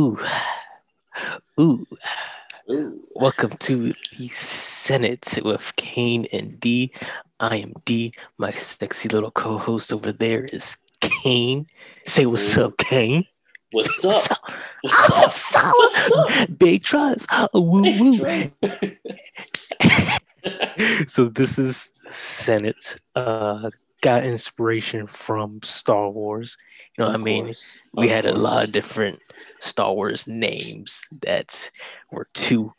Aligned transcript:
Ooh. 0.00 0.18
Ooh. 1.60 1.86
Ooh. 2.70 3.02
Welcome 3.14 3.50
to 3.58 3.92
the 4.16 4.28
Senate 4.28 5.38
with 5.44 5.76
Kain 5.76 6.26
and 6.32 6.58
Di. 6.58 6.90
I 7.38 7.56
am 7.56 7.74
Di. 7.84 8.10
My 8.38 8.50
sexy 8.52 9.10
little 9.10 9.30
co 9.30 9.58
host 9.58 9.92
over 9.92 10.10
there 10.10 10.46
is 10.54 10.78
Kain. 11.02 11.66
Say 12.06 12.24
what's 12.24 12.56
Ooh. 12.56 12.64
up, 12.64 12.78
Kain. 12.78 13.26
What's 13.72 14.02
up? 14.06 14.40
What's 14.80 15.10
What's 15.10 15.54
up? 15.54 15.74
What's 15.76 16.12
up? 16.12 16.58
Big 16.58 16.82
trust. 16.82 17.26
Woo 17.52 17.92
woo. 17.92 18.46
So 21.08 21.28
this 21.28 21.58
is 21.58 21.90
Senate. 22.08 22.96
Uh, 23.14 23.68
got 24.00 24.24
inspiration 24.24 25.06
from 25.06 25.60
Star 25.62 26.10
Wars. 26.10 26.56
You 26.96 27.02
know 27.04 27.08
what 27.10 27.14
I 27.14 27.18
mean? 27.18 27.46
course, 27.46 27.78
we 27.94 28.08
of 28.08 28.10
had 28.10 28.24
a 28.26 28.32
lot 28.32 28.64
of 28.64 28.72
different 28.72 29.20
Star 29.58 29.94
Wars 29.94 30.26
names 30.26 31.06
that 31.22 31.70
were 32.10 32.28
too 32.34 32.72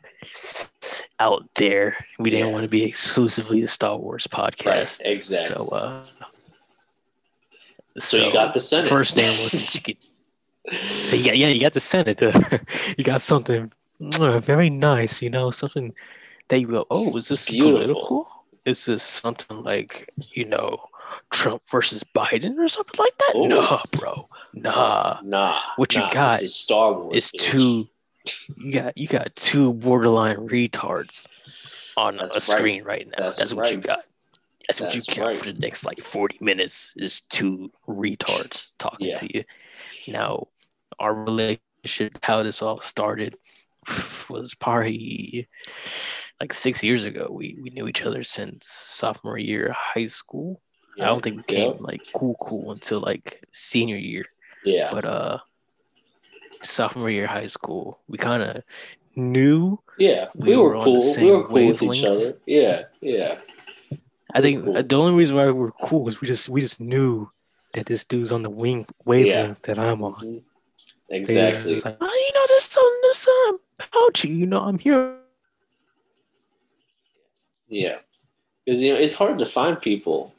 out 1.18 1.48
there. 1.56 1.96
We 2.18 2.30
didn't 2.30 2.48
Yeah. 2.48 2.52
want 2.52 2.64
to 2.64 2.68
be 2.68 2.84
exclusively 2.84 3.62
a 3.62 3.68
Star 3.68 3.96
Wars 3.98 4.26
podcast. 4.26 5.00
exactly. 5.06 5.56
So, 5.56 5.68
uh, 5.68 6.04
So, 7.98 8.16
you 8.16 8.32
got 8.32 8.52
the 8.52 8.60
Senate. 8.60 8.88
first 8.88 9.16
name 9.16 9.26
was 9.26 9.74
you 9.74 9.80
could, 9.80 9.96
so 10.72 11.16
yeah, 11.16 11.32
yeah, 11.32 11.48
you 11.48 11.60
got 11.60 11.72
the 11.74 11.80
Senate. 11.80 12.22
uh, 12.22 12.32
you 12.96 13.04
got 13.04 13.20
something 13.20 13.72
uh, 14.20 14.38
very 14.40 14.70
nice, 14.70 15.22
you 15.22 15.30
know, 15.30 15.50
something 15.50 15.92
that 16.48 16.60
you 16.60 16.66
go, 16.68 16.86
oh, 16.90 17.16
is 17.16 17.28
this 17.28 17.50
beautiful. 17.50 17.84
political? 17.94 18.28
Is 18.64 18.86
this 18.86 19.02
something 19.02 19.62
like 19.62 20.08
you 20.32 20.44
know 20.44 20.88
Trump 21.30 21.62
versus 21.70 22.04
Biden 22.14 22.58
or 22.58 22.68
something 22.68 22.98
like 22.98 23.16
that? 23.18 23.32
Oh, 23.34 23.46
nah, 23.46 23.78
bro, 23.98 24.28
nah. 24.54 25.18
nah. 25.22 25.60
What 25.76 25.94
you 25.94 26.02
got 26.10 26.42
is 26.42 26.54
Star 26.54 26.92
Wars. 26.92 27.16
It's 27.16 27.30
two. 27.32 27.84
You 28.56 28.72
got 28.72 28.96
you 28.96 29.08
got 29.08 29.34
two 29.34 29.72
borderline 29.74 30.36
retards 30.36 31.26
on 31.96 32.16
That's 32.16 32.34
a 32.34 32.38
right. 32.52 32.58
screen 32.58 32.84
right 32.84 33.06
now. 33.06 33.24
That's, 33.24 33.38
That's 33.38 33.54
what 33.54 33.70
you 33.72 33.78
got. 33.78 34.00
That's 34.68 34.80
what 34.80 34.94
you 34.94 35.02
got 35.14 35.26
right. 35.26 35.38
for 35.38 35.46
the 35.52 35.58
next 35.58 35.84
like 35.84 35.98
forty 35.98 36.38
minutes. 36.40 36.94
Is 36.96 37.22
two 37.22 37.72
retards 37.88 38.70
talking 38.78 39.08
Yeah. 39.08 39.14
to 39.16 39.36
you. 39.38 39.44
Now, 40.08 40.48
our 41.00 41.12
relationship, 41.14 42.18
how 42.22 42.42
this 42.44 42.62
all 42.62 42.80
started, 42.80 43.36
was 44.30 44.54
probably 44.54 45.48
like 46.40 46.52
six 46.52 46.82
years 46.82 47.04
ago. 47.04 47.28
We 47.30 47.58
we 47.60 47.70
knew 47.70 47.88
each 47.88 48.02
other 48.02 48.22
since 48.22 48.68
sophomore 48.68 49.38
year 49.38 49.66
of 49.66 49.74
high 49.76 50.06
school. 50.06 50.60
I 51.00 51.06
don't 51.06 51.22
think 51.22 51.36
we 51.36 51.54
Yeah. 51.56 51.68
became 51.68 51.76
like 51.84 52.02
cool 52.14 52.36
cool 52.40 52.72
until 52.72 53.00
like 53.00 53.44
senior 53.52 53.96
year 53.96 54.24
Yeah. 54.64 54.88
but 54.92 55.04
uh 55.04 55.38
sophomore 56.62 57.10
year 57.10 57.24
of 57.24 57.30
high 57.30 57.46
school 57.46 58.00
we 58.08 58.18
kind 58.18 58.42
of 58.42 58.62
knew 59.16 59.78
Yeah. 59.98 60.28
we 60.34 60.50
We, 60.50 60.56
were 60.56 60.76
were 60.76 60.84
cool. 60.84 61.14
We 61.16 61.32
were 61.32 61.44
cool 61.48 61.66
with 61.68 61.82
each 61.82 62.04
other. 62.04 62.38
Yeah. 62.46 62.84
Yeah. 63.00 63.38
i 64.34 64.40
think 64.40 64.64
Cool. 64.64 64.82
the 64.82 64.96
only 64.96 65.14
reason 65.14 65.36
why 65.36 65.46
we 65.46 65.52
were 65.52 65.72
cool 65.82 66.08
is 66.08 66.20
we 66.20 66.28
just 66.28 66.48
we 66.48 66.60
just 66.60 66.80
knew 66.80 67.30
that 67.74 67.86
this 67.86 68.04
dude's 68.04 68.32
on 68.32 68.42
the 68.42 68.50
wing 68.50 68.86
wavelength 69.04 69.62
that 69.62 69.78
i'm 69.78 70.02
on. 70.04 70.12
Exactly. 71.10 71.80
like, 71.80 71.96
oh, 72.00 72.06
you 72.26 72.32
know 72.34 72.46
this 72.48 72.64
something 72.64 73.00
this 73.02 73.18
something 73.18 73.58
about 73.80 74.24
you 74.24 74.34
you 74.34 74.46
know 74.46 74.60
i'm 74.60 74.78
here 74.78 75.16
Yeah, 77.68 77.98
because 78.64 78.82
you 78.82 78.92
know 78.92 79.00
it's 79.00 79.14
hard 79.14 79.38
to 79.38 79.46
find 79.46 79.80
people 79.80 80.31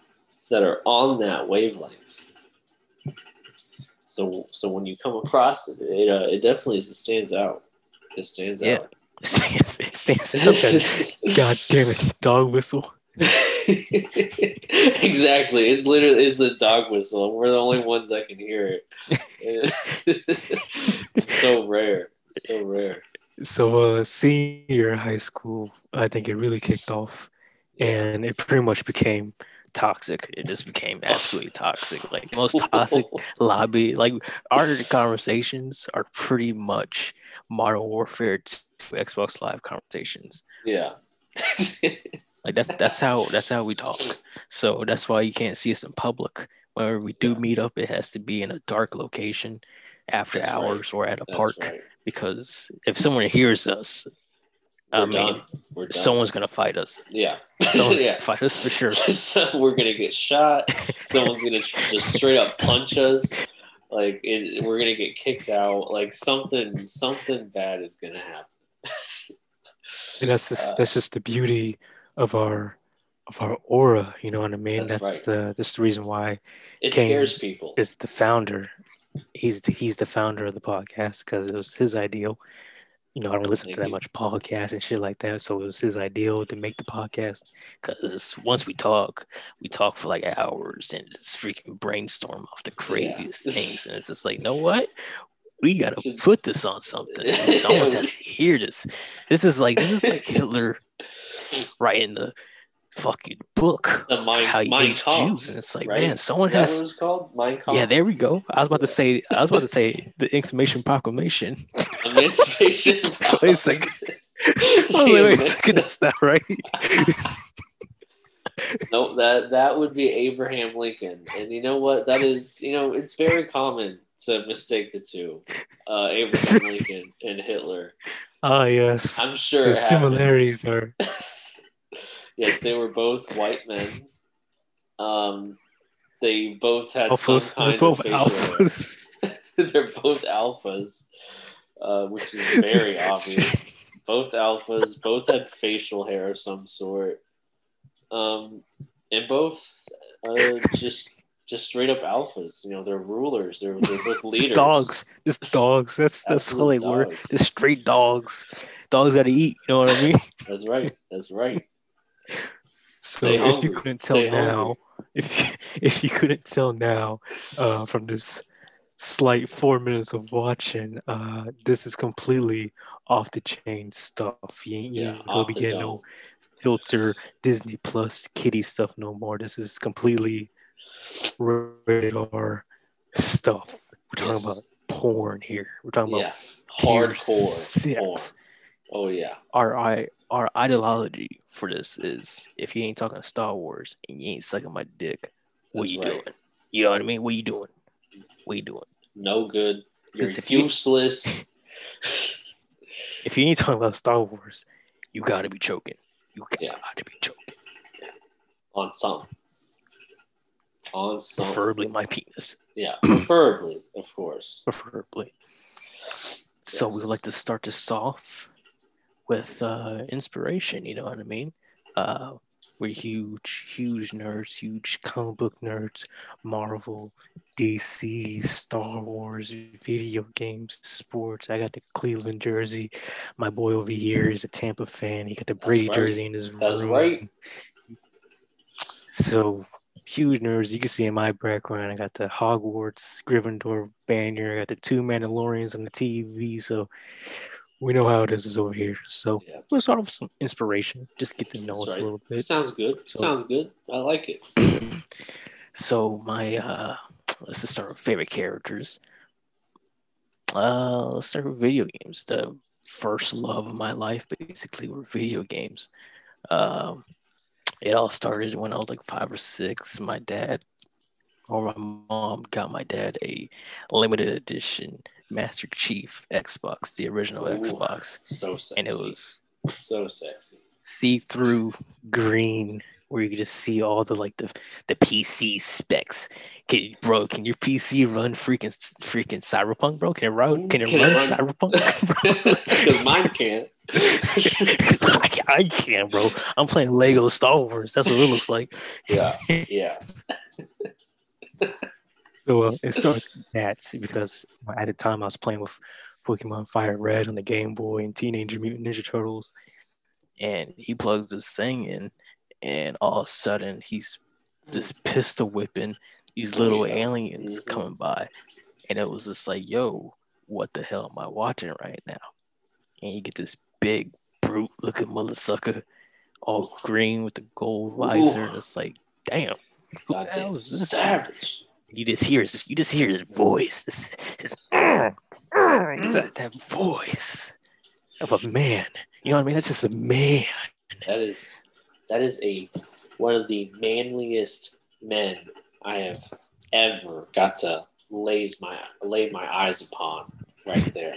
that 0.54 0.62
are 0.64 0.82
on 0.86 1.20
that 1.20 1.48
wavelength. 1.50 2.32
So, 4.02 4.46
so 4.52 4.70
when 4.70 4.86
you 4.86 4.96
come 5.02 5.16
across 5.16 5.68
it, 5.68 5.80
it, 5.82 6.08
uh, 6.10 6.28
it 6.30 6.44
definitely 6.44 6.82
stands 6.82 7.34
out. 7.34 7.64
It 8.16 8.26
stands 8.26 8.62
Yeah. 8.62 8.76
out. 8.76 8.94
it 9.24 9.28
stands, 9.28 9.80
it 9.80 9.98
stands 9.98 10.36
out 11.26 11.34
god 11.36 11.58
damn 11.70 11.90
it 11.90 12.14
dog 12.22 12.52
whistle 12.52 12.94
exactly. 13.68 15.68
It's 15.70 15.86
literally 15.86 16.26
it's 16.26 16.40
a 16.40 16.56
dog 16.56 16.92
whistle. 16.92 17.36
We're 17.36 17.52
the 17.52 17.58
only 17.58 17.82
ones 17.82 18.10
that 18.10 18.28
can 18.28 18.38
hear 18.40 18.68
it. 18.68 18.88
it's 21.16 21.34
so 21.42 21.68
rare. 21.68 22.10
It's 22.30 22.48
so 22.48 22.64
rare. 22.64 23.02
so 23.44 23.96
uh 23.98 24.04
senior 24.04 24.96
high 24.96 25.18
school 25.18 25.72
i 25.94 26.08
think 26.08 26.28
it 26.28 26.36
really 26.36 26.60
kicked 26.60 26.90
off 26.92 27.30
and 27.80 28.24
it 28.26 28.38
pretty 28.38 28.64
much 28.64 28.84
became 28.86 29.34
toxic 29.74 30.30
it 30.38 30.48
just 30.48 30.66
became 30.66 31.00
absolutely 31.04 31.52
toxic 31.52 32.12
like 32.12 32.30
the 32.30 32.36
most 32.36 32.58
toxic 32.72 33.06
lobby 33.40 33.96
like 33.96 34.14
our 34.52 34.76
conversations 34.90 35.88
are 35.94 36.06
pretty 36.14 36.54
much 36.54 37.14
modern 37.50 37.80
warfare 37.82 38.38
2 38.38 38.58
xbox 38.98 39.42
live 39.42 39.62
conversations 39.62 40.44
yeah. 40.66 40.92
like 42.46 42.56
that's 42.56 42.74
that's 42.76 43.00
how 43.00 43.26
that's 43.26 43.50
how 43.50 43.64
we 43.64 43.76
talk 43.76 44.00
so 44.50 44.84
that's 44.86 45.10
why 45.10 45.22
you 45.22 45.34
can't 45.34 45.58
see 45.58 45.72
us 45.72 45.84
in 45.84 45.92
public 45.94 46.48
whenever 46.74 47.00
we 47.00 47.14
do 47.14 47.32
Yeah. 47.32 47.40
meet 47.40 47.60
up 47.60 47.78
it 47.78 47.90
has 47.90 48.12
to 48.12 48.20
be 48.20 48.42
in 48.44 48.52
a 48.52 48.60
dark 48.68 48.96
location 48.96 49.60
after 50.12 50.40
That's 50.40 50.52
right. 50.52 50.58
hours 50.64 50.94
or 50.94 51.08
at 51.08 51.22
a 51.22 51.26
That's 51.28 51.38
park 51.38 51.56
right. 51.62 51.82
because 52.06 52.70
if 52.86 52.98
someone 52.98 53.28
hears 53.30 53.68
us 53.68 54.06
i 55.02 55.06
mean 55.06 55.12
done. 55.12 55.42
We're 55.74 55.88
done. 55.88 55.94
someone's 56.02 56.32
gonna 56.32 56.48
fight 56.48 56.78
us 56.78 57.06
Yeah. 57.12 57.38
someone 57.72 58.00
yeah. 58.02 58.20
fight 58.20 58.42
us 58.44 58.56
for 58.62 58.70
sure 58.70 58.92
so 58.92 59.50
we're 59.58 59.76
gonna 59.76 59.94
get 59.94 60.14
shot. 60.14 60.70
Someone's 61.04 61.44
gonna 61.44 61.60
just 61.62 62.14
straight 62.14 62.38
up 62.38 62.58
punch 62.60 62.98
us. 62.98 63.34
Like 63.92 64.22
it, 64.24 64.64
we're 64.64 64.80
gonna 64.80 64.96
get 64.96 65.16
kicked 65.16 65.50
out. 65.50 65.92
Like 65.92 66.14
something, 66.14 66.78
something 66.88 67.50
bad 67.54 67.82
is 67.82 67.96
gonna 67.96 68.20
happen. 68.20 68.46
And 70.22 70.30
that's 70.30 70.50
just 70.50 70.74
Uh, 70.74 70.76
that's 70.78 70.94
just 70.94 71.14
the 71.14 71.20
beauty 71.20 71.78
of 72.18 72.34
our 72.36 72.78
of 73.28 73.42
our 73.42 73.58
aura. 73.66 74.16
You 74.22 74.32
know 74.32 74.42
what 74.42 74.54
I 74.54 74.58
mean? 74.58 74.86
That's 74.86 75.02
That's, 75.04 75.22
the 75.22 75.54
that's 75.58 75.74
the 75.76 75.82
reason 75.82 76.04
why 76.04 76.40
it 76.82 76.94
Kain 76.94 77.10
scares 77.10 77.38
people. 77.38 77.74
is 77.78 77.96
the 77.96 78.08
founder. 78.08 78.70
He's 79.34 79.62
the, 79.62 79.72
he's 79.72 79.96
the 79.96 80.06
founder 80.08 80.46
of 80.48 80.56
the 80.56 80.62
podcast 80.62 81.24
because 81.26 81.48
it 81.48 81.54
was 81.56 81.74
his 81.76 81.96
ideal. 81.96 82.40
You 83.14 83.22
know, 83.22 83.30
I 83.30 83.34
don't 83.34 83.50
listen 83.50 83.72
to 83.72 83.80
that 83.82 83.92
much 83.92 84.12
podcast 84.12 84.74
and 84.74 84.82
shit 84.82 85.00
like 85.00 85.20
that, 85.20 85.42
so 85.42 85.62
it 85.62 85.66
was 85.66 85.80
his 85.80 85.98
ideal 85.98 86.46
to 86.48 86.56
make 86.56 86.78
the 86.78 86.84
podcast. 86.84 87.52
Because 87.82 88.38
once 88.40 88.66
we 88.66 88.74
talk, 88.74 89.28
we 89.62 89.70
talk 89.70 89.98
for 89.98 90.08
like 90.08 90.26
hours 90.38 90.94
and 90.94 91.08
just 91.12 91.38
freaking 91.38 91.80
brainstorm 91.80 92.48
off 92.52 92.64
the 92.64 92.72
craziest 92.72 93.44
things, 93.44 93.86
and 93.86 93.98
it's 93.98 94.08
just 94.08 94.26
like, 94.26 94.38
you 94.38 94.44
know 94.44 94.56
what? 94.56 94.90
We 95.62 95.78
gotta 95.78 96.02
put 96.20 96.44
this 96.44 96.66
on 96.66 96.82
something. 96.82 97.32
Someone 97.34 97.92
has 97.92 98.16
to 98.16 98.24
hear 98.24 98.58
this. 98.58 98.88
This 99.30 99.46
is 99.46 99.60
like 99.60 99.78
this 99.78 99.92
is 99.92 100.04
like 100.04 100.26
Hitler 100.26 100.78
writing 101.80 102.16
the 102.16 102.34
fucking 102.96 103.38
book 103.56 104.06
The 104.10 104.22
Mein- 104.24 104.46
how 104.46 104.62
he 104.62 104.70
Mein 104.70 104.88
hates 104.88 105.02
Kampf, 105.04 105.42
Jews, 105.42 105.50
and 105.50 105.58
it's 105.58 105.76
like, 105.76 105.88
right? 105.88 106.02
man, 106.08 106.18
someone 106.18 106.48
Is 106.48 106.54
that 106.54 106.60
has 106.62 106.78
what 106.78 106.84
it's 106.90 106.96
called? 106.98 107.30
Mein 107.36 107.58
Kampf? 107.58 107.74
yeah, 107.78 107.86
there 107.86 108.06
we 108.06 108.14
go. 108.16 108.44
I 108.50 108.60
was 108.62 108.68
about 108.68 108.82
to 108.82 108.88
say, 108.88 109.22
I 109.32 109.42
was 109.42 109.50
about 109.50 109.62
to 109.62 109.68
say 109.68 110.12
the 110.18 110.34
exclamation 110.36 110.84
proclamation. 110.84 111.56
Emancipation. 112.06 112.98
Wait 113.42 113.54
a 113.54 113.56
second. 113.56 113.90
Proclamation. 113.90 114.16
Oh, 114.94 115.06
wait, 115.14 115.22
wait 115.24 115.40
a 115.40 115.42
second, 115.54 115.76
that's 115.78 116.02
not 116.02 116.16
right. 116.22 116.42
no, 118.92 119.16
that 119.16 119.52
that 119.52 119.78
would 119.78 119.94
be 119.94 120.10
Abraham 120.10 120.76
Lincoln, 120.76 121.26
and 121.38 121.52
you 121.52 121.62
know 121.62 121.78
what? 121.78 122.06
That 122.08 122.22
is, 122.22 122.62
you 122.62 122.72
know, 122.74 122.94
it's 122.94 123.16
very 123.16 123.46
common 123.46 124.00
to 124.26 124.46
mistake 124.48 124.92
the 124.92 125.00
two, 125.00 125.42
uh, 125.88 126.08
Abraham 126.12 126.60
Lincoln 126.68 127.14
and 127.24 127.40
Hitler. 127.42 127.94
Ah, 128.42 128.66
yes. 128.66 129.18
I'm 129.20 129.36
sure 129.36 129.64
The 129.66 129.72
it 129.72 129.78
happens. 129.78 129.90
similarities 129.90 130.66
are. 130.66 130.94
Yes, 132.38 132.60
they 132.60 132.78
were 132.78 132.92
both 132.92 133.36
white 133.36 133.68
men. 133.68 133.88
Um, 135.00 135.58
they 136.22 136.54
both 136.60 136.94
had 136.94 137.16
some 137.18 137.42
kind 137.42 137.72
They're 137.72 137.78
both 137.78 138.00
of 138.00 138.06
facial 138.06 138.30
hair. 138.30 138.58
alphas. 138.58 139.56
They're 139.74 139.88
both 140.02 140.24
alphas, 140.26 141.06
uh, 141.82 142.06
which 142.08 142.34
is 142.34 142.60
very 142.62 143.00
obvious. 143.12 143.64
Both 144.08 144.32
alphas, 144.32 145.02
both 145.02 145.28
had 145.28 145.48
facial 145.48 146.06
hair 146.06 146.30
of 146.30 146.38
some 146.38 146.66
sort, 146.66 147.22
um, 148.12 148.64
and 149.12 149.28
both 149.28 149.88
uh, 150.28 150.60
just 150.76 151.10
just 151.48 151.66
straight 151.68 151.90
up 151.90 152.02
alphas. 152.02 152.64
You 152.64 152.72
know, 152.72 152.84
they're 152.84 152.98
rulers. 152.98 153.60
They're 153.60 153.80
they're 153.80 154.04
both 154.04 154.24
leaders. 154.24 154.48
Just 154.48 154.56
dogs. 154.56 155.06
Just 155.26 155.52
dogs. 155.52 155.98
That's 155.98 156.24
that's 156.24 156.52
how 156.52 156.68
they 156.68 156.80
were. 156.80 157.06
Just 157.30 157.46
straight 157.46 157.86
dogs. 157.86 158.66
Dogs 158.90 159.16
gotta 159.16 159.30
eat. 159.30 159.58
You 159.68 159.74
know 159.74 159.80
what 159.80 159.90
I 159.90 160.02
mean? 160.02 160.16
That's 160.48 160.68
right. 160.68 160.96
That's 161.12 161.32
right. 161.32 161.66
So 163.02 163.28
if 163.28 163.64
you 163.64 163.70
couldn't 163.70 164.02
tell 164.02 164.18
Stay 164.22 164.30
now, 164.30 164.58
hungry. 164.58 164.76
if 165.16 165.40
you, 165.40 165.46
if 165.82 166.04
you 166.04 166.10
couldn't 166.10 166.46
tell 166.46 166.74
now, 166.74 167.20
uh, 167.58 167.86
from 167.86 168.06
this 168.06 168.42
slight 168.98 169.50
four 169.50 169.80
minutes 169.80 170.14
of 170.14 170.32
watching, 170.32 171.00
uh, 171.08 171.46
this 171.66 171.86
is 171.86 171.96
completely 171.96 172.74
off 173.08 173.30
the 173.32 173.42
chain 173.42 173.92
stuff. 173.92 174.66
You 174.66 174.78
ain't, 174.78 174.96
Yeah, 174.96 175.18
gonna 175.30 175.46
be 175.46 175.54
getting 175.54 175.80
no 175.80 176.02
filter 176.62 177.16
Disney 177.42 177.78
Plus 177.84 178.28
kitty 178.34 178.62
stuff 178.62 178.94
no 178.98 179.14
more. 179.14 179.38
This 179.38 179.58
is 179.58 179.78
completely 179.78 180.50
rated 181.40 182.16
R 182.32 182.66
stuff. 183.16 183.82
We're 183.92 184.16
talking 184.16 184.34
Yes. 184.34 184.44
about 184.46 184.64
porn 184.88 185.42
here. 185.42 185.68
We're 185.84 185.92
talking 185.92 186.16
Yeah, 186.16 186.28
about 186.28 186.36
hardcore 186.80 187.86
porn. 187.86 188.18
Oh 188.92 189.08
yeah, 189.08 189.36
our 189.54 189.76
I 189.78 190.08
our 190.34 190.50
ideology 190.58 191.42
for 191.48 191.70
this 191.72 192.00
is 192.00 192.48
if 192.58 192.76
you 192.76 192.84
ain't 192.84 192.98
talking 192.98 193.22
Star 193.22 193.56
Wars 193.56 193.96
and 194.10 194.20
you 194.22 194.32
ain't 194.32 194.44
sucking 194.44 194.74
my 194.74 194.84
dick, 194.98 195.32
what 195.72 195.84
That's 195.84 195.92
you 195.92 196.02
right. 196.02 196.10
doing? 196.10 196.22
You 196.72 196.84
know 196.86 196.90
what 196.92 197.02
I 197.02 197.06
mean? 197.06 197.22
What 197.22 197.36
you 197.36 197.44
doing? 197.44 197.70
What 198.46 198.58
you 198.58 198.64
doing? 198.64 198.84
no 199.16 199.48
good. 199.48 199.84
You're 200.16 200.28
if 200.28 200.50
you- 200.52 200.62
useless. 200.62 201.46
If 203.26 203.38
you 203.38 203.46
ain't 203.46 203.58
talking 203.58 203.76
about 203.76 203.96
Star 203.96 204.22
Wars, 204.22 204.66
you 205.14 205.22
gotta 205.22 205.50
be 205.50 205.58
choking. 205.58 205.96
You 206.36 206.44
gotta 206.50 206.66
Yeah. 206.66 206.76
be 207.06 207.14
choking. 207.22 207.56
on 208.76 208.92
some. 208.92 209.24
On 210.94 211.20
some. 211.20 211.46
Preferably 211.46 211.88
my 211.88 212.06
penis. 212.06 212.58
yeah, 212.76 212.96
preferably, 213.04 213.82
of 213.96 214.14
course. 214.16 214.62
Preferably. 214.66 215.32
So 216.64 216.88
we 216.90 216.96
would 216.96 217.06
like 217.06 217.22
to 217.24 217.32
start 217.32 217.64
this 217.64 217.90
off 217.92 218.50
with 219.28 219.62
uh 219.62 220.04
inspiration, 220.10 220.86
you 220.86 220.96
know 220.96 221.06
what 221.06 221.20
I 221.20 221.24
mean? 221.24 221.54
Uh 221.96 222.34
we're 222.80 222.94
huge, 222.94 223.66
huge 223.76 224.12
nerds, 224.12 224.58
huge 224.58 225.02
comic 225.02 225.38
book 225.38 225.56
nerds, 225.62 226.06
Marvel, 226.44 227.12
DC, 227.58 228.44
Star 228.46 229.02
Wars, 229.02 229.54
video 229.84 230.26
games, 230.36 230.80
sports. 230.82 231.50
I 231.50 231.60
got 231.60 231.74
the 231.74 231.84
Cleveland 231.94 232.42
jersey. 232.42 232.90
My 233.38 233.50
boy 233.50 233.74
over 233.74 233.92
here 233.92 234.30
is 234.30 234.44
a 234.44 234.48
Tampa 234.48 234.86
fan. 234.86 235.28
He 235.28 235.36
got 235.36 235.48
the 235.48 235.56
Brady 235.56 235.88
right. 235.88 235.96
jersey 235.96 236.26
in 236.26 236.34
his 236.34 236.52
That's 236.52 236.82
room. 236.82 236.92
right. 236.92 237.30
So 239.12 239.66
huge 240.06 240.42
nerds. 240.42 240.72
You 240.72 240.80
can 240.80 240.90
see 240.90 241.06
in 241.06 241.14
my 241.14 241.32
background, 241.32 241.92
I 241.92 241.96
got 241.96 242.14
the 242.14 242.28
Hogwarts 242.28 243.24
Gryffindor 243.24 243.90
banner. 244.08 244.56
I 244.56 244.60
got 244.60 244.68
the 244.70 244.76
two 244.76 245.02
Mandalorians 245.02 245.76
on 245.76 245.84
the 245.84 245.92
TV. 245.92 246.62
So 246.62 246.90
we 247.84 247.92
know 247.92 248.08
how 248.08 248.24
it 248.24 248.32
is 248.32 248.58
over 248.58 248.72
here. 248.72 248.96
So 249.10 249.42
Yeah. 249.46 249.60
let's 249.70 249.84
start 249.86 250.00
off 250.00 250.06
with 250.06 250.14
some 250.14 250.30
inspiration. 250.40 251.06
Just 251.20 251.38
get 251.38 251.50
to 251.52 251.60
know 251.66 251.74
That's 251.74 251.82
us 251.82 251.88
right. 251.90 252.00
a 252.00 252.04
little 252.04 252.22
bit. 252.30 252.46
Sounds 252.46 252.72
good. 252.72 252.96
So- 253.06 253.20
Sounds 253.20 253.44
good. 253.44 253.72
I 253.92 253.98
like 253.98 254.30
it. 254.30 254.42
so 255.74 256.22
my 256.26 256.58
uh 256.58 256.96
let's 257.42 257.60
just 257.62 257.74
start 257.74 257.90
with 257.90 257.98
favorite 258.00 258.30
characters. 258.30 259.02
Uh 260.56 261.08
let's 261.08 261.28
start 261.28 261.46
with 261.46 261.60
video 261.60 261.86
games. 262.00 262.24
The 262.24 262.56
first 262.86 263.34
love 263.34 263.68
of 263.68 263.76
my 263.76 263.92
life 263.92 264.28
basically 264.40 264.88
were 264.88 265.04
video 265.04 265.44
games. 265.44 265.90
Um 266.50 267.04
it 267.82 267.96
all 267.96 268.10
started 268.10 268.56
when 268.56 268.72
I 268.72 268.78
was 268.78 268.90
like 268.90 269.04
five 269.04 269.30
or 269.30 269.38
six. 269.38 270.00
My 270.00 270.20
dad 270.20 270.64
or 271.50 271.66
my 271.66 271.74
mom 272.10 272.44
got 272.50 272.72
my 272.72 272.84
dad 272.84 273.18
a 273.22 273.50
limited 273.92 274.30
edition 274.30 275.04
Master 275.30 275.68
Chief 275.68 276.26
Xbox, 276.32 276.96
the 276.96 277.08
original 277.10 277.48
Ooh. 277.48 277.58
Xbox. 277.60 278.20
So 278.24 278.56
sexy. 278.56 278.76
And 278.80 278.88
it 278.88 278.96
was 278.98 279.42
so 279.70 280.08
sexy. 280.08 280.58
see-through 280.84 281.74
green 282.10 282.84
where 283.10 283.22
you 283.22 283.30
could 283.30 283.38
just 283.38 283.54
see 283.56 283.82
all 283.84 284.04
the 284.04 284.16
like 284.16 284.36
the 284.38 284.52
the 284.88 284.96
PC 284.96 285.62
specs. 285.62 286.30
Can 286.68 286.96
bro, 287.02 287.28
can 287.28 287.46
your 287.46 287.54
PC 287.56 288.12
run 288.12 288.34
freaking 288.34 288.76
freaking 289.02 289.42
Cyberpunk, 289.42 290.00
bro? 290.00 290.14
Can 290.14 290.26
it 290.26 290.36
run? 290.36 290.68
Can 290.68 290.82
it 290.82 290.88
Can 290.90 291.00
it 291.02 291.04
run, 291.04 291.14
run- 291.14 291.54
Cyberpunk? 291.54 292.60
Because 292.84 293.04
mine 293.06 293.30
can't. 293.30 293.68
I, 293.94 295.28
can't- 295.28 295.50
I 295.50 295.64
can't, 295.66 296.12
bro. 296.12 296.30
I'm 296.58 296.66
playing 296.68 296.90
Lego 296.92 297.30
Star 297.30 297.60
Wars. 297.62 297.94
That's 297.94 298.10
what 298.10 298.20
it 298.20 298.30
looks 298.32 298.50
like. 298.50 298.74
Yeah. 299.08 299.38
Yeah. 299.48 300.00
So 302.46 302.64
uh, 302.64 302.76
it 302.84 302.94
started 302.94 303.24
that 303.54 303.80
because 304.00 304.46
at 304.78 304.88
the 304.88 304.94
time 304.94 305.24
I 305.24 305.28
was 305.28 305.38
playing 305.38 305.62
with 305.62 305.78
Pokemon 306.26 306.68
Fire 306.68 306.98
Red 306.98 307.28
on 307.28 307.36
the 307.36 307.42
Game 307.42 307.74
Boy 307.74 308.04
and 308.04 308.16
Teenage 308.16 308.58
Mutant 308.58 308.86
Ninja 308.86 309.06
Turtles, 309.06 309.54
and 310.40 310.74
he 310.78 310.94
plugs 310.96 311.30
this 311.30 311.48
thing 311.48 311.86
in, 311.86 312.12
and 312.62 312.98
all 313.00 313.22
of 313.22 313.28
a 313.28 313.30
sudden 313.30 313.82
he's 313.86 314.20
just 314.72 315.04
pistol 315.04 315.50
whipping 315.50 315.96
these 316.36 316.58
little 316.58 316.86
aliens 316.86 317.62
Mhm. 317.62 317.66
coming 317.66 317.94
by, 317.94 318.28
and 318.90 318.98
it 319.00 319.10
was 319.10 319.26
just 319.26 319.48
like, 319.48 319.68
yo, 319.68 320.16
what 320.48 320.74
the 320.74 320.84
hell 320.84 321.10
am 321.12 321.20
I 321.24 321.28
watching 321.28 321.74
right 321.82 322.02
now? 322.06 322.18
And 323.02 323.14
you 323.14 323.22
get 323.22 323.36
this 323.36 323.56
big 323.80 324.12
brute 324.42 324.72
looking 324.82 325.14
mother 325.14 325.36
sucker, 325.36 325.84
all 326.42 326.78
green 326.84 327.24
with 327.24 327.36
the 327.36 327.46
gold 327.56 327.96
visor. 327.98 328.40
Ooh. 328.40 328.44
And 328.44 328.58
it's 328.58 328.76
like, 328.76 328.96
damn, 329.26 329.56
who 330.08 330.14
the 330.14 330.26
hell 330.26 330.58
is 330.58 330.70
this? 330.72 330.90
savage. 330.90 331.66
You 331.94 332.06
just 332.06 332.24
hear 332.24 332.42
his, 332.42 332.68
you 332.68 332.76
just 332.76 332.92
hear 332.92 333.08
his 333.08 333.22
voice. 333.22 333.84
This, 333.84 334.16
this, 334.40 334.56
"Arr, 334.72 335.16
arr," 335.56 336.02
that, 336.14 336.34
that 336.36 336.56
voice 336.56 337.54
of 338.20 338.34
a 338.34 338.48
man. 338.48 338.88
You 339.24 339.32
know 339.32 339.38
what 339.38 339.44
I 339.44 339.46
mean? 339.46 339.56
That's 339.56 339.68
just 339.68 339.84
a 339.84 339.90
man. 339.90 340.46
That 341.08 341.20
is 341.20 341.62
that 342.10 342.22
is 342.22 342.42
a 342.44 342.70
one 343.18 343.36
of 343.36 343.48
the 343.48 343.72
manliest 343.80 344.80
men 345.02 345.38
I 345.86 345.98
have 345.98 346.20
ever 346.72 347.28
got 347.36 347.58
to 347.58 347.86
lays 348.10 348.60
my 348.62 348.78
lay 349.04 349.30
my 349.30 349.54
eyes 349.54 349.88
upon 349.88 350.32
right 350.66 350.94
there. 350.94 351.16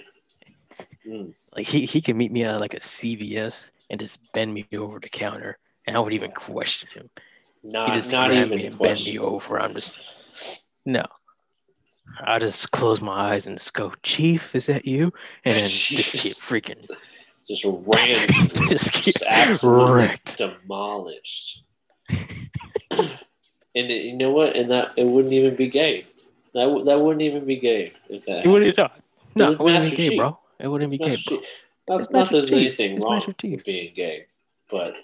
Mm. 1.07 1.49
Like 1.57 1.67
he, 1.67 1.87
he 1.87 2.01
can 2.01 2.17
meet 2.17 2.33
me 2.33 2.45
at 2.45 2.61
like 2.61 2.75
a 2.75 2.81
CVS 2.81 3.71
and 3.91 3.99
just 3.99 4.33
bend 4.33 4.53
me 4.53 4.67
over 4.77 4.99
the 4.99 5.09
counter, 5.09 5.59
and 5.87 5.97
I 5.97 6.01
would 6.01 6.13
even 6.13 6.33
question 6.33 6.89
him. 6.93 7.09
He 7.63 7.69
Not 7.69 7.93
just 7.93 8.13
not 8.13 8.29
grab 8.29 8.47
even 8.47 8.59
me 8.59 8.67
and 8.67 8.79
bend 8.79 9.05
me 9.05 9.19
over. 9.19 9.61
I'm 9.61 9.73
just 9.73 10.66
no. 10.87 11.05
I 12.25 12.39
just 12.39 12.71
close 12.71 13.01
my 13.03 13.33
eyes 13.33 13.47
and 13.47 13.59
just 13.59 13.75
go, 13.75 13.93
Chief, 14.03 14.55
is 14.55 14.67
that 14.67 14.87
you? 14.87 15.13
And 15.45 15.59
just 15.59 15.91
keep 15.91 16.33
freaking 16.37 16.89
Just 17.49 17.65
ran 17.67 18.29
just 18.69 18.93
just 19.05 19.23
absolutely 19.29 19.93
wrecked. 20.05 20.39
demolished. 20.39 21.63
and 23.75 23.91
you 23.91 24.17
know 24.17 24.31
what? 24.31 24.57
And 24.57 24.71
that 24.71 24.93
it 24.97 25.05
wouldn't 25.07 25.33
even 25.35 25.55
be 25.57 25.69
gay. 25.69 26.07
That 26.55 26.65
w- 26.65 26.85
that 26.85 26.99
wouldn't 26.99 27.23
even 27.23 27.45
be 27.45 27.57
gay 27.57 27.93
if 28.09 28.25
that. 28.27 28.45
It 28.45 28.49
wouldn't 28.49 28.77
no, 28.79 28.89
no, 29.37 29.51
it 29.53 29.61
wouldn't 29.61 29.85
be 29.91 29.97
gay, 29.97 30.09
Chief. 30.11 30.19
bro. 30.19 30.39
It 30.59 30.69
wouldn't 30.69 30.91
be 30.91 30.97
It's 30.97 31.05
gay, 31.05 31.11
Master 31.11 31.31
bro. 31.35 31.41
Chief. 31.43 31.51
Not, 31.89 32.01
It's 32.01 32.11
not 32.11 32.31
there's 32.31 32.49
Chief. 32.49 32.59
anything 32.59 32.97
It's 32.97 33.05
wrong 33.05 33.23
with 33.27 33.65
being 33.67 33.93
gay, 33.95 34.27
but 34.71 34.95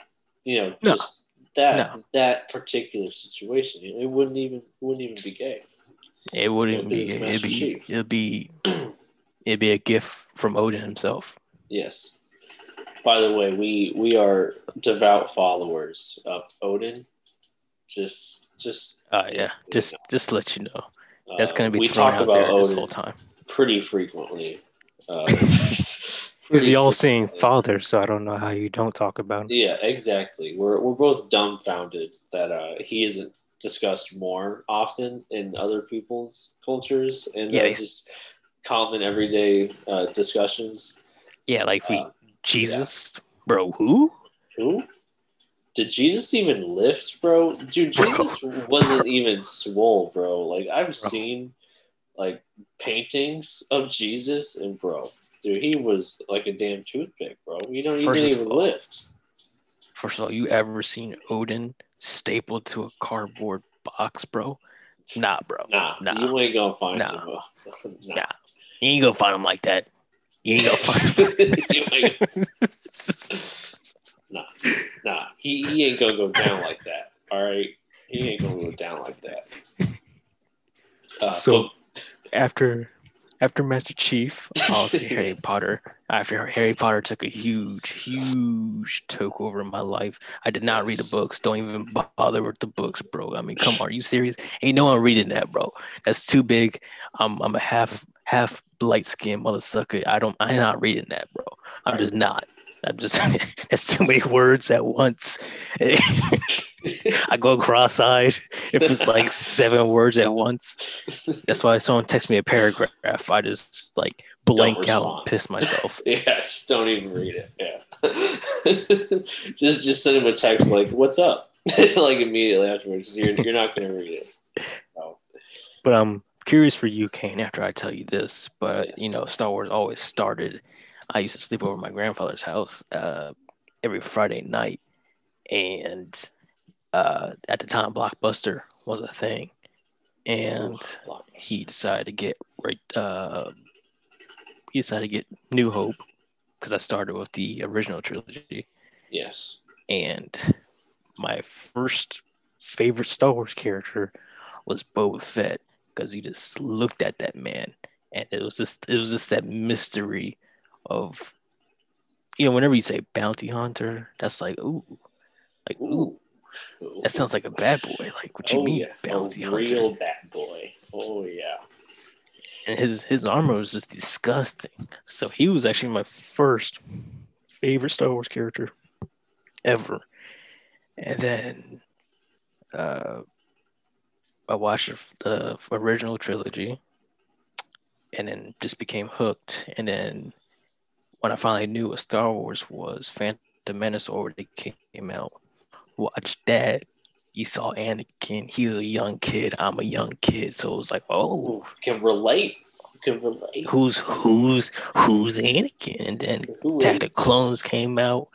you 0.45 0.56
know, 0.62 0.75
No. 0.83 0.92
just 0.95 1.25
that 1.56 1.76
No. 1.76 2.04
that 2.14 2.49
particular 2.50 3.06
situation, 3.09 3.83
it 3.85 4.09
wouldn't 4.09 4.38
even 4.38 4.62
wouldn't 4.80 5.02
even 5.02 5.23
be 5.23 5.33
gay. 5.33 5.62
It 6.32 6.48
wouldn't 6.48 6.88
be. 6.88 7.02
It'd 7.10 7.42
be. 7.42 7.48
Chief. 7.48 7.90
It'd 7.90 8.08
be. 8.08 8.50
It'd 9.44 9.58
be 9.58 9.72
a 9.72 9.78
gift 9.78 10.28
from 10.36 10.56
Odin 10.56 10.80
himself. 10.80 11.36
Yes. 11.68 12.20
By 13.04 13.20
the 13.20 13.32
way, 13.32 13.52
we 13.52 13.92
we 13.96 14.14
are 14.16 14.54
devout 14.78 15.34
followers 15.34 16.18
of 16.24 16.42
Odin. 16.62 17.04
Just 17.88 18.48
just 18.58 19.02
Uh, 19.10 19.28
yeah. 19.32 19.50
Just, 19.72 19.96
just 20.08 20.30
let 20.30 20.56
you 20.56 20.62
know, 20.64 20.70
uh, 20.76 21.36
that's 21.36 21.50
gonna 21.52 21.70
be 21.70 21.80
we 21.80 21.88
thrown 21.88 22.12
talk 22.12 22.14
out 22.14 22.22
about 22.22 22.34
there 22.34 22.56
this 22.56 22.68
Odin 22.68 22.78
whole 22.78 22.86
time. 22.86 23.14
pretty 23.48 23.80
frequently. 23.80 24.60
Uh, 25.08 25.26
He's 25.28 26.32
pretty 26.46 26.66
the 26.66 26.76
all-seeing 26.76 27.26
father, 27.26 27.80
so 27.80 27.98
I 27.98 28.02
don't 28.04 28.24
know 28.24 28.36
how 28.36 28.50
you 28.50 28.68
don't 28.68 28.94
talk 28.94 29.18
about 29.18 29.42
him. 29.42 29.46
Yeah, 29.50 29.76
exactly. 29.82 30.56
We're 30.56 30.80
we're 30.80 30.94
both 30.94 31.28
dumbfounded 31.28 32.14
that 32.30 32.52
uh, 32.52 32.74
he 32.78 33.02
isn't 33.02 33.36
discussed 33.62 34.16
more 34.16 34.64
often 34.69 35.25
in 35.31 35.57
other 35.57 35.83
people's 35.83 36.54
cultures 36.64 37.28
and 37.35 37.52
Yeah, 37.52 37.62
uh, 37.62 37.69
just 37.69 38.11
common 38.64 39.02
everyday 39.02 39.71
uh, 39.87 40.07
discussions. 40.07 40.99
Yeah, 41.47 41.64
like 41.64 41.88
we 41.88 41.97
Uh, 41.97 42.11
Jesus, 42.42 43.12
bro. 43.47 43.73
Who? 43.73 44.12
Who? 44.57 44.85
Did 45.75 45.90
Jesus 45.90 46.35
even 46.35 46.75
lift, 46.75 47.23
bro? 47.23 47.54
Dude, 47.54 47.95
Bro. 47.95 48.04
Jesus 48.04 48.42
wasn't 48.69 49.07
even 49.07 49.40
swole, 49.40 50.11
bro. 50.12 50.40
Like 50.42 50.69
I've 50.69 50.95
seen 50.95 51.54
like 52.16 52.42
paintings 52.78 53.62
of 53.71 53.88
Jesus 53.88 54.57
and 54.57 54.78
bro, 54.78 55.02
dude, 55.42 55.62
he 55.62 55.76
was 55.76 56.21
like 56.28 56.47
a 56.47 56.52
damn 56.52 56.83
toothpick, 56.83 57.38
bro. 57.47 57.59
You 57.71 57.83
don't 57.83 58.02
First 58.02 58.19
even 58.19 58.33
of 58.33 58.38
even 58.38 58.52
all, 58.52 58.59
lift. 58.59 59.07
First 59.95 60.19
of 60.19 60.26
all, 60.26 60.33
you 60.33 60.47
ever 60.49 60.83
seen 60.83 61.16
Odin 61.31 61.75
stapled 62.06 62.64
to 62.66 62.82
a 62.85 62.88
cardboard 63.00 63.62
box, 63.85 64.25
bro? 64.25 64.59
Nah, 65.16 65.38
bro. 65.47 65.64
Nah, 65.71 65.97
Nah. 66.00 66.18
you 66.21 66.38
ain't 66.38 66.54
gonna 66.54 66.75
find 66.75 66.99
Nah. 66.99 67.25
him. 67.25 67.28
nah. 67.28 68.14
Nah. 68.16 68.23
You 68.80 68.88
ain't 68.90 69.02
gonna 69.02 69.14
find 69.14 69.35
him 69.37 69.42
like 69.44 69.62
that. 69.62 69.88
You 70.42 70.54
ain't 70.54 70.64
gonna 70.64 70.76
find 70.76 71.38
You 71.71 71.85
ain't- 71.92 72.16
him. 72.16 72.44
nah, 74.30 74.42
nah. 75.04 75.26
He, 75.38 75.62
he 75.62 75.85
ain't 75.85 76.00
gonna 76.00 76.16
go 76.16 76.28
down 76.30 76.61
like 76.62 76.82
that. 76.85 77.12
All 77.30 77.42
right, 77.42 77.68
he 78.09 78.30
ain't 78.30 78.42
gonna 78.42 78.56
go 78.62 78.71
down 78.73 79.02
like 79.02 79.21
that. 79.23 79.47
Uh, 81.21 81.30
So- 81.30 81.62
but- 81.94 82.02
after 82.32 82.90
after 83.42 83.64
Master 83.64 83.92
Chief, 83.92 84.49
obviously 84.70 85.08
Harry 85.08 85.34
Potter. 85.42 85.80
After 86.08 86.46
Harry 86.46 86.75
Potter 86.75 87.02
took 87.02 87.25
a 87.25 87.28
huge, 87.28 87.90
huge 87.90 89.04
toke 89.08 89.40
over 89.40 89.64
my 89.64 89.80
life. 89.80 90.20
I 90.44 90.50
did 90.50 90.62
not 90.62 90.87
read 90.87 90.99
the 90.99 91.08
books. 91.11 91.40
Don't 91.40 91.56
even 91.56 91.88
bother 92.16 92.42
with 92.42 92.61
the 92.61 92.68
books, 92.68 93.02
bro. 93.02 93.34
I 93.34 93.42
mean, 93.42 93.56
come 93.56 93.75
on, 93.80 93.88
are 93.88 93.90
you 93.90 94.00
serious? 94.00 94.37
Ain't 94.62 94.76
no 94.76 94.84
one 94.84 95.02
reading 95.02 95.28
that, 95.30 95.50
bro. 95.50 95.72
That's 96.04 96.25
too 96.25 96.44
big. 96.44 96.80
I'm 97.18 97.40
I'm 97.42 97.56
a 97.56 97.58
half 97.58 98.06
half 98.25 98.62
light 98.80 99.06
skinned 99.06 99.42
mother 99.42 99.61
sucker. 99.61 100.02
I 100.06 100.20
don't. 100.20 100.37
I'm 100.38 100.56
not 100.56 100.80
reading 100.80 101.06
that, 101.08 101.32
bro. 101.32 101.44
I'm 101.84 101.99
just 101.99 102.12
not. 102.12 102.46
I'm 102.84 102.96
just. 102.96 103.16
that's 103.70 103.86
too 103.86 104.06
many 104.06 104.22
words 104.22 104.70
at 104.70 104.84
once. 104.84 105.38
I 105.80 107.36
go 107.38 107.56
cross-eyed 107.56 108.36
if 108.72 108.82
it's 108.82 109.06
like 109.06 109.30
seven 109.30 109.88
words 109.88 110.18
at 110.18 110.32
once. 110.32 111.04
That's 111.46 111.62
why 111.62 111.78
someone 111.78 112.04
texts 112.04 112.30
me 112.30 112.38
a 112.38 112.42
paragraph. 112.42 113.30
I 113.30 113.40
just 113.40 113.96
like 113.96 114.24
blank 114.44 114.88
out 114.88 115.18
and 115.18 115.26
piss 115.26 115.48
myself. 115.48 116.00
yes, 116.06 116.66
don't 116.66 116.88
even 116.88 117.14
read 117.14 117.36
it. 117.36 117.52
Yeah, 117.58 119.18
just 119.56 119.84
just 119.84 120.02
send 120.02 120.16
him 120.16 120.26
a 120.26 120.32
text 120.32 120.70
like, 120.70 120.88
"What's 120.88 121.18
up?" 121.18 121.52
like 121.78 122.18
immediately 122.18 122.68
afterwards. 122.68 123.16
You're 123.16 123.40
you're 123.40 123.54
not 123.54 123.76
gonna 123.76 123.92
read 123.92 124.20
it. 124.20 124.66
No. 124.96 125.18
But 125.84 125.94
I'm 125.94 126.22
curious 126.44 126.74
for 126.74 126.88
you, 126.88 127.08
Kain. 127.08 127.38
After 127.38 127.62
I 127.62 127.70
tell 127.70 127.94
you 127.94 128.04
this, 128.04 128.50
but 128.58 128.88
yes. 128.88 128.94
you 128.98 129.10
know, 129.10 129.24
Star 129.24 129.50
Wars 129.50 129.70
always 129.70 130.00
started. 130.00 130.62
I 131.12 131.21
used 131.21 131.37
to 131.37 131.40
sleep 131.40 131.62
over 131.62 131.76
my 131.76 131.90
grandfather's 131.90 132.42
house 132.42 132.83
uh, 132.90 133.33
every 133.83 134.00
Friday 134.00 134.40
night, 134.40 134.81
and 135.50 136.31
uh, 136.92 137.33
at 137.49 137.59
the 137.59 137.66
time, 137.66 137.92
Blockbuster 137.92 138.62
was 138.87 139.00
a 139.00 139.09
thing, 139.09 139.50
and 140.25 140.78
he 141.35 141.64
decided 141.64 142.07
to 142.07 142.12
get 142.12 142.37
right. 142.64 142.81
Uh, 142.97 143.50
he 144.73 144.78
decided 144.78 145.11
to 145.11 145.14
get 145.14 145.26
New 145.50 145.71
Hope 145.71 145.97
because 146.59 146.73
I 146.73 146.78
started 146.78 147.14
with 147.14 147.31
the 147.33 147.62
original 147.62 148.00
trilogy. 148.00 148.66
Yes, 149.11 149.59
and 149.88 150.35
my 151.19 151.42
first 151.42 152.23
favorite 152.59 153.09
Star 153.09 153.33
Wars 153.33 153.52
character 153.52 154.12
was 154.64 154.83
Boba 154.83 155.21
Fett 155.21 155.61
because 155.95 156.12
he 156.12 156.23
just 156.23 156.59
looked 156.59 157.02
at 157.02 157.19
that 157.19 157.37
man, 157.37 157.75
and 158.12 158.26
it 158.31 158.42
was 158.42 158.57
just 158.57 158.88
it 158.88 158.97
was 158.97 159.11
just 159.11 159.28
that 159.28 159.45
mystery 159.45 160.38
of 160.92 161.34
you 162.38 162.44
know 162.46 162.52
whenever 162.52 162.75
you 162.75 162.82
say 162.82 163.00
bounty 163.14 163.49
hunter, 163.49 164.11
that's 164.18 164.40
like 164.40 164.58
ooh, 164.58 164.84
like 165.68 165.80
ooh, 165.80 166.18
that 167.02 167.11
sounds 167.11 167.32
like 167.32 167.44
a 167.44 167.50
bad 167.50 167.80
boy. 167.82 168.11
Like 168.14 168.38
what 168.38 168.52
you 168.52 168.61
oh, 168.61 168.64
mean, 168.64 168.80
yeah. 168.80 168.92
bounty 169.02 169.42
a 169.42 169.50
hunter? 169.50 169.75
Real 169.75 169.94
bad 169.94 170.30
boy. 170.30 170.72
Oh 170.92 171.25
yeah. 171.25 171.58
And 172.66 172.78
his 172.78 173.02
his 173.02 173.25
armor 173.25 173.54
was 173.54 173.72
just 173.72 173.90
disgusting. 173.90 174.88
So 175.06 175.28
he 175.28 175.49
was 175.49 175.66
actually 175.66 175.92
my 175.92 176.04
first 176.04 176.78
favorite 177.49 177.90
Star 177.90 178.11
Wars 178.11 178.28
character 178.28 178.70
ever. 179.64 180.00
And 180.96 181.18
then 181.18 181.80
uh, 182.72 183.22
I 184.49 184.54
watched 184.54 184.90
the 185.20 185.58
original 185.70 186.18
trilogy, 186.18 186.80
and 188.12 188.28
then 188.28 188.54
just 188.61 188.78
became 188.78 189.08
hooked. 189.08 189.68
And 189.76 189.88
then 189.88 190.32
when 191.23 191.33
I 191.33 191.37
finally 191.37 191.67
knew 191.67 191.88
what 191.88 192.00
Star 192.00 192.33
Wars 192.33 192.69
was, 192.69 193.09
Phantom 193.09 193.38
Menace 193.73 194.09
already 194.09 194.49
came 194.57 195.11
out 195.11 195.33
Watch 195.97 196.38
that. 196.47 196.85
You 197.35 197.45
saw 197.45 197.73
Anakin. 197.73 198.50
He 198.50 198.67
was 198.67 198.79
a 198.79 198.85
young 198.85 199.19
kid. 199.19 199.55
I'm 199.59 199.79
a 199.79 199.85
young 199.85 200.12
kid. 200.21 200.55
So 200.55 200.75
it 200.75 200.76
was 200.76 200.91
like, 200.91 201.05
oh, 201.09 201.64
can 201.83 202.02
relate. 202.02 202.57
Can 203.02 203.19
relate. 203.19 203.67
Who's 203.69 203.99
who's 203.99 204.71
who's 204.97 205.38
Anakin? 205.38 206.09
And 206.09 206.21
then 206.21 206.45
Attack 206.76 207.02
of 207.05 207.12
Clones 207.14 207.62
came 207.62 207.99
out, 207.99 208.29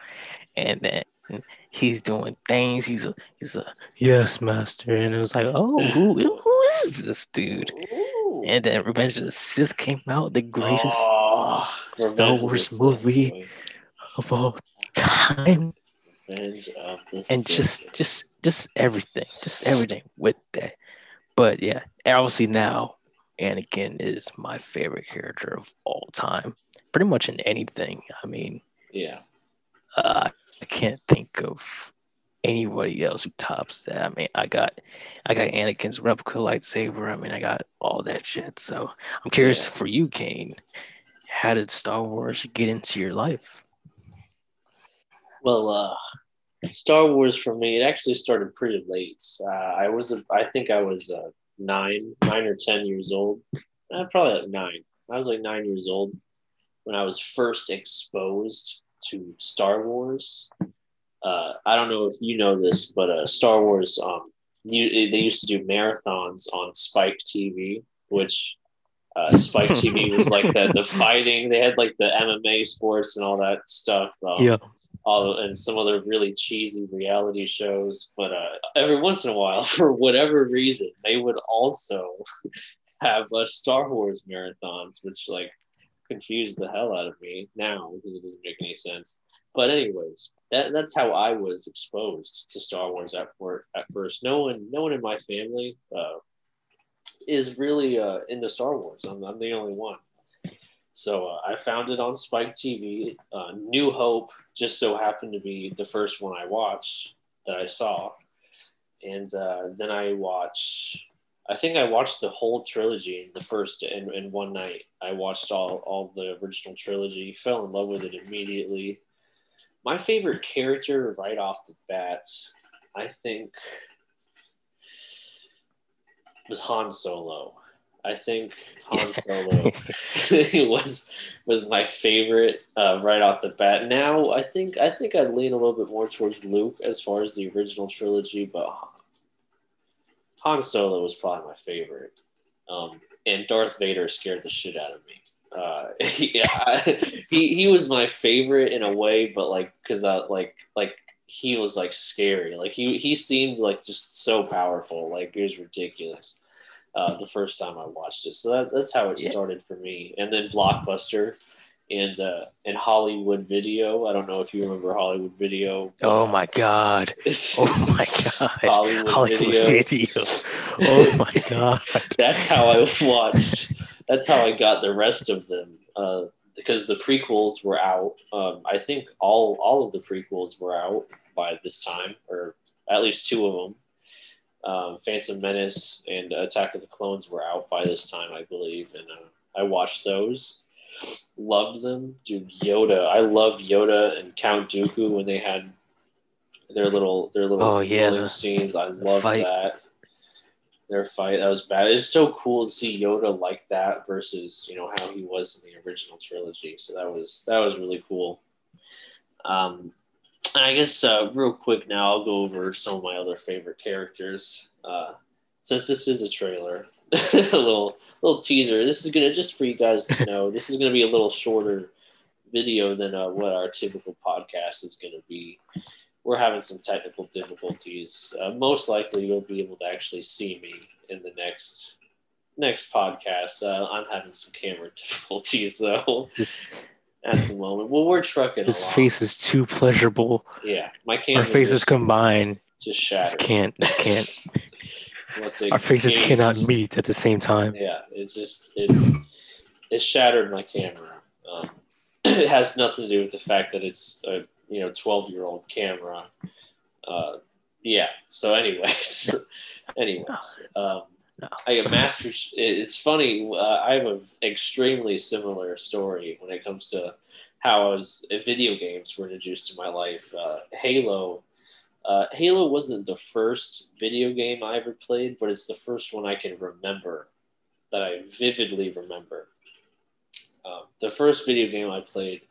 and 0.56 0.82
then 0.82 1.44
he's 1.70 2.02
doing 2.02 2.36
things. 2.48 2.86
He's 2.86 3.06
a 3.06 3.14
he's 3.40 3.56
a 3.56 3.72
yes 3.98 4.42
master, 4.42 4.96
and 4.96 5.14
it 5.14 5.20
was 5.20 5.36
like, 5.36 5.48
oh, 5.48 5.84
who 5.90 6.14
who 6.14 6.62
is 6.86 7.06
this 7.06 7.26
dude? 7.28 7.72
Ooh. 7.94 8.44
And 8.48 8.64
then 8.64 8.84
Revenge 8.84 9.18
of 9.18 9.26
the 9.26 9.32
Sith 9.32 9.78
came 9.78 10.02
out, 10.08 10.34
the 10.34 10.42
greatest 10.42 10.86
oh, 10.86 11.70
Star 11.98 12.36
Wars 12.36 12.80
movie 12.80 13.46
of 14.18 14.32
all 14.32 14.58
time 14.94 15.74
and 16.30 17.48
just 17.48 17.94
just 17.94 18.26
just 18.44 18.70
everything, 18.76 19.24
just 19.44 19.68
everything 19.68 20.04
with 20.18 20.36
that. 20.54 20.76
But 21.36 21.62
yeah, 21.62 21.82
obviously 22.06 22.48
now 22.48 22.96
Anakin 23.40 24.02
is 24.02 24.30
my 24.38 24.58
favorite 24.58 25.08
character 25.08 25.56
of 25.58 25.74
all 25.84 26.10
time. 26.12 26.56
Pretty 26.92 27.06
much 27.06 27.30
in 27.30 27.40
anything. 27.42 28.02
I 28.24 28.28
mean, 28.28 28.62
yeah, 28.92 29.20
uh, 29.96 30.30
I 30.62 30.66
can't 30.66 31.00
think 31.02 31.42
of 31.44 31.94
anybody 32.44 33.04
else 33.04 33.24
who 33.24 33.32
tops 33.38 33.84
that. 33.84 34.12
I 34.12 34.14
mean, 34.16 34.28
I 34.34 34.48
got 34.48 34.80
I 35.26 35.34
got 35.34 35.50
Anakin's 35.50 36.00
replica 36.00 36.40
lightsaber. 36.40 37.12
I 37.12 37.18
mean, 37.18 37.32
I 37.32 37.40
got 37.40 37.64
all 37.80 38.02
that 38.04 38.26
shit. 38.26 38.60
So 38.60 38.90
I'm 39.24 39.32
curious 39.32 39.64
yeah. 39.66 39.72
for 39.72 39.88
you, 39.88 40.08
Kain. 40.08 40.54
How 41.38 41.54
did 41.54 41.70
Star 41.70 42.02
Wars 42.02 42.48
get 42.56 42.68
into 42.68 43.00
your 43.00 43.14
life? 43.14 43.64
Well, 45.44 45.70
uh, 45.70 45.94
Star 46.72 47.14
Wars 47.14 47.38
for 47.38 47.54
me, 47.54 47.80
it 47.80 47.84
actually 47.84 48.16
started 48.16 48.56
pretty 48.56 48.84
late. 48.88 49.22
Uh, 49.40 49.74
I 49.84 49.88
was, 49.88 50.26
I 50.32 50.46
think 50.46 50.72
I 50.72 50.82
was 50.82 51.12
uh, 51.12 51.30
nine, 51.60 52.00
nine 52.26 52.48
or 52.48 52.56
ten 52.60 52.88
years 52.88 53.12
old. 53.14 53.44
Uh, 53.94 54.06
probably 54.10 54.34
like 54.34 54.50
nine. 54.50 54.84
I 55.12 55.18
was 55.18 55.28
like 55.28 55.42
nine 55.42 55.66
years 55.66 55.88
old 55.88 56.12
when 56.86 56.96
I 56.96 57.04
was 57.04 57.20
first 57.20 57.70
exposed 57.70 58.82
to 59.12 59.36
Star 59.38 59.88
Wars. 59.88 60.50
Uh, 61.24 61.54
I 61.68 61.76
don't 61.76 61.90
know 61.92 62.08
if 62.08 62.16
you 62.20 62.38
know 62.38 62.60
this, 62.60 62.92
but 62.92 63.12
uh, 63.12 63.28
Star 63.28 63.62
Wars, 63.62 64.00
um, 64.04 64.32
you, 64.64 65.12
they 65.12 65.20
used 65.20 65.44
to 65.44 65.56
do 65.56 65.64
marathons 65.66 66.48
on 66.52 66.74
Spike 66.74 67.20
TV, 67.32 67.84
which 68.08 68.58
uh, 69.18 69.36
Spike 69.36 69.72
TV 69.72 70.16
was 70.16 70.30
like 70.30 70.54
the, 70.54 70.72
the 70.74 70.84
fighting. 70.84 71.50
They 71.50 71.60
had 71.60 71.78
like 71.78 71.96
the 71.98 72.10
MMA 72.10 72.68
sports 72.68 73.18
and 73.18 73.26
all 73.26 73.38
that 73.38 73.68
stuff. 73.68 74.16
Um, 74.24 74.44
yeah. 74.44 74.58
All 75.06 75.40
and 75.40 75.58
some 75.58 75.78
other 75.78 76.04
really 76.06 76.34
cheesy 76.34 76.88
reality 76.92 77.48
shows. 77.48 78.14
But 78.16 78.32
uh, 78.32 78.50
every 78.76 79.02
once 79.02 79.26
in 79.26 79.32
a 79.32 79.34
while, 79.34 79.64
for 79.78 79.92
whatever 79.92 80.46
reason, 80.46 80.90
they 81.04 81.18
would 81.18 81.38
also 81.50 82.14
have 83.02 83.26
a 83.34 83.46
Star 83.46 83.92
Wars 83.92 84.26
marathons, 84.30 85.00
which 85.04 85.26
like 85.28 85.52
confused 86.08 86.60
the 86.60 86.68
hell 86.68 86.96
out 86.96 87.08
of 87.08 87.16
me 87.20 87.50
now 87.56 87.92
because 87.96 88.16
it 88.16 88.22
doesn't 88.22 88.42
make 88.44 88.58
any 88.62 88.76
sense. 88.76 89.20
But 89.56 89.72
anyways, 89.72 90.34
that, 90.52 90.72
that's 90.74 90.96
how 90.96 91.12
I 91.14 91.32
was 91.32 91.66
exposed 91.66 92.50
to 92.52 92.60
Star 92.60 92.92
Wars 92.92 93.16
at, 93.16 93.30
for, 93.40 93.64
at 93.76 93.86
first. 93.92 94.24
No 94.24 94.44
one, 94.44 94.68
no 94.70 94.84
one 94.84 94.94
in 94.94 95.02
my 95.02 95.18
family 95.18 95.76
uh, 95.96 96.20
is 97.28 97.58
really 97.58 98.00
uh, 98.00 98.20
into 98.30 98.48
Star 98.48 98.78
Wars. 98.78 99.06
I'm, 99.06 99.24
I'm 99.24 99.40
the 99.40 99.54
only 99.54 99.76
one. 99.76 99.98
So 100.98 101.28
uh, 101.28 101.40
I 101.48 101.56
found 101.56 101.90
it 101.90 102.00
on 102.00 102.16
Spike 102.16 102.56
TV. 102.56 103.16
Uh, 103.32 103.52
New 103.56 103.92
Hope 103.92 104.30
just 104.56 104.80
so 104.80 104.98
happened 104.98 105.34
to 105.34 105.40
be 105.40 105.72
the 105.78 105.86
first 105.86 106.22
one 106.22 106.36
I 106.36 106.48
watched 106.48 107.14
that 107.46 107.56
I 107.56 107.68
saw, 107.68 108.14
and 109.04 109.32
uh, 109.36 109.70
then 109.76 109.92
I 109.92 110.14
watched. 110.14 111.04
I 111.50 111.56
think 111.56 111.78
I 111.78 111.84
watched 111.84 112.20
the 112.20 112.30
whole 112.30 112.64
trilogy 112.64 113.26
in 113.28 113.32
the 113.34 113.44
first 113.44 113.84
in, 113.84 114.12
in 114.12 114.32
one 114.32 114.54
night. 114.54 114.84
I 115.00 115.14
watched 115.14 115.52
all 115.52 115.84
all 115.86 116.12
the 116.16 116.36
original 116.42 116.76
trilogy. 116.76 117.32
Fell 117.32 117.66
in 117.66 117.72
love 117.72 117.90
with 117.90 118.04
it 118.04 118.16
immediately. 118.16 119.00
My 119.86 120.00
favorite 120.00 120.42
character 120.42 121.16
right 121.20 121.38
off 121.38 121.68
the 121.68 121.76
bat, 121.88 122.26
I 122.96 123.08
think 123.08 123.52
was 126.50 126.60
Han 126.62 126.92
Solo. 126.92 127.54
I 128.06 128.16
think 128.16 128.54
Han 128.86 129.12
Solo 129.12 129.72
was 130.70 131.12
was 131.46 131.70
my 131.70 131.86
favorite 131.86 132.62
uh, 132.76 133.00
right 133.02 133.22
off 133.22 133.42
the 133.42 133.50
bat. 133.50 133.88
Now 133.88 134.32
I 134.32 134.44
think 134.44 134.78
I 134.78 134.90
think 134.90 135.16
I'd 135.16 135.34
lean 135.34 135.54
a 135.54 135.58
little 135.58 135.74
bit 135.74 135.90
more 135.90 136.08
towards 136.08 136.46
Luke 136.46 136.78
as 136.84 137.02
far 137.02 137.22
as 137.22 137.36
the 137.36 137.50
original 137.50 137.88
trilogy, 137.88 138.46
but 138.46 138.70
Han 140.44 140.62
Solo 140.62 141.02
was 141.02 141.16
probably 141.16 141.48
my 141.48 141.54
favorite. 141.54 142.20
Um, 142.70 143.02
and 143.26 143.46
Darth 143.48 143.78
Vader 143.78 144.08
scared 144.08 144.44
the 144.44 144.50
shit 144.50 144.78
out 144.78 144.92
of 144.92 145.02
me. 145.06 145.22
Uh, 145.52 145.88
yeah, 146.18 147.00
he 147.30 147.56
he 147.56 147.68
was 147.68 147.90
my 147.90 148.08
favorite 148.08 148.72
in 148.72 148.84
a 148.84 148.94
way, 148.94 149.28
but 149.28 149.50
like 149.50 149.74
because 149.82 150.04
I 150.04 150.18
like 150.28 150.56
like 150.76 150.96
he 151.28 151.58
was 151.58 151.76
like 151.76 151.94
scary. 151.94 152.56
Like 152.56 152.72
he 152.72 152.98
he 152.98 153.14
seemed 153.14 153.60
like 153.60 153.86
just 153.86 154.24
so 154.24 154.44
powerful. 154.44 155.10
Like 155.10 155.36
it 155.36 155.44
was 155.44 155.60
ridiculous. 155.60 156.42
Uh, 156.96 157.16
the 157.18 157.28
first 157.28 157.60
time 157.60 157.78
I 157.78 157.86
watched 157.86 158.26
it, 158.26 158.34
so 158.34 158.52
that, 158.52 158.74
that's 158.74 158.92
how 158.92 159.12
it 159.12 159.22
yeah. 159.22 159.30
started 159.30 159.62
for 159.62 159.76
me. 159.76 160.16
And 160.18 160.34
then 160.34 160.50
Blockbuster 160.50 161.36
and 161.92 162.20
uh, 162.20 162.46
and 162.66 162.76
Hollywood 162.76 163.48
Video. 163.48 164.08
I 164.08 164.14
don't 164.14 164.28
know 164.28 164.42
if 164.42 164.54
you 164.54 164.64
remember 164.64 164.94
Hollywood 164.94 165.38
Video. 165.38 165.94
Oh 166.02 166.26
my 166.28 166.48
god! 166.48 167.14
Oh 167.60 167.96
my 167.98 168.06
god! 168.06 168.60
Hollywood, 168.62 169.10
Hollywood 169.10 169.40
Video. 169.40 169.66
Video. 169.66 170.24
Oh 170.80 171.18
my 171.18 171.34
god! 171.50 171.82
that's 172.18 172.48
how 172.48 172.70
I 172.70 172.88
watched. 173.02 173.74
That's 174.08 174.28
how 174.28 174.38
I 174.38 174.52
got 174.52 174.82
the 174.82 174.94
rest 174.94 175.30
of 175.30 175.48
them. 175.48 175.78
Uh, 175.96 176.26
because 176.58 176.88
the 176.88 176.96
prequels 176.96 177.64
were 177.64 177.80
out. 177.80 178.16
Um, 178.34 178.62
I 178.66 178.78
think 178.78 179.06
all 179.20 179.58
all 179.62 179.86
of 179.86 179.92
the 179.94 180.00
prequels 180.00 180.60
were 180.60 180.76
out 180.76 181.06
by 181.36 181.60
this 181.64 181.84
time, 181.84 182.16
or 182.28 182.56
at 182.90 183.02
least 183.04 183.30
two 183.30 183.46
of 183.48 183.54
them. 183.54 183.76
Um, 184.64 184.98
Phantom 184.98 185.40
Menace 185.40 186.02
and 186.08 186.34
Attack 186.34 186.76
of 186.76 186.82
the 186.82 186.88
Clones 186.88 187.30
were 187.30 187.44
out 187.44 187.70
by 187.70 187.86
this 187.86 188.10
time, 188.10 188.32
I 188.34 188.44
believe, 188.44 188.94
and 188.96 189.06
uh, 189.10 189.60
I 189.60 189.64
watched 189.64 190.04
those. 190.04 190.60
Loved 191.38 191.82
them, 191.84 192.16
dude. 192.26 192.50
Yoda, 192.64 193.08
I 193.08 193.20
loved 193.20 193.62
Yoda 193.64 194.20
and 194.20 194.36
Count 194.36 194.70
Dooku 194.70 195.10
when 195.12 195.26
they 195.26 195.38
had 195.38 195.72
their 196.74 196.90
little 196.90 197.32
their 197.34 197.46
little 197.46 197.64
Oh, 197.64 197.80
yeah, 197.80 198.10
the- 198.10 198.28
scenes. 198.28 198.76
I 198.76 198.88
loved 198.88 199.24
fight. 199.24 199.44
that. 199.44 199.82
Their 200.90 201.04
fight 201.04 201.40
that 201.40 201.50
was 201.50 201.66
bad. 201.66 201.88
It's 201.88 202.08
so 202.08 202.32
cool 202.34 202.66
to 202.66 202.72
see 202.72 203.02
Yoda 203.02 203.38
like 203.38 203.68
that 203.70 204.08
versus 204.08 204.68
you 204.70 204.78
know 204.78 204.92
how 204.98 205.12
he 205.12 205.24
was 205.24 205.64
in 205.64 205.72
the 205.74 205.90
original 205.90 206.18
trilogy. 206.18 206.76
So 206.78 206.94
that 206.94 207.14
was 207.14 207.44
that 207.48 207.60
was 207.60 207.78
really 207.78 208.04
cool. 208.08 208.40
Um, 209.44 209.92
and 210.56 210.64
I 210.64 210.76
guess 210.76 211.04
uh, 211.04 211.30
real 211.34 211.54
quick 211.54 211.88
now 211.88 212.12
I'll 212.12 212.26
go 212.26 212.44
over 212.44 212.74
some 212.74 212.96
of 212.96 213.04
my 213.04 213.18
other 213.18 213.36
favorite 213.36 213.80
characters. 213.84 214.70
Uh, 214.84 215.14
since 215.62 215.88
this 215.88 216.08
is 216.08 216.22
a 216.22 216.30
trailer, 216.30 216.88
a 217.34 217.38
little 217.38 217.98
little 218.22 218.40
teaser. 218.40 218.86
This 218.86 219.06
is 219.06 219.12
gonna 219.12 219.34
just 219.34 219.58
for 219.58 219.66
you 219.66 219.76
guys 219.76 220.08
to 220.08 220.26
know. 220.26 220.50
this 220.50 220.70
is 220.70 220.78
gonna 220.78 220.94
be 220.94 221.04
a 221.04 221.08
little 221.08 221.30
shorter 221.30 221.92
video 222.52 222.96
than 222.96 223.14
uh, 223.14 223.28
what 223.28 223.54
our 223.54 223.70
typical 223.70 224.16
podcast 224.26 224.84
is 224.84 224.98
gonna 225.02 225.24
be. 225.28 225.60
We're 226.28 226.38
having 226.38 226.60
some 226.60 226.80
technical 226.84 227.30
difficulties. 227.32 228.34
Uh, 228.38 228.50
most 228.50 228.90
likely, 228.90 229.26
you'll 229.26 229.40
be 229.40 229.62
able 229.62 229.78
to 229.78 229.86
actually 229.86 230.24
see 230.24 230.60
me 230.62 230.74
in 231.08 231.24
the 231.24 231.32
next 231.38 231.96
next 232.58 232.92
podcast. 232.92 233.64
Uh, 233.64 233.88
I'm 233.90 234.04
having 234.12 234.34
some 234.34 234.52
camera 234.52 234.90
difficulties 234.96 235.78
though 235.78 236.28
His, 236.36 236.70
at 237.24 237.48
the 237.48 237.54
moment. 237.56 237.90
Well, 237.90 238.06
we're 238.06 238.22
trucking 238.22 238.66
his 238.66 238.82
along. 238.82 238.94
face 238.94 239.22
is 239.22 239.38
too 239.38 239.66
pleasurable. 239.66 240.46
Yeah, 240.66 240.90
my 241.06 241.16
camera 241.16 241.44
Our 241.44 241.46
faces 241.50 241.76
just, 241.76 241.88
combined 241.88 242.60
just 242.82 243.00
just 243.00 243.08
shattered. 243.08 243.40
can't. 243.40 243.76
Just 243.82 243.98
can't. 243.98 244.66
Unless 245.38 245.62
it 245.62 245.72
Our 245.72 245.80
faces 245.80 246.18
cannot 246.18 246.62
meet 246.68 246.98
at 246.98 247.06
the 247.06 247.14
same 247.14 247.40
time. 247.40 247.74
Yeah, 247.74 248.00
it's 248.12 248.34
just 248.34 248.74
it 248.76 248.92
it 249.92 250.02
shattered 250.02 250.52
my 250.52 250.62
camera. 250.62 251.22
Um, 251.50 251.70
it 252.26 252.50
has 252.50 252.76
nothing 252.76 253.06
to 253.06 253.10
do 253.10 253.22
with 253.22 253.32
the 253.32 253.40
fact 253.40 253.72
that 253.72 253.82
it's 253.86 254.22
a 254.28 254.44
you 254.68 254.80
know 254.80 254.92
twelve 254.92 255.30
year 255.30 255.44
old 255.44 255.68
camera. 255.68 256.26
Uh, 257.08 257.38
yeah. 257.84 258.08
So, 258.30 258.54
anyways, 258.54 259.34
anyways, 259.98 260.68
um, 260.76 261.04
No. 261.40 261.48
I 261.68 261.76
get 261.76 261.92
master. 261.92 262.30
It's 262.54 263.00
funny. 263.00 263.48
Uh, 263.54 263.82
I 263.86 263.94
have 263.94 264.06
an 264.08 264.22
extremely 264.42 265.18
similar 265.18 265.78
story 265.78 266.38
when 266.42 266.52
it 266.52 266.64
comes 266.64 266.90
to 266.90 267.16
how 267.60 267.92
I 267.92 267.96
was 267.96 268.28
uh, 268.32 268.38
video 268.44 268.76
games 268.76 269.18
were 269.18 269.26
introduced 269.26 269.68
to 269.68 269.78
my 269.78 269.88
life. 269.88 270.34
Uh, 270.34 270.60
Halo. 270.74 271.44
Uh, 272.04 272.26
Halo 272.32 272.68
wasn't 272.68 273.06
the 273.06 273.16
first 273.16 273.90
video 274.00 274.34
game 274.34 274.64
I 274.64 274.78
ever 274.78 274.94
played, 274.94 275.38
but 275.40 275.50
it's 275.50 275.68
the 275.68 275.76
first 275.76 276.14
one 276.14 276.26
I 276.26 276.36
can 276.36 276.58
remember 276.58 277.28
that 277.92 278.02
I 278.02 278.22
vividly 278.40 278.90
remember. 278.92 279.48
Um, 280.66 280.84
the 281.02 281.10
first 281.10 281.46
video 281.46 281.70
game 281.70 281.92
I 281.92 282.02
played, 282.02 282.42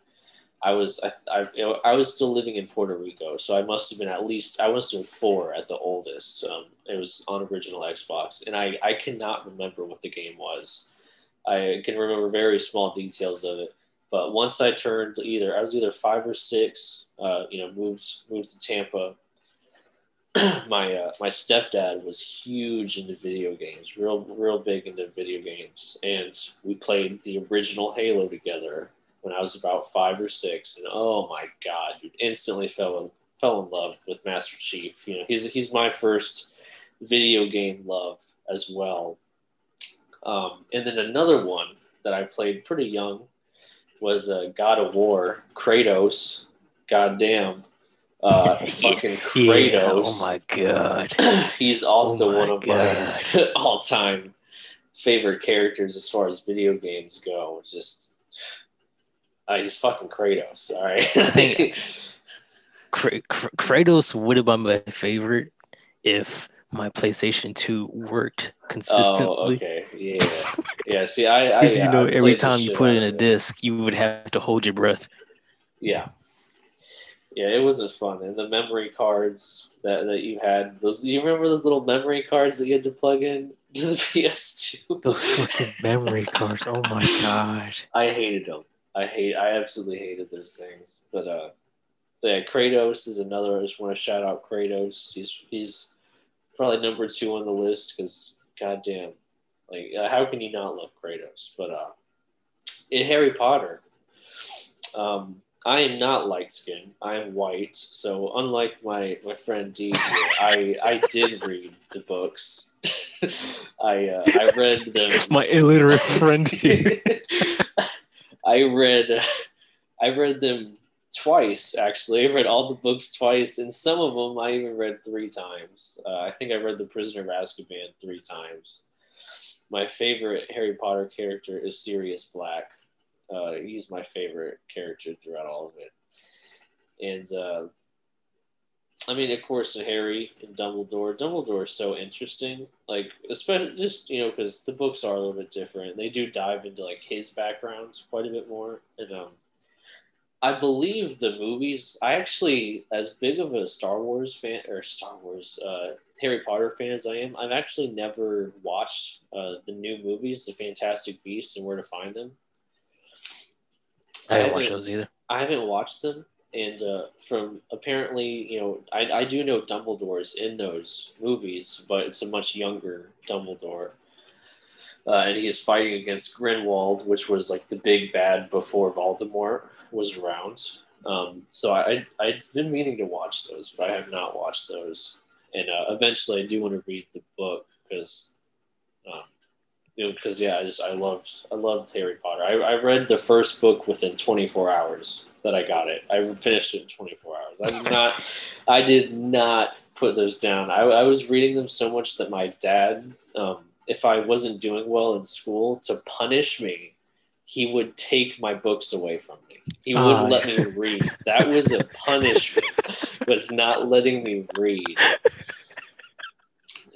I 0.62 0.72
was 0.72 1.00
I, 1.02 1.12
I, 1.30 1.48
you 1.54 1.62
know, 1.62 1.80
I 1.84 1.92
was 1.92 2.14
still 2.14 2.32
living 2.32 2.56
in 2.56 2.66
Puerto 2.66 2.96
Rico, 2.96 3.36
so 3.36 3.56
I 3.56 3.62
must 3.62 3.90
have 3.90 3.98
been 3.98 4.08
at 4.08 4.26
least 4.26 4.60
I 4.60 4.68
was 4.68 4.90
been 4.90 5.02
four 5.02 5.54
at 5.54 5.68
the 5.68 5.76
oldest. 5.76 6.44
Um, 6.44 6.66
it 6.86 6.96
was 6.96 7.24
on 7.28 7.46
original 7.50 7.80
Xbox, 7.80 8.46
and 8.46 8.56
I 8.56 8.78
I 8.82 8.94
cannot 8.94 9.46
remember 9.46 9.84
what 9.84 10.02
the 10.02 10.10
game 10.10 10.38
was. 10.38 10.88
I 11.46 11.82
can 11.84 11.96
remember 11.98 12.28
very 12.28 12.58
small 12.58 12.90
details 12.90 13.44
of 13.44 13.58
it, 13.58 13.74
but 14.10 14.32
once 14.32 14.60
I 14.60 14.72
turned 14.72 15.18
either 15.18 15.56
I 15.56 15.60
was 15.60 15.74
either 15.74 15.90
five 15.90 16.26
or 16.26 16.34
six, 16.34 17.06
uh, 17.18 17.44
you 17.50 17.58
know, 17.58 17.72
moved 17.72 18.22
moved 18.30 18.48
to 18.52 18.58
Tampa. 18.58 19.14
my 20.68 20.94
uh, 20.94 21.12
my 21.20 21.28
stepdad 21.28 22.02
was 22.02 22.20
huge 22.20 22.98
into 22.98 23.14
video 23.14 23.54
games, 23.54 23.96
real 23.96 24.20
real 24.20 24.58
big 24.58 24.86
into 24.86 25.08
video 25.08 25.42
games, 25.42 25.98
and 26.02 26.34
we 26.62 26.74
played 26.74 27.22
the 27.22 27.44
original 27.50 27.92
Halo 27.92 28.26
together 28.26 28.90
when 29.26 29.34
I 29.34 29.40
was 29.40 29.56
about 29.56 29.90
five 29.92 30.20
or 30.20 30.28
six, 30.28 30.76
and 30.76 30.86
oh 30.88 31.26
my 31.26 31.46
god, 31.64 32.00
dude, 32.00 32.12
instantly 32.20 32.68
fell 32.68 32.98
in, 33.00 33.10
fell 33.40 33.60
in 33.60 33.70
love 33.70 33.96
with 34.06 34.24
Master 34.24 34.56
Chief. 34.56 35.08
You 35.08 35.18
know, 35.18 35.24
he's 35.26 35.52
he's 35.52 35.74
my 35.74 35.90
first 35.90 36.52
video 37.02 37.46
game 37.46 37.82
love 37.84 38.20
as 38.48 38.70
well. 38.72 39.18
Um, 40.24 40.64
and 40.72 40.86
then 40.86 41.00
another 41.00 41.44
one 41.44 41.70
that 42.04 42.14
I 42.14 42.22
played 42.22 42.64
pretty 42.64 42.84
young 42.84 43.22
was 44.00 44.30
uh, 44.30 44.52
God 44.56 44.78
of 44.78 44.94
War, 44.94 45.42
Kratos. 45.54 46.46
Goddamn, 46.88 47.64
uh, 48.22 48.54
fucking 48.66 49.16
Kratos. 49.16 49.72
Yeah, 49.72 49.90
oh 49.92 50.20
my 50.20 50.40
god. 50.56 51.14
He's 51.58 51.82
also 51.82 52.32
Oh 52.32 52.38
one 52.38 52.50
of 52.50 52.64
my 52.64 53.48
all-time 53.56 54.34
favorite 54.94 55.42
characters 55.42 55.96
as 55.96 56.08
far 56.08 56.28
as 56.28 56.42
video 56.42 56.74
games 56.74 57.20
go. 57.26 57.60
Just 57.68 58.12
uh, 59.48 59.56
he's 59.58 59.76
fucking 59.76 60.08
Kratos. 60.08 60.70
All 60.70 60.84
right. 60.84 61.04
think- 61.04 61.74
Kra- 62.92 63.22
Kra- 63.26 63.50
Kratos 63.56 64.14
would 64.14 64.36
have 64.36 64.46
been 64.46 64.60
my 64.60 64.78
favorite 64.88 65.52
if 66.02 66.48
my 66.72 66.88
PlayStation 66.90 67.54
2 67.54 67.90
worked 67.92 68.52
consistently. 68.68 69.26
oh, 69.26 69.52
okay. 69.52 69.84
Yeah. 69.96 70.24
Yeah. 70.88 71.04
See, 71.04 71.26
I, 71.26 71.48
I 71.50 71.62
yeah, 71.62 71.86
you 71.86 71.90
know, 71.90 72.06
I 72.06 72.10
every 72.10 72.36
time 72.36 72.60
you 72.60 72.70
put 72.72 72.90
it 72.92 72.96
in 72.98 73.02
a 73.02 73.10
disc, 73.10 73.62
you 73.62 73.76
would 73.78 73.94
have 73.94 74.30
to 74.30 74.38
hold 74.40 74.64
your 74.64 74.72
breath. 74.72 75.08
Yeah. 75.80 76.08
Yeah, 77.34 77.48
it 77.48 77.62
wasn't 77.62 77.90
fun. 77.92 78.22
And 78.22 78.36
the 78.36 78.48
memory 78.48 78.90
cards 78.90 79.72
that, 79.82 80.06
that 80.06 80.20
you 80.22 80.38
had, 80.40 80.80
those 80.80 81.04
you 81.04 81.20
remember 81.20 81.48
those 81.48 81.64
little 81.64 81.84
memory 81.84 82.22
cards 82.22 82.56
that 82.58 82.66
you 82.68 82.74
had 82.74 82.84
to 82.84 82.90
plug 82.92 83.24
in 83.24 83.50
to 83.74 83.86
the 83.88 83.94
PS2? 83.96 85.02
Those 85.02 85.24
fucking 85.34 85.74
memory 85.82 86.24
cards. 86.24 86.62
Oh 86.66 86.80
my 86.82 87.04
god. 87.20 87.74
I 87.92 88.10
hated 88.10 88.46
them. 88.46 88.62
I 88.96 89.06
hate. 89.06 89.34
I 89.36 89.58
absolutely 89.58 89.98
hated 89.98 90.30
those 90.30 90.56
things. 90.56 91.02
But 91.12 91.28
uh, 91.28 91.50
yeah, 92.22 92.40
Kratos 92.40 93.06
is 93.06 93.18
another. 93.18 93.58
I 93.58 93.62
just 93.62 93.78
want 93.78 93.94
to 93.94 94.00
shout 94.00 94.24
out 94.24 94.48
Kratos. 94.48 95.12
He's 95.12 95.44
he's 95.50 95.94
probably 96.56 96.80
number 96.80 97.06
two 97.06 97.36
on 97.36 97.44
the 97.44 97.52
list 97.52 97.96
because 97.96 98.34
goddamn, 98.58 99.12
like 99.70 99.92
how 100.10 100.24
can 100.24 100.40
you 100.40 100.50
not 100.50 100.76
love 100.76 100.90
Kratos? 101.00 101.52
But 101.58 101.70
uh, 101.70 101.90
in 102.90 103.06
Harry 103.06 103.34
Potter, 103.34 103.82
um, 104.96 105.42
I 105.66 105.80
am 105.80 105.98
not 105.98 106.26
light 106.26 106.52
skinned. 106.52 106.92
I 107.02 107.16
am 107.16 107.34
white. 107.34 107.76
So 107.76 108.32
unlike 108.38 108.82
my 108.82 109.18
my 109.22 109.34
friend 109.34 109.74
Di, 109.74 109.92
here, 109.92 110.28
I 110.40 110.76
I 110.82 111.02
did 111.10 111.44
read 111.44 111.72
the 111.92 112.00
books. 112.00 112.70
I 113.82 114.08
uh, 114.08 114.24
I 114.26 114.50
read 114.56 114.94
them. 114.94 115.10
My 115.30 115.46
illiterate 115.52 116.00
friend 116.00 116.48
here. 116.48 117.02
I 118.46 118.62
read 118.62 119.20
I 120.02 120.10
read 120.10 120.40
them 120.40 120.76
twice 121.16 121.76
actually. 121.76 122.28
I 122.28 122.32
read 122.32 122.46
all 122.46 122.68
the 122.68 122.74
books 122.76 123.14
twice, 123.14 123.58
and 123.58 123.72
some 123.72 124.00
of 124.00 124.14
them 124.14 124.38
I 124.38 124.52
even 124.52 124.76
read 124.76 125.02
three 125.04 125.28
times. 125.28 126.00
Uh, 126.06 126.20
I 126.20 126.30
think 126.30 126.52
I 126.52 126.56
read 126.56 126.78
The 126.78 126.84
Prisoner 126.86 127.22
of 127.22 127.28
Azkaban 127.28 127.88
three 128.00 128.20
times. 128.20 128.84
My 129.70 129.84
favorite 129.86 130.50
Harry 130.54 130.74
Potter 130.74 131.06
character 131.06 131.58
is 131.58 131.82
Sirius 131.82 132.30
Black. 132.32 132.70
Uh, 133.34 133.52
he's 133.54 133.90
my 133.90 134.02
favorite 134.02 134.58
character 134.72 135.14
throughout 135.14 135.46
all 135.46 135.66
of 135.66 135.74
it, 135.78 135.92
and 137.04 137.38
uh, 137.38 137.66
I 139.08 139.14
mean, 139.14 139.30
of 139.30 139.42
course, 139.42 139.74
Harry 139.74 140.32
and 140.42 140.56
Dumbledore. 140.56 141.16
Dumbledore 141.16 141.64
is 141.64 141.70
so 141.70 141.96
interesting, 141.96 142.66
like 142.88 143.12
especially 143.30 143.76
just 143.76 144.10
you 144.10 144.20
know 144.22 144.30
because 144.30 144.64
the 144.64 144.72
books 144.72 145.04
are 145.04 145.14
a 145.14 145.18
little 145.18 145.32
bit 145.32 145.50
different. 145.50 145.96
They 145.96 146.08
do 146.08 146.28
dive 146.30 146.64
into 146.64 146.84
like 146.84 147.02
his 147.02 147.30
background 147.30 148.00
quite 148.10 148.26
a 148.26 148.30
bit 148.30 148.48
more, 148.48 148.80
and 148.98 149.12
um, 149.12 149.28
I 150.42 150.58
believe 150.58 151.20
the 151.20 151.36
movies. 151.38 151.96
I 152.02 152.14
actually, 152.14 152.84
as 152.90 153.10
big 153.10 153.38
of 153.38 153.54
a 153.54 153.66
Star 153.68 154.00
Wars 154.02 154.34
fan 154.34 154.62
or 154.68 154.82
Star 154.82 155.16
Wars 155.22 155.58
uh, 155.64 155.94
Harry 156.20 156.40
Potter 156.40 156.70
fan 156.70 156.90
as 156.90 157.06
I 157.06 157.14
am, 157.16 157.36
I've 157.36 157.52
actually 157.52 157.88
never 157.92 158.52
watched 158.64 159.20
uh, 159.32 159.56
the 159.66 159.72
new 159.72 159.98
movies, 160.02 160.46
The 160.46 160.52
Fantastic 160.52 161.22
Beasts 161.22 161.56
and 161.56 161.64
Where 161.64 161.76
to 161.76 161.82
Find 161.84 162.12
Them. 162.12 162.32
I 164.28 164.34
watch 164.34 164.40
haven't- 164.40 164.52
watched 164.54 164.70
those 164.70 164.88
either. 164.90 165.08
I 165.28 165.40
haven't 165.40 165.66
watched 165.66 166.02
them, 166.02 166.24
and 166.56 166.82
uh, 166.82 167.02
from 167.18 167.60
apparently, 167.70 168.50
you 168.50 168.58
know, 168.58 168.80
I, 168.92 169.12
I 169.12 169.24
do 169.24 169.44
know 169.44 169.60
Dumbledore's 169.60 170.36
in 170.36 170.56
those 170.56 171.12
movies, 171.20 171.84
but 171.86 172.04
it's 172.04 172.22
a 172.22 172.28
much 172.28 172.56
younger 172.56 173.10
Dumbledore. 173.28 173.90
Uh, 175.06 175.24
and 175.26 175.36
he 175.36 175.46
is 175.46 175.60
fighting 175.60 175.94
against 175.94 176.36
Grindelwald, 176.36 177.06
which 177.06 177.28
was 177.28 177.50
like 177.50 177.68
the 177.68 177.76
big 177.76 178.12
bad 178.12 178.50
before 178.50 178.92
Voldemort 178.92 179.64
was 179.92 180.16
around. 180.16 180.62
Um, 181.04 181.42
so 181.50 181.74
I, 181.74 181.90
I, 181.90 182.06
I've 182.18 182.52
been 182.54 182.72
meaning 182.72 182.96
to 182.96 183.04
watch 183.04 183.48
those, 183.48 183.68
but 183.68 183.90
I 183.90 183.94
have 183.94 184.10
not 184.10 184.34
watched 184.34 184.68
those. 184.68 185.18
And 185.54 185.68
uh, 185.68 185.94
eventually 185.94 186.42
I 186.42 186.46
do 186.46 186.62
want 186.62 186.74
to 186.74 186.82
read 186.86 187.06
the 187.12 187.22
book 187.36 187.66
because, 187.88 188.36
um, 189.12 189.22
you 189.94 190.06
know, 190.06 190.12
because 190.12 190.40
yeah, 190.40 190.58
I 190.58 190.64
just 190.64 190.82
I 190.82 190.92
loved 190.92 191.46
I 191.52 191.54
loved 191.54 191.92
Harry 191.92 192.16
Potter. 192.16 192.42
I, 192.42 192.54
I 192.54 192.82
read 192.82 193.06
the 193.06 193.16
first 193.16 193.60
book 193.60 193.86
within 193.86 194.16
24 194.16 194.70
hours 194.70 195.26
that 195.46 195.54
I 195.54 195.66
got 195.66 195.88
it. 195.88 196.04
I 196.10 196.34
finished 196.34 196.74
it 196.74 196.82
in 196.82 196.88
24 196.88 197.36
hours. 197.36 197.60
I 197.62 197.82
did 197.82 197.90
not 197.90 198.22
I 198.68 198.82
did 198.82 199.16
not 199.16 199.76
put 199.94 200.14
those 200.16 200.38
down. 200.38 200.70
I, 200.70 200.80
I 200.80 201.02
was 201.04 201.30
reading 201.30 201.56
them 201.56 201.68
so 201.68 201.90
much 201.90 202.18
that 202.18 202.30
my 202.30 202.48
dad, 202.60 203.14
um, 203.34 203.58
if 203.88 204.04
I 204.04 204.20
wasn't 204.20 204.60
doing 204.60 204.88
well 204.88 205.14
in 205.14 205.24
school, 205.24 205.76
to 205.84 206.00
punish 206.04 206.60
me, 206.60 206.92
he 207.44 207.72
would 207.72 207.96
take 207.96 208.40
my 208.40 208.54
books 208.54 208.92
away 208.92 209.18
from 209.18 209.36
me. 209.48 209.60
He 209.84 209.94
wouldn't 209.94 210.26
uh, 210.26 210.28
let 210.28 210.46
me 210.46 210.64
read. 210.76 211.08
That 211.24 211.48
was 211.48 211.72
a 211.72 211.84
punishment, 211.84 212.66
was 213.26 213.50
not 213.52 213.88
letting 213.88 214.24
me 214.24 214.46
read. 214.58 214.98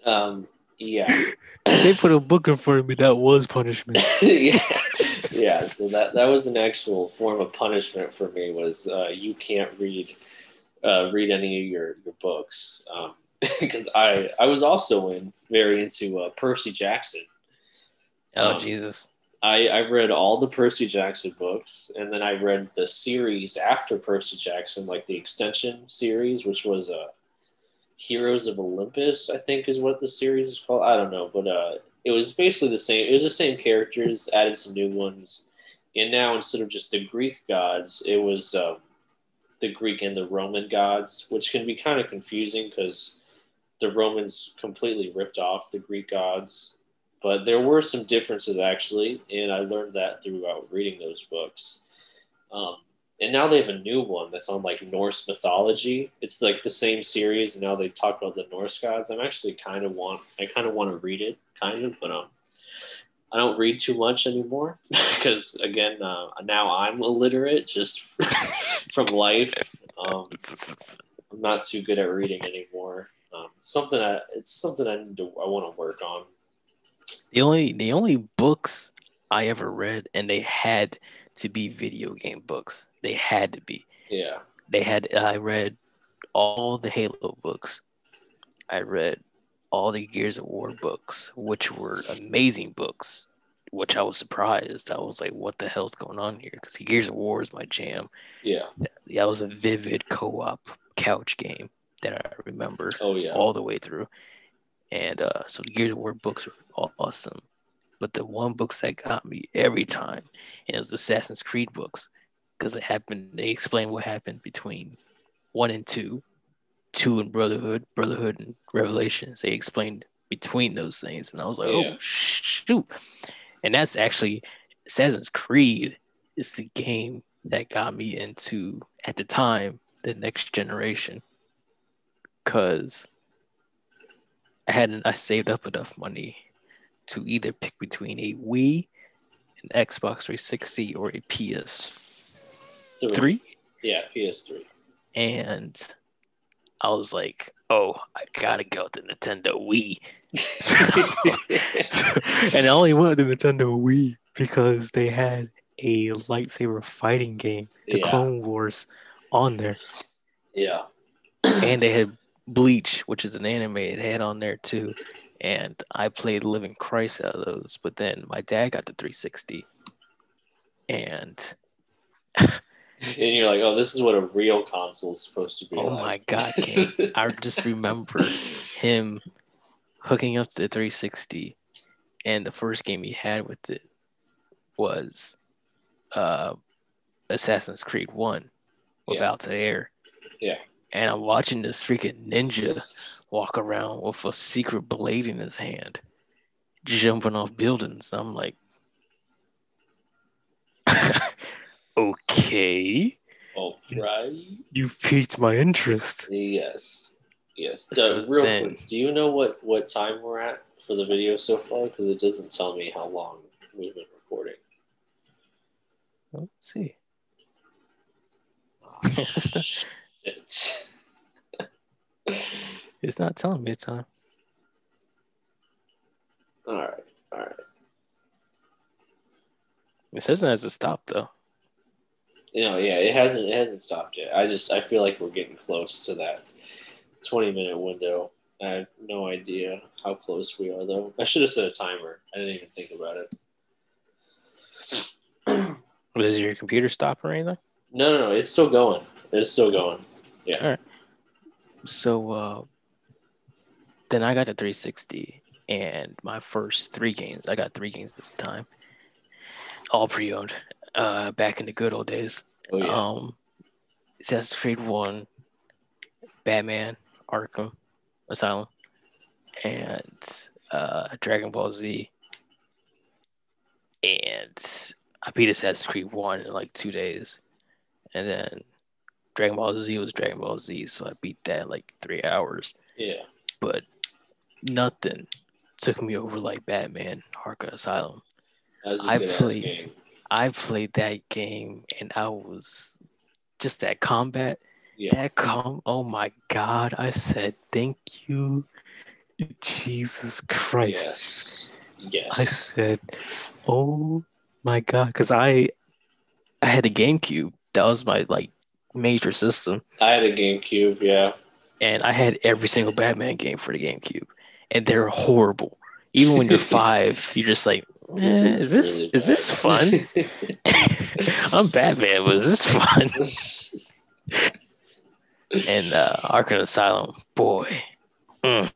Um, 0.04 0.48
yeah. 0.78 1.24
They 1.64 1.94
put 1.94 2.10
a 2.10 2.18
book 2.18 2.48
in 2.48 2.56
front 2.56 2.80
of 2.80 2.88
me. 2.88 2.96
That 2.96 3.16
was 3.16 3.46
punishment. 3.46 3.98
yeah, 4.22 4.58
yeah. 5.40 5.58
So 5.58 5.88
that 5.88 6.14
that 6.14 6.26
was 6.26 6.46
an 6.46 6.56
actual 6.56 7.08
form 7.08 7.40
of 7.40 7.52
punishment 7.52 8.14
for 8.14 8.28
me. 8.30 8.52
Was 8.52 8.88
uh, 8.88 9.08
you 9.08 9.34
can't 9.34 9.70
read 9.78 10.14
uh, 10.84 11.10
read 11.12 11.30
any 11.30 11.60
of 11.60 11.66
your 11.66 11.96
your 12.04 12.14
books 12.20 12.84
because 13.60 13.86
um, 13.86 13.92
I 13.94 14.30
I 14.38 14.46
was 14.46 14.62
also 14.62 15.12
in 15.12 15.32
very 15.50 15.82
into 15.82 16.20
uh, 16.20 16.30
Percy 16.30 16.72
Jackson. 16.72 17.22
Oh 18.36 18.52
um, 18.52 18.58
Jesus! 18.60 19.08
I, 19.42 19.68
I 19.68 19.80
read 19.88 20.10
all 20.10 20.38
the 20.38 20.48
Percy 20.48 20.86
Jackson 20.86 21.34
books, 21.38 21.90
and 21.96 22.12
then 22.12 22.22
I 22.22 22.32
read 22.32 22.70
the 22.76 22.86
series 22.86 23.56
after 23.56 23.96
Percy 23.96 24.36
Jackson, 24.36 24.86
like 24.86 25.06
the 25.06 25.16
extension 25.16 25.88
series, 25.88 26.44
which 26.44 26.66
was 26.66 26.90
uh, 26.90 27.06
Heroes 27.96 28.46
of 28.46 28.58
Olympus, 28.58 29.30
I 29.30 29.38
think 29.38 29.68
is 29.68 29.80
what 29.80 29.98
the 29.98 30.08
series 30.08 30.48
is 30.48 30.58
called. 30.58 30.82
I 30.82 30.96
don't 30.96 31.10
know, 31.10 31.30
but 31.32 31.46
uh, 31.46 31.74
it 32.04 32.10
was 32.10 32.32
basically 32.32 32.68
the 32.68 32.78
same. 32.78 33.08
It 33.08 33.12
was 33.12 33.22
the 33.22 33.30
same 33.30 33.58
characters, 33.58 34.28
added 34.32 34.56
some 34.56 34.74
new 34.74 34.88
ones, 34.88 35.44
and 35.96 36.10
now 36.10 36.36
instead 36.36 36.60
of 36.60 36.68
just 36.68 36.90
the 36.90 37.06
Greek 37.06 37.42
gods, 37.48 38.02
it 38.06 38.16
was 38.16 38.54
uh, 38.54 38.76
the 39.60 39.72
Greek 39.72 40.02
and 40.02 40.16
the 40.16 40.28
Roman 40.28 40.68
gods, 40.68 41.26
which 41.30 41.52
can 41.52 41.66
be 41.66 41.74
kind 41.74 42.00
of 42.00 42.08
confusing 42.08 42.68
because 42.68 43.16
the 43.80 43.92
Romans 43.92 44.54
completely 44.60 45.12
ripped 45.14 45.38
off 45.38 45.70
the 45.70 45.78
Greek 45.78 46.10
gods 46.10 46.74
but 47.22 47.44
there 47.44 47.60
were 47.60 47.82
some 47.82 48.04
differences 48.04 48.58
actually, 48.58 49.20
and 49.30 49.52
I 49.52 49.60
learned 49.60 49.92
that 49.92 50.22
throughout 50.22 50.68
reading 50.70 50.98
those 50.98 51.22
books. 51.24 51.80
Um, 52.50 52.76
and 53.20 53.32
now 53.32 53.46
they 53.46 53.58
have 53.58 53.68
a 53.68 53.78
new 53.78 54.00
one 54.00 54.30
that's 54.30 54.48
on 54.48 54.62
like 54.62 54.80
Norse 54.80 55.28
mythology. 55.28 56.10
It's 56.22 56.40
like 56.40 56.62
the 56.62 56.70
same 56.70 57.02
series, 57.02 57.54
and 57.54 57.62
now 57.62 57.76
they 57.76 57.90
talk 57.90 58.20
about 58.20 58.34
the 58.34 58.46
Norse 58.50 58.78
gods. 58.78 59.10
I'm 59.10 59.20
actually 59.20 59.52
kind 59.52 59.84
of 59.84 59.92
want 59.92 60.22
I 60.38 60.46
kind 60.46 60.66
of 60.66 60.72
want 60.72 60.90
to 60.90 60.96
read 60.96 61.20
it, 61.20 61.38
kind 61.60 61.84
of, 61.84 61.94
but 62.00 62.10
um, 62.10 62.26
I 63.32 63.36
don't 63.36 63.58
read 63.58 63.78
too 63.78 63.94
much 63.94 64.26
anymore 64.26 64.78
because 64.88 65.54
again, 65.56 66.02
uh, 66.02 66.28
now 66.44 66.76
I'm 66.76 67.02
illiterate 67.02 67.66
just 67.66 68.00
from 68.92 69.06
life. 69.06 69.76
Um, 69.98 70.26
I'm 71.32 71.40
not 71.40 71.62
too 71.62 71.82
good 71.82 71.98
at 71.98 72.10
reading 72.10 72.42
anymore. 72.44 73.10
Um, 73.34 73.46
something 73.58 74.00
I, 74.00 74.20
it's 74.34 74.50
something 74.50 74.86
I 74.86 74.96
need 74.96 75.16
to 75.18 75.24
I 75.24 75.48
want 75.48 75.72
to 75.72 75.78
work 75.78 76.02
on. 76.02 76.24
The 77.32 77.42
only 77.42 77.72
the 77.72 77.92
only 77.92 78.16
books 78.16 78.92
I 79.30 79.46
ever 79.46 79.70
read, 79.70 80.08
and 80.14 80.28
they 80.28 80.40
had 80.40 80.98
to 81.36 81.48
be 81.48 81.68
video 81.68 82.14
game 82.14 82.42
books. 82.46 82.88
They 83.02 83.14
had 83.14 83.52
to 83.52 83.60
be. 83.60 83.86
Yeah. 84.10 84.38
They 84.68 84.82
had. 84.82 85.14
I 85.14 85.36
read 85.36 85.76
all 86.32 86.78
the 86.78 86.90
Halo 86.90 87.38
books. 87.42 87.82
I 88.68 88.80
read 88.80 89.20
all 89.70 89.92
the 89.92 90.06
Gears 90.06 90.38
of 90.38 90.44
War 90.44 90.74
books, 90.80 91.32
which 91.36 91.70
were 91.72 92.02
amazing 92.18 92.70
books. 92.70 93.26
Which 93.72 93.96
I 93.96 94.02
was 94.02 94.16
surprised. 94.16 94.90
I 94.90 94.98
was 94.98 95.20
like, 95.20 95.30
"What 95.30 95.58
the 95.58 95.68
hell's 95.68 95.94
going 95.94 96.18
on 96.18 96.40
here?" 96.40 96.50
Because 96.54 96.76
Gears 96.76 97.06
of 97.06 97.14
War 97.14 97.40
is 97.40 97.52
my 97.52 97.64
jam. 97.66 98.10
Yeah. 98.42 98.64
That 99.06 99.28
was 99.28 99.42
a 99.42 99.46
vivid 99.46 100.08
co-op 100.08 100.60
couch 100.96 101.36
game 101.36 101.70
that 102.02 102.14
I 102.14 102.32
remember. 102.46 102.90
Oh 103.00 103.14
yeah. 103.14 103.30
All 103.30 103.52
the 103.52 103.62
way 103.62 103.78
through. 103.78 104.08
And 104.90 105.22
uh, 105.22 105.46
so 105.46 105.62
the 105.62 105.70
Gears 105.70 105.92
of 105.92 105.98
War 105.98 106.14
books 106.14 106.48
are 106.48 106.90
awesome. 106.98 107.38
But 108.00 108.12
the 108.12 108.24
one 108.24 108.54
books 108.54 108.80
that 108.80 108.96
got 108.96 109.24
me 109.24 109.44
every 109.54 109.84
time, 109.84 110.24
and 110.66 110.74
it 110.74 110.78
was 110.78 110.88
the 110.88 110.96
Assassin's 110.96 111.44
Creed 111.44 111.72
books, 111.72 112.08
because 112.58 112.74
it 112.74 112.82
happened. 112.82 113.30
They 113.34 113.50
explain 113.50 113.90
what 113.90 114.02
happened 114.02 114.42
between 114.42 114.90
one 115.52 115.70
and 115.70 115.86
two, 115.86 116.22
two 116.92 117.20
and 117.20 117.32
Brotherhood, 117.32 117.84
Brotherhood 117.94 118.40
and 118.40 118.54
Revelations. 118.72 119.40
They 119.40 119.50
explained 119.50 120.04
between 120.28 120.74
those 120.74 121.00
things, 121.00 121.32
and 121.32 121.40
I 121.40 121.46
was 121.46 121.58
like, 121.58 121.68
oh, 121.68 121.80
yeah. 121.80 121.90
oh 121.94 121.96
shoot! 121.98 122.86
And 123.62 123.74
that's 123.74 123.96
actually 123.96 124.42
Assassin's 124.86 125.28
Creed 125.28 125.96
is 126.36 126.52
the 126.52 126.70
game 126.74 127.22
that 127.44 127.68
got 127.68 127.94
me 127.94 128.18
into 128.18 128.80
at 129.04 129.16
the 129.16 129.24
time 129.24 129.80
the 130.02 130.14
next 130.14 130.52
generation, 130.52 131.22
because 132.44 133.06
I 134.68 134.72
hadn't 134.72 135.06
I 135.06 135.12
saved 135.12 135.50
up 135.50 135.66
enough 135.66 135.96
money 135.98 136.36
to 137.08 137.24
either 137.26 137.52
pick 137.52 137.76
between 137.78 138.20
a 138.20 138.34
Wii, 138.34 138.86
an 139.62 139.86
Xbox 139.86 140.22
360, 140.22 140.94
or 140.94 141.08
a 141.08 141.20
PS3. 141.22 143.14
Three. 143.14 143.42
Yeah, 143.82 144.02
PS3. 144.14 144.64
And 145.16 145.94
I 146.80 146.88
was 146.90 147.12
like, 147.12 147.52
oh, 147.68 147.94
I 148.16 148.24
gotta 148.38 148.64
go 148.64 148.88
to 148.88 149.02
Nintendo 149.02 149.54
Wii. 149.54 149.98
so, 150.34 150.74
and 152.56 152.66
I 152.66 152.70
only 152.70 152.94
went 152.94 153.18
to 153.18 153.24
Nintendo 153.24 153.80
Wii 153.80 154.16
because 154.34 154.90
they 154.90 155.08
had 155.08 155.50
a 155.78 156.10
lightsaber 156.10 156.82
fighting 156.82 157.36
game, 157.36 157.68
the 157.86 157.98
yeah. 157.98 158.10
Clone 158.10 158.42
Wars, 158.42 158.86
on 159.32 159.56
there. 159.56 159.76
Yeah. 160.54 160.82
and 161.44 161.80
they 161.80 161.92
had 161.92 162.16
Bleach, 162.46 163.00
which 163.06 163.24
is 163.24 163.34
an 163.34 163.46
anime 163.46 163.76
it 163.78 163.98
had 163.98 164.20
on 164.20 164.40
there 164.40 164.56
too. 164.56 164.94
And 165.40 165.80
I 165.94 166.08
played 166.08 166.44
Living 166.44 166.74
Christ 166.78 167.22
out 167.24 167.34
of 167.34 167.46
those. 167.46 167.78
But 167.82 167.96
then 167.96 168.24
my 168.26 168.42
dad 168.42 168.72
got 168.72 168.84
the 168.84 168.92
360. 168.92 169.64
And 170.88 171.54
and 173.00 173.34
you're 173.34 173.46
like, 173.46 173.60
oh, 173.60 173.74
this 173.74 173.94
is 173.94 174.02
what 174.02 174.14
a 174.14 174.20
real 174.20 174.62
console 174.62 175.12
is 175.12 175.22
supposed 175.24 175.58
to 175.60 175.66
be. 175.66 175.76
Oh 175.76 175.94
like. 175.94 176.02
my 176.02 176.20
god, 176.26 176.52
I 177.14 177.30
just 177.40 177.64
remember 177.64 178.22
him 178.22 179.20
hooking 179.98 180.36
up 180.36 180.52
the 180.54 180.68
360, 180.68 181.56
and 182.24 182.46
the 182.46 182.52
first 182.52 182.84
game 182.84 183.02
he 183.02 183.12
had 183.12 183.46
with 183.46 183.70
it 183.70 183.82
was 184.76 185.36
uh, 186.14 186.54
Assassin's 187.28 187.84
Creed 187.84 188.12
One 188.12 188.50
with 189.06 189.20
yeah. 189.20 189.30
Altair. 189.30 189.90
Yeah 190.40 190.56
and 190.92 191.10
I'm 191.10 191.20
watching 191.20 191.62
this 191.62 191.80
freaking 191.80 192.28
ninja 192.28 192.80
walk 193.30 193.56
around 193.58 194.02
with 194.02 194.24
a 194.24 194.32
secret 194.32 194.82
blade 194.82 195.26
in 195.26 195.38
his 195.38 195.56
hand, 195.56 196.00
jumping 196.84 197.36
off 197.36 197.56
buildings. 197.56 198.12
I'm 198.12 198.34
like, 198.34 198.56
okay. 201.96 203.18
All 203.56 203.78
right. 203.96 204.32
You 204.72 204.88
piqued 204.88 205.38
my 205.38 205.56
interest. 205.56 206.28
Yes. 206.30 207.16
Yes. 207.56 207.88
So 207.92 208.24
real 208.26 208.42
then, 208.42 208.74
quick, 208.74 208.86
do 208.86 208.96
you 208.96 209.12
know 209.12 209.28
what, 209.28 209.58
what 209.62 209.86
time 209.90 210.22
we're 210.22 210.40
at 210.40 210.62
for 210.80 210.94
the 210.94 211.04
video 211.04 211.36
so 211.36 211.58
far? 211.58 211.88
Because 211.88 212.06
it 212.06 212.20
doesn't 212.20 212.50
tell 212.50 212.76
me 212.76 212.90
how 212.94 213.06
long 213.06 213.38
we've 213.76 213.94
been 213.94 214.04
recording. 214.14 214.54
Let's 216.32 216.50
see. 216.58 216.94
Ah, 218.84 219.00
it's 220.24 220.88
it's 223.02 223.18
not 223.18 223.36
telling 223.36 223.64
me 223.64 223.72
the 223.72 223.76
time. 223.76 224.04
All 226.66 226.76
right, 226.76 227.04
all 227.32 227.38
right. 227.38 227.52
It 230.12 230.22
says 230.22 230.42
it 230.42 230.48
hasn't 230.48 230.72
stop, 230.72 231.02
though. 231.06 231.28
You 232.52 232.64
know, 232.64 232.78
yeah, 232.78 232.96
it 232.96 233.14
hasn't. 233.14 233.48
It 233.48 233.54
hasn't 233.54 233.80
stopped 233.80 234.16
yet. 234.16 234.34
I 234.34 234.46
just 234.46 234.72
I 234.72 234.80
feel 234.80 235.02
like 235.02 235.20
we're 235.20 235.28
getting 235.28 235.56
close 235.56 236.04
to 236.06 236.14
that 236.16 236.44
twenty 237.28 237.52
minute 237.52 237.78
window. 237.78 238.30
I 238.62 238.68
have 238.68 238.88
no 239.00 239.26
idea 239.28 239.80
how 240.04 240.14
close 240.14 240.58
we 240.58 240.70
are 240.70 240.84
though. 240.84 241.12
I 241.18 241.24
should 241.24 241.42
have 241.42 241.50
set 241.50 241.64
a 241.64 241.70
timer. 241.70 242.20
I 242.34 242.38
didn't 242.38 242.54
even 242.56 242.68
think 242.68 242.90
about 242.96 243.16
it. 243.16 243.34
Does 246.16 246.38
your 246.38 246.54
computer 246.54 246.88
stop 246.88 247.24
or 247.24 247.32
anything? 247.32 247.56
No, 247.92 248.12
no, 248.12 248.18
no. 248.18 248.32
It's 248.32 248.50
still 248.50 248.68
going. 248.68 249.02
It's 249.32 249.50
still 249.50 249.70
going. 249.70 250.04
Yeah. 250.44 250.56
All 250.56 250.68
right. 250.70 250.80
So 251.86 252.30
uh, 252.32 252.62
then 254.10 254.22
I 254.22 254.34
got 254.34 254.46
the 254.46 254.54
360, 254.54 255.42
and 255.68 256.14
my 256.22 256.40
first 256.40 256.92
three 256.92 257.12
games, 257.12 257.46
I 257.48 257.54
got 257.54 257.72
three 257.72 257.90
games 257.90 258.12
at 258.18 258.24
the 258.24 258.42
time, 258.42 258.66
all 259.90 260.08
pre-owned. 260.08 260.52
Uh, 260.94 261.30
back 261.32 261.60
in 261.60 261.66
the 261.66 261.72
good 261.72 261.94
old 261.94 262.06
days. 262.06 262.42
Oh 262.72 262.78
yeah. 262.78 262.92
Um, 262.92 263.34
Assassin's 264.20 264.58
Creed 264.58 264.80
One, 264.80 265.26
Batman, 266.44 266.96
Arkham 267.28 267.72
Asylum, 268.28 268.66
and 269.64 270.50
uh, 270.72 271.08
Dragon 271.20 271.50
Ball 271.50 271.72
Z. 271.72 272.10
And 274.02 274.92
I 275.22 275.30
beat 275.30 275.48
Assassin's 275.48 275.86
Creed 275.86 276.10
One 276.12 276.40
in 276.40 276.52
like 276.52 276.72
two 276.72 276.90
days, 276.90 277.40
and 278.14 278.28
then 278.28 278.60
Dragon 279.34 279.56
Ball 279.56 279.76
Z 279.76 279.96
was 279.98 280.12
Dragon 280.12 280.38
Ball 280.38 280.58
Z, 280.58 280.86
so 280.86 281.06
I 281.06 281.12
beat 281.20 281.38
that 281.44 281.62
in 281.62 281.68
like 281.68 281.94
three 282.00 282.22
hours. 282.24 282.74
Yeah. 282.96 283.22
But 283.60 283.84
nothing 284.62 285.26
took 285.80 286.02
me 286.02 286.16
over 286.16 286.38
like 286.38 286.66
Batman 286.66 287.22
Arkham 287.46 287.72
Asylum. 287.72 288.22
I 288.84 289.18
played 289.18 289.92
I 290.30 290.50
played 290.50 290.92
that 290.94 291.28
game 291.28 291.84
and 292.00 292.12
I 292.14 292.28
was 292.28 292.98
just 293.58 293.80
that 293.80 294.00
combat. 294.00 294.58
Yeah. 294.96 295.14
That 295.14 295.34
com 295.34 295.82
oh 295.86 296.02
my 296.04 296.32
god. 296.48 296.94
I 296.98 297.10
said 297.10 297.54
thank 297.72 298.28
you. 298.28 298.64
Jesus 299.60 300.40
Christ. 300.42 301.70
Yes. 301.98 302.10
yes. 302.12 302.38
I 302.38 302.44
said, 302.44 303.00
"Oh 303.66 304.22
my 304.62 304.80
god," 304.80 305.06
because 305.06 305.30
I 305.30 305.70
I 306.60 306.66
had 306.66 306.84
a 306.84 306.90
GameCube. 306.90 307.52
That 307.72 307.84
was 307.84 308.04
my 308.04 308.26
like 308.28 308.50
major 308.94 309.32
system, 309.32 309.82
I 310.00 310.10
had 310.10 310.22
a 310.22 310.34
GameCube. 310.34 311.00
Yeah. 311.00 311.32
and 311.80 312.02
I 312.02 312.12
had 312.12 312.38
every 312.44 312.68
single 312.68 312.92
Batman 312.92 313.36
game 313.36 313.56
for 313.56 313.72
the 313.72 313.82
GameCube, 313.82 314.26
and 314.70 314.84
they're 314.86 315.08
horrible. 315.08 315.78
Even 316.12 316.36
when 316.36 316.48
you're 316.48 316.58
five, 316.80 317.30
you're 317.34 317.46
just 317.46 317.66
like, 317.66 317.84
eh, 318.18 318.28
"Is 318.28 318.70
this 318.70 318.96
really 318.98 319.10
is 319.14 319.26
this 319.26 319.50
fun?" 319.54 319.88
I'm 321.52 321.68
Batman, 321.68 322.24
but 322.24 322.36
is 322.36 322.50
this 322.50 322.66
fun? 322.66 323.08
And 325.52 325.92
uh, 325.92 326.12
Arkham 326.26 326.60
Asylum, 326.60 327.12
boy, 327.34 327.82
Mm. 328.44 328.70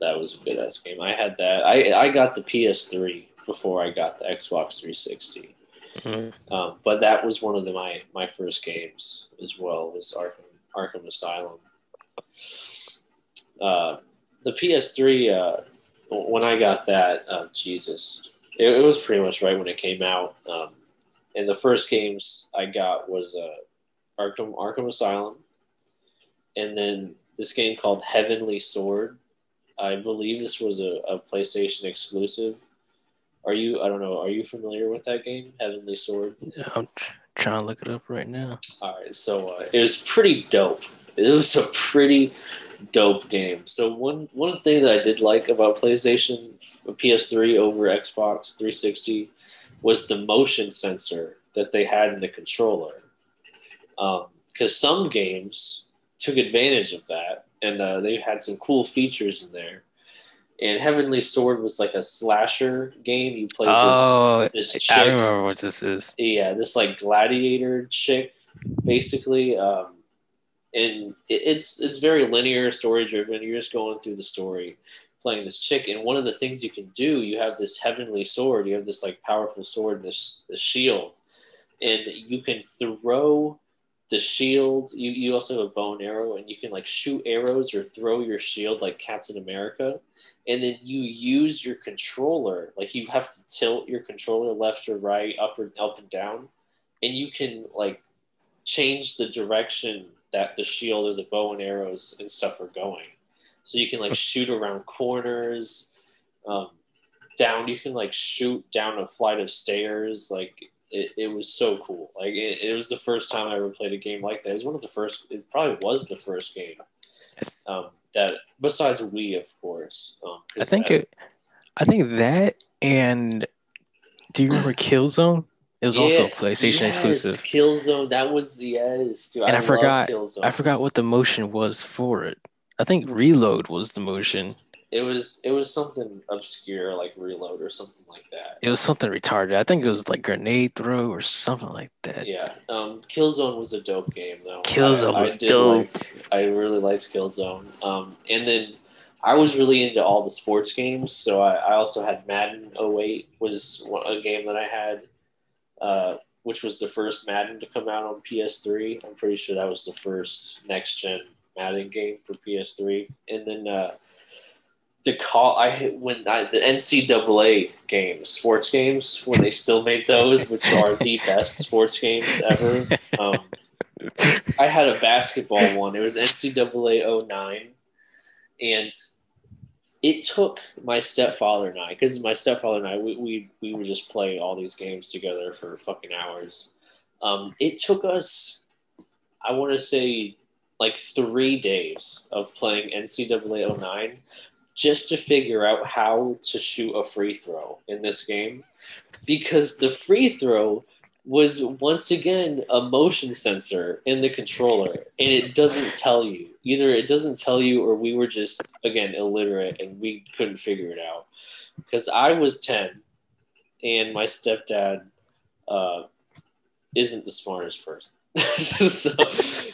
that 0.00 0.18
was 0.18 0.34
a 0.34 0.38
good 0.44 0.58
ass 0.58 0.78
game. 0.78 1.00
I 1.00 1.12
had 1.14 1.36
that. 1.38 1.64
I 1.64 1.98
I 1.98 2.08
got 2.10 2.34
the 2.34 2.42
PS3 2.42 3.24
before 3.46 3.82
I 3.82 3.90
got 3.90 4.18
the 4.18 4.26
Xbox 4.26 4.78
360. 4.80 5.54
Mm. 6.00 6.52
Um, 6.52 6.76
but 6.84 7.00
that 7.00 7.24
was 7.24 7.40
one 7.40 7.56
of 7.56 7.64
the, 7.64 7.72
my 7.72 8.02
my 8.14 8.26
first 8.26 8.62
games 8.62 9.28
as 9.42 9.58
well. 9.58 9.90
Was 9.90 10.12
Arkham 10.16 10.44
Arkham 10.76 11.06
Asylum. 11.06 11.58
Uh, 13.60 13.96
the 14.44 14.52
PS3 14.52 15.32
uh, 15.32 15.60
when 16.10 16.44
I 16.44 16.58
got 16.58 16.84
that, 16.86 17.24
uh, 17.28 17.46
Jesus, 17.54 18.30
it, 18.58 18.68
it 18.68 18.82
was 18.82 18.98
pretty 18.98 19.22
much 19.22 19.42
right 19.42 19.58
when 19.58 19.68
it 19.68 19.76
came 19.76 20.02
out. 20.02 20.36
Um, 20.48 20.70
and 21.34 21.48
the 21.48 21.54
first 21.54 21.90
games 21.90 22.48
I 22.54 22.66
got 22.66 23.08
was 23.08 23.36
uh, 23.36 24.22
Arkham 24.22 24.54
Arkham 24.54 24.88
Asylum, 24.88 25.36
and 26.56 26.76
then 26.76 27.14
this 27.36 27.52
game 27.52 27.76
called 27.76 28.02
Heavenly 28.02 28.60
Sword. 28.60 29.18
I 29.78 29.96
believe 29.96 30.40
this 30.40 30.60
was 30.60 30.80
a, 30.80 31.00
a 31.06 31.18
PlayStation 31.18 31.84
exclusive. 31.84 32.56
Are 33.44 33.52
you? 33.52 33.82
I 33.82 33.88
don't 33.88 34.00
know. 34.00 34.20
Are 34.20 34.30
you 34.30 34.42
familiar 34.42 34.88
with 34.88 35.04
that 35.04 35.24
game, 35.24 35.52
Heavenly 35.60 35.96
Sword? 35.96 36.34
I'm 36.74 36.88
trying 37.34 37.60
to 37.60 37.66
look 37.66 37.82
it 37.82 37.88
up 37.88 38.08
right 38.08 38.28
now. 38.28 38.58
All 38.80 38.98
right, 39.00 39.14
so 39.14 39.50
uh, 39.50 39.66
it 39.72 39.80
was 39.80 39.98
pretty 39.98 40.44
dope. 40.48 40.84
It 41.16 41.30
was 41.30 41.54
a 41.56 41.66
pretty 41.72 42.32
dope 42.92 43.28
game. 43.28 43.62
So 43.66 43.92
one 43.94 44.28
one 44.32 44.60
thing 44.62 44.82
that 44.82 45.00
I 45.00 45.02
did 45.02 45.20
like 45.20 45.48
about 45.48 45.76
PlayStation 45.76 46.50
PS3 46.86 47.56
over 47.58 47.84
Xbox 47.84 48.56
360 48.58 49.30
was 49.82 50.06
the 50.06 50.18
motion 50.24 50.70
sensor 50.70 51.36
that 51.54 51.72
they 51.72 51.84
had 51.84 52.12
in 52.12 52.20
the 52.20 52.28
controller. 52.28 52.94
Um 53.98 54.26
because 54.52 54.74
some 54.78 55.08
games 55.08 55.84
took 56.18 56.38
advantage 56.38 56.94
of 56.94 57.06
that, 57.08 57.44
and 57.60 57.78
uh, 57.78 58.00
they 58.00 58.16
had 58.16 58.40
some 58.40 58.56
cool 58.56 58.86
features 58.86 59.44
in 59.44 59.52
there. 59.52 59.82
And 60.62 60.80
Heavenly 60.80 61.20
Sword 61.20 61.60
was 61.60 61.78
like 61.78 61.92
a 61.92 62.02
slasher 62.02 62.94
game. 63.04 63.36
You 63.36 63.48
played 63.48 63.68
Oh, 63.70 64.48
this, 64.54 64.72
this 64.72 64.90
I 64.90 65.02
remember 65.04 65.42
what 65.44 65.58
this 65.58 65.82
is. 65.82 66.14
yeah, 66.16 66.54
this 66.54 66.74
like 66.74 66.98
gladiator 67.00 67.84
chick, 67.90 68.32
basically. 68.82 69.58
Um, 69.58 69.88
and 70.76 71.14
it's 71.28 71.80
it's 71.80 71.98
very 72.00 72.28
linear, 72.28 72.70
story 72.70 73.06
driven. 73.06 73.42
You're 73.42 73.58
just 73.58 73.72
going 73.72 73.98
through 73.98 74.16
the 74.16 74.22
story, 74.22 74.76
playing 75.22 75.44
this 75.44 75.60
chick. 75.60 75.88
And 75.88 76.04
one 76.04 76.18
of 76.18 76.26
the 76.26 76.32
things 76.32 76.62
you 76.62 76.70
can 76.70 76.86
do, 76.94 77.22
you 77.22 77.38
have 77.38 77.56
this 77.56 77.78
heavenly 77.78 78.24
sword. 78.24 78.68
You 78.68 78.74
have 78.74 78.84
this 78.84 79.02
like 79.02 79.22
powerful 79.22 79.64
sword, 79.64 80.02
this 80.02 80.42
this 80.50 80.60
shield, 80.60 81.16
and 81.80 82.02
you 82.06 82.42
can 82.42 82.62
throw 82.62 83.58
the 84.10 84.20
shield. 84.20 84.90
You 84.92 85.12
you 85.12 85.32
also 85.32 85.56
have 85.56 85.66
a 85.66 85.74
bow 85.74 85.94
and 85.94 86.02
arrow, 86.02 86.36
and 86.36 86.48
you 86.48 86.56
can 86.56 86.70
like 86.70 86.84
shoot 86.84 87.22
arrows 87.24 87.74
or 87.74 87.82
throw 87.82 88.20
your 88.20 88.38
shield 88.38 88.82
like 88.82 88.98
Captain 88.98 89.38
America. 89.38 89.98
And 90.46 90.62
then 90.62 90.76
you 90.82 91.00
use 91.00 91.64
your 91.64 91.76
controller, 91.76 92.74
like 92.76 92.94
you 92.94 93.06
have 93.06 93.32
to 93.32 93.46
tilt 93.48 93.88
your 93.88 94.00
controller 94.00 94.52
left 94.52 94.90
or 94.90 94.98
right, 94.98 95.34
up 95.40 95.58
or 95.58 95.72
up 95.80 95.98
and 95.98 96.10
down, 96.10 96.48
and 97.02 97.16
you 97.16 97.30
can 97.30 97.64
like 97.74 98.02
change 98.66 99.16
the 99.16 99.28
direction 99.28 100.06
that 100.36 100.54
the 100.54 100.62
shield 100.62 101.06
or 101.06 101.14
the 101.14 101.26
bow 101.30 101.54
and 101.54 101.62
arrows 101.62 102.14
and 102.20 102.30
stuff 102.30 102.60
are 102.60 102.70
going. 102.74 103.06
So 103.64 103.78
you 103.78 103.88
can 103.88 104.00
like 104.00 104.14
shoot 104.14 104.50
around 104.50 104.80
corners, 104.80 105.88
um, 106.46 106.68
down. 107.38 107.68
You 107.68 107.78
can 107.78 107.94
like 107.94 108.12
shoot 108.12 108.62
down 108.70 108.98
a 108.98 109.06
flight 109.06 109.40
of 109.40 109.48
stairs. 109.48 110.30
Like 110.30 110.70
it, 110.90 111.12
it 111.16 111.28
was 111.28 111.50
so 111.50 111.78
cool. 111.78 112.12
Like 112.14 112.34
it, 112.34 112.58
it 112.62 112.74
was 112.74 112.90
the 112.90 112.98
first 112.98 113.32
time 113.32 113.48
I 113.48 113.56
ever 113.56 113.70
played 113.70 113.94
a 113.94 113.96
game 113.96 114.20
like 114.20 114.42
that. 114.42 114.50
It 114.50 114.54
was 114.54 114.64
one 114.66 114.74
of 114.74 114.82
the 114.82 114.88
first. 114.88 115.26
It 115.30 115.48
probably 115.50 115.78
was 115.82 116.04
the 116.04 116.16
first 116.16 116.54
game 116.54 116.76
um, 117.66 117.86
that 118.12 118.32
besides 118.60 119.00
Wii, 119.00 119.38
of 119.38 119.46
course. 119.62 120.18
Um, 120.22 120.42
I 120.60 120.64
think 120.64 120.88
that- 120.88 120.94
it. 120.94 121.14
I 121.78 121.84
think 121.86 122.16
that 122.16 122.62
and 122.82 123.46
do 124.34 124.44
you 124.44 124.50
remember 124.50 124.74
Killzone? 124.74 125.44
It 125.86 125.88
was 125.88 125.98
also 125.98 126.22
Yeah, 126.22 126.28
a 126.28 126.30
PlayStation 126.30 126.80
yes, 126.80 126.96
exclusive. 127.04 127.44
Killzone. 127.44 128.10
That 128.10 128.32
was 128.32 128.62
yes, 128.62 129.30
dude. 129.30 129.44
And 129.44 129.52
I 129.52 129.60
love 129.60 129.64
forgot-. 129.64 130.10
I 130.42 130.50
forgot 130.50 130.80
what 130.80 130.94
the 130.94 131.02
motion 131.02 131.52
was 131.52 131.80
for 131.82 132.24
it. 132.24 132.38
I 132.78 132.84
think 132.84 133.08
Reload 133.08 133.68
was 133.68 133.92
the 133.92 134.00
motion. 134.00 134.56
It 134.92 135.02
was 135.02 135.40
it 135.44 135.50
was 135.50 135.72
something 135.72 136.22
obscure 136.28 136.94
like 136.94 137.12
Reload 137.16 137.60
or 137.60 137.68
something 137.68 138.04
like 138.08 138.24
that. 138.32 138.58
It 138.62 138.70
was 138.70 138.80
something 138.80 139.10
retarded. 139.10 139.54
I 139.54 139.64
think 139.64 139.84
it 139.84 139.88
was 139.90 140.08
like 140.08 140.22
grenade 140.22 140.74
throw 140.74 141.10
or 141.10 141.20
something 141.20 141.68
like 141.68 141.90
that. 142.02 142.26
Yeah. 142.26 142.52
Um, 142.68 143.00
Killzone 143.08 143.58
was 143.58 143.72
a 143.72 143.82
dope 143.82 144.14
game 144.14 144.38
though. 144.44 144.62
Killzone 144.62 145.14
I, 145.14 145.18
I 145.18 145.22
was 145.22 145.36
did 145.36 145.48
dope. 145.48 145.94
Like, 145.94 146.26
I 146.32 146.44
really 146.44 146.78
liked 146.78 147.12
Killzone. 147.12 147.66
Um, 147.84 148.16
and 148.30 148.46
then 148.46 148.74
I 149.24 149.34
was 149.34 149.56
really 149.56 149.82
into 149.82 150.04
all 150.04 150.22
the 150.22 150.30
sports 150.30 150.72
games, 150.72 151.10
so 151.10 151.40
I, 151.42 151.54
I 151.54 151.72
also 151.74 152.04
had 152.04 152.24
Madden 152.28 152.70
08 152.80 153.28
was 153.40 153.84
a 154.06 154.20
game 154.20 154.46
that 154.46 154.56
I 154.56 154.64
had, 154.64 155.02
uh, 155.80 156.16
which 156.42 156.62
was 156.62 156.78
the 156.78 156.88
first 156.88 157.26
Madden 157.26 157.60
to 157.60 157.66
come 157.66 157.88
out 157.88 158.04
on 158.04 158.20
PS3. 158.20 159.04
I'm 159.04 159.14
pretty 159.14 159.36
sure 159.36 159.56
that 159.56 159.68
was 159.68 159.84
the 159.84 159.92
first 159.92 160.60
next 160.68 161.00
gen 161.00 161.20
Madden 161.56 161.88
game 161.88 162.18
for 162.22 162.34
PS3. 162.34 163.08
And 163.28 163.46
then 163.46 163.68
uh, 163.68 163.94
the 165.04 165.14
call 165.14 165.56
I 165.56 165.70
hit 165.70 165.98
when 165.98 166.26
I, 166.28 166.44
the 166.44 166.58
NCAA 166.58 167.72
games, 167.86 168.28
sports 168.28 168.70
games, 168.70 169.22
when 169.24 169.40
they 169.40 169.50
still 169.50 169.82
made 169.82 170.06
those, 170.06 170.50
which 170.50 170.70
are 170.72 170.96
the 170.96 171.20
best 171.26 171.58
sports 171.58 171.98
games 171.98 172.42
ever. 172.48 172.86
Um, 173.18 173.38
I 174.58 174.66
had 174.66 174.88
a 174.88 175.00
basketball 175.00 175.78
one. 175.78 175.96
It 175.96 176.00
was 176.00 176.16
NCAA 176.16 177.26
09. 177.28 177.68
And 178.60 178.92
it 180.06 180.22
took 180.22 180.60
my 180.84 181.00
stepfather 181.00 181.68
and 181.68 181.80
I, 181.80 181.88
because 181.88 182.22
my 182.22 182.32
stepfather 182.32 182.78
and 182.78 182.86
I, 182.86 182.96
we, 182.96 183.16
we, 183.16 183.50
we 183.60 183.74
would 183.74 183.86
just 183.86 184.08
play 184.08 184.38
all 184.38 184.54
these 184.54 184.76
games 184.76 185.10
together 185.10 185.52
for 185.52 185.76
fucking 185.76 186.12
hours. 186.12 186.74
Um, 187.20 187.56
it 187.58 187.78
took 187.78 188.04
us, 188.04 188.60
I 189.44 189.50
want 189.54 189.72
to 189.72 189.78
say, 189.78 190.36
like 190.78 190.96
three 190.96 191.58
days 191.58 192.28
of 192.30 192.54
playing 192.54 192.90
NCAA 192.90 193.80
09 193.80 194.18
just 194.76 195.08
to 195.08 195.16
figure 195.16 195.66
out 195.66 195.84
how 195.84 196.38
to 196.40 196.58
shoot 196.60 196.92
a 196.92 197.02
free 197.02 197.34
throw 197.34 197.78
in 197.88 198.00
this 198.00 198.26
game 198.26 198.62
because 199.26 199.76
the 199.78 199.88
free 199.88 200.28
throw 200.28 200.84
was 201.26 201.62
once 201.62 202.12
again 202.12 202.64
a 202.70 202.80
motion 202.80 203.32
sensor 203.32 204.00
in 204.06 204.20
the 204.20 204.30
controller 204.30 204.94
and 205.18 205.28
it 205.28 205.54
doesn't 205.54 205.92
tell 205.94 206.24
you. 206.24 206.46
Either 206.62 206.90
it 206.90 207.08
doesn't 207.08 207.38
tell 207.38 207.60
you 207.60 207.84
or 207.84 207.96
we 207.96 208.14
were 208.14 208.28
just 208.28 208.62
again 208.84 209.14
illiterate 209.14 209.80
and 209.80 210.00
we 210.00 210.24
couldn't 210.36 210.56
figure 210.56 210.90
it 210.90 210.98
out. 210.98 211.26
Because 211.76 212.08
i 212.08 212.32
was 212.32 212.60
10 212.60 213.00
and 213.82 214.14
my 214.14 214.24
stepdad 214.24 215.04
uh, 215.68 216.04
isn't 216.94 217.24
the 217.24 217.32
smartest 217.32 217.84
person. 217.84 218.12
So, 218.56 219.10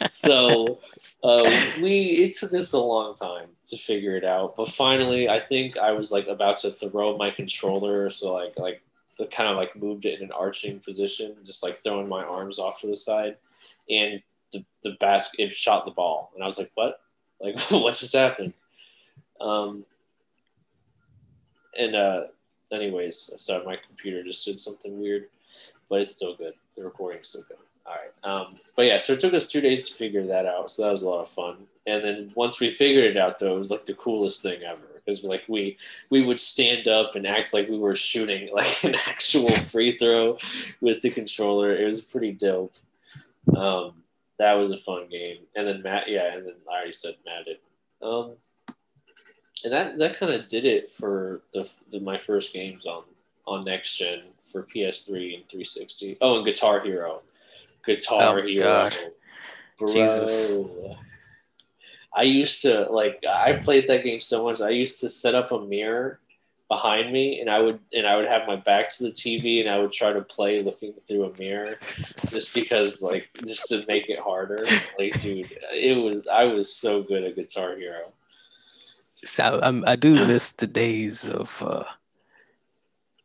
so 0.09 0.79
uh, 1.23 1.61
we 1.81 2.23
it 2.23 2.33
took 2.33 2.53
us 2.53 2.73
a 2.73 2.79
long 2.79 3.13
time 3.13 3.47
to 3.65 3.77
figure 3.77 4.15
it 4.15 4.25
out 4.25 4.55
but 4.55 4.67
finally 4.67 5.29
i 5.29 5.39
think 5.39 5.77
i 5.77 5.91
was 5.91 6.11
like 6.11 6.27
about 6.27 6.59
to 6.59 6.71
throw 6.71 7.17
my 7.17 7.29
controller 7.29 8.09
so 8.09 8.33
like 8.33 8.57
like 8.57 8.81
kind 9.31 9.49
of 9.49 9.57
like 9.57 9.75
moved 9.75 10.05
it 10.05 10.19
in 10.19 10.25
an 10.25 10.31
arching 10.31 10.79
position 10.79 11.35
just 11.43 11.63
like 11.63 11.75
throwing 11.75 12.07
my 12.07 12.23
arms 12.23 12.59
off 12.59 12.81
to 12.81 12.87
the 12.87 12.95
side 12.95 13.37
and 13.89 14.21
the, 14.51 14.63
the 14.83 14.95
basket 14.99 15.43
it 15.43 15.53
shot 15.53 15.85
the 15.85 15.91
ball 15.91 16.31
and 16.33 16.43
i 16.43 16.45
was 16.45 16.57
like 16.57 16.71
what 16.75 17.01
like 17.39 17.59
what's 17.71 17.99
just 17.99 18.15
happened 18.15 18.53
um 19.41 19.85
and 21.77 21.95
uh 21.95 22.23
anyways 22.71 23.31
so 23.37 23.63
my 23.65 23.77
computer 23.87 24.23
just 24.23 24.45
did 24.45 24.59
something 24.59 24.99
weird 24.99 25.27
but 25.89 26.01
it's 26.01 26.15
still 26.15 26.35
good 26.35 26.53
the 26.75 26.83
recording's 26.83 27.29
still 27.29 27.43
good 27.47 27.57
all 27.85 27.95
right. 27.95 28.31
Um, 28.31 28.55
but 28.75 28.85
yeah, 28.85 28.97
so 28.97 29.13
it 29.13 29.19
took 29.19 29.33
us 29.33 29.51
two 29.51 29.61
days 29.61 29.89
to 29.89 29.93
figure 29.93 30.25
that 30.27 30.45
out. 30.45 30.71
So 30.71 30.83
that 30.83 30.91
was 30.91 31.03
a 31.03 31.09
lot 31.09 31.21
of 31.21 31.29
fun. 31.29 31.67
And 31.85 32.03
then 32.03 32.31
once 32.35 32.59
we 32.59 32.71
figured 32.71 33.03
it 33.03 33.17
out, 33.17 33.39
though, 33.39 33.55
it 33.55 33.59
was 33.59 33.71
like 33.71 33.85
the 33.85 33.93
coolest 33.93 34.41
thing 34.41 34.63
ever 34.63 34.92
because 35.05 35.23
like 35.23 35.43
we 35.47 35.77
we 36.09 36.21
would 36.25 36.39
stand 36.39 36.87
up 36.87 37.15
and 37.15 37.27
act 37.27 37.53
like 37.53 37.67
we 37.69 37.77
were 37.77 37.95
shooting 37.95 38.49
like 38.53 38.83
an 38.83 38.95
actual 39.07 39.49
free 39.49 39.97
throw 39.97 40.37
with 40.81 41.01
the 41.01 41.09
controller. 41.09 41.75
It 41.75 41.85
was 41.85 42.01
pretty 42.01 42.31
dope. 42.31 42.73
Um, 43.55 44.03
that 44.39 44.53
was 44.53 44.71
a 44.71 44.77
fun 44.77 45.07
game. 45.09 45.37
And 45.55 45.67
then 45.67 45.81
Matt, 45.81 46.09
yeah, 46.09 46.35
and 46.35 46.45
then 46.45 46.55
I 46.69 46.75
already 46.75 46.93
said 46.93 47.15
Madden. 47.25 47.57
Um, 48.01 48.33
and 49.63 49.73
that 49.73 49.97
that 49.97 50.17
kind 50.17 50.33
of 50.33 50.47
did 50.47 50.65
it 50.65 50.91
for 50.91 51.41
the, 51.53 51.69
the 51.91 51.99
my 51.99 52.17
first 52.17 52.53
games 52.53 52.85
on 52.85 53.03
on 53.45 53.63
next 53.65 53.97
gen 53.97 54.21
for 54.45 54.63
PS3 54.63 55.35
and 55.35 55.45
360. 55.45 56.17
Oh, 56.21 56.37
and 56.37 56.45
Guitar 56.45 56.79
Hero, 56.81 57.21
Guitar 57.85 58.39
Oh, 58.39 58.41
Hero, 58.41 58.63
God. 58.63 58.97
bro. 59.77 59.93
Jesus. 59.93 60.55
I 62.15 62.23
used 62.23 62.61
to 62.63 62.87
like 62.91 63.23
I 63.27 63.53
played 63.53 63.87
that 63.87 64.03
game 64.03 64.19
so 64.19 64.43
much. 64.43 64.61
I 64.61 64.69
used 64.69 65.01
to 65.01 65.09
set 65.09 65.35
up 65.35 65.51
a 65.51 65.59
mirror 65.59 66.19
behind 66.69 67.11
me, 67.11 67.39
and 67.39 67.49
I 67.49 67.59
would 67.59 67.79
and 67.93 68.05
I 68.05 68.15
would 68.15 68.27
have 68.27 68.47
my 68.47 68.55
back 68.55 68.89
to 68.95 69.03
the 69.03 69.11
TV, 69.11 69.61
and 69.61 69.69
I 69.69 69.79
would 69.79 69.91
try 69.91 70.13
to 70.13 70.21
play 70.21 70.61
looking 70.61 70.93
through 71.07 71.25
a 71.25 71.37
mirror, 71.37 71.77
just 71.81 72.53
because 72.55 73.01
like 73.01 73.29
just 73.45 73.67
to 73.69 73.83
make 73.87 74.09
it 74.09 74.19
harder. 74.19 74.65
Like, 74.99 75.19
dude, 75.19 75.51
it 75.73 75.97
was 75.97 76.27
I 76.27 76.45
was 76.45 76.73
so 76.73 77.01
good 77.01 77.23
at 77.23 77.35
Guitar 77.35 77.75
Hero. 77.75 78.11
So 79.25 79.59
I'm, 79.63 79.83
I 79.87 79.95
do 79.95 80.13
miss 80.27 80.51
the 80.51 80.67
days 80.67 81.27
of 81.27 81.63
uh, 81.65 81.83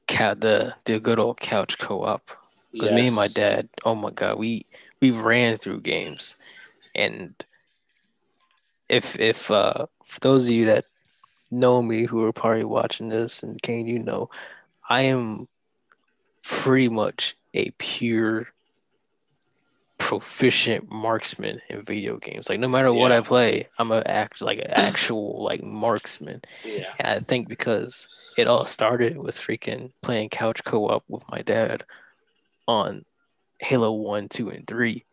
the 0.09 0.74
the 0.85 1.01
good 1.01 1.18
old 1.18 1.40
couch 1.40 1.79
co-op. 1.79 2.31
Because 2.72 2.90
me 2.90 3.07
and 3.07 3.16
my 3.16 3.29
dad, 3.29 3.68
oh 3.85 3.94
my 3.94 4.11
god, 4.11 4.38
we 4.38 4.66
we 5.01 5.11
ran 5.11 5.57
through 5.57 5.81
games, 5.81 6.37
and 6.94 7.35
if 8.88 9.18
if 9.18 9.51
uh 9.51 9.87
for 10.05 10.20
those 10.20 10.44
of 10.44 10.51
you 10.51 10.66
that 10.66 10.87
know 11.51 11.83
me 11.83 12.05
who 12.05 12.24
are 12.24 12.33
probably 12.33 12.64
watching 12.64 13.09
this, 13.09 13.42
and 13.42 13.61
Kain, 13.62 13.87
you 13.87 13.98
know, 13.98 14.31
I 14.88 15.03
am 15.03 15.48
pretty 16.42 16.88
much 16.88 17.37
a 17.55 17.70
pure 17.79 18.48
proficient 19.98 20.90
marksman 20.90 21.61
in 21.68 21.83
video 21.83 22.16
games. 22.16 22.48
Like 22.48 22.61
no 22.61 22.68
matter 22.68 22.92
what 22.92 23.12
I 23.12 23.20
play, 23.20 23.68
I'm 23.79 23.90
a 23.90 24.03
act 24.07 24.40
like 24.40 24.59
an 24.59 24.70
actual 24.70 25.42
like 25.42 25.62
marksman. 25.62 26.40
Yeah. 26.64 26.94
And 26.98 27.09
I 27.09 27.18
think 27.20 27.48
because 27.48 28.09
it 28.38 28.46
all 28.46 28.64
started 28.64 29.18
with 29.18 29.37
freaking 29.37 29.92
playing 30.03 30.31
couch 30.31 30.64
co-op 30.64 31.05
with 31.09 31.29
my 31.31 31.42
dad 31.42 31.85
on 32.66 33.05
Halo 33.61 33.92
1, 33.92 34.29
2, 34.29 34.51
and 34.51 34.66
3. 34.66 35.05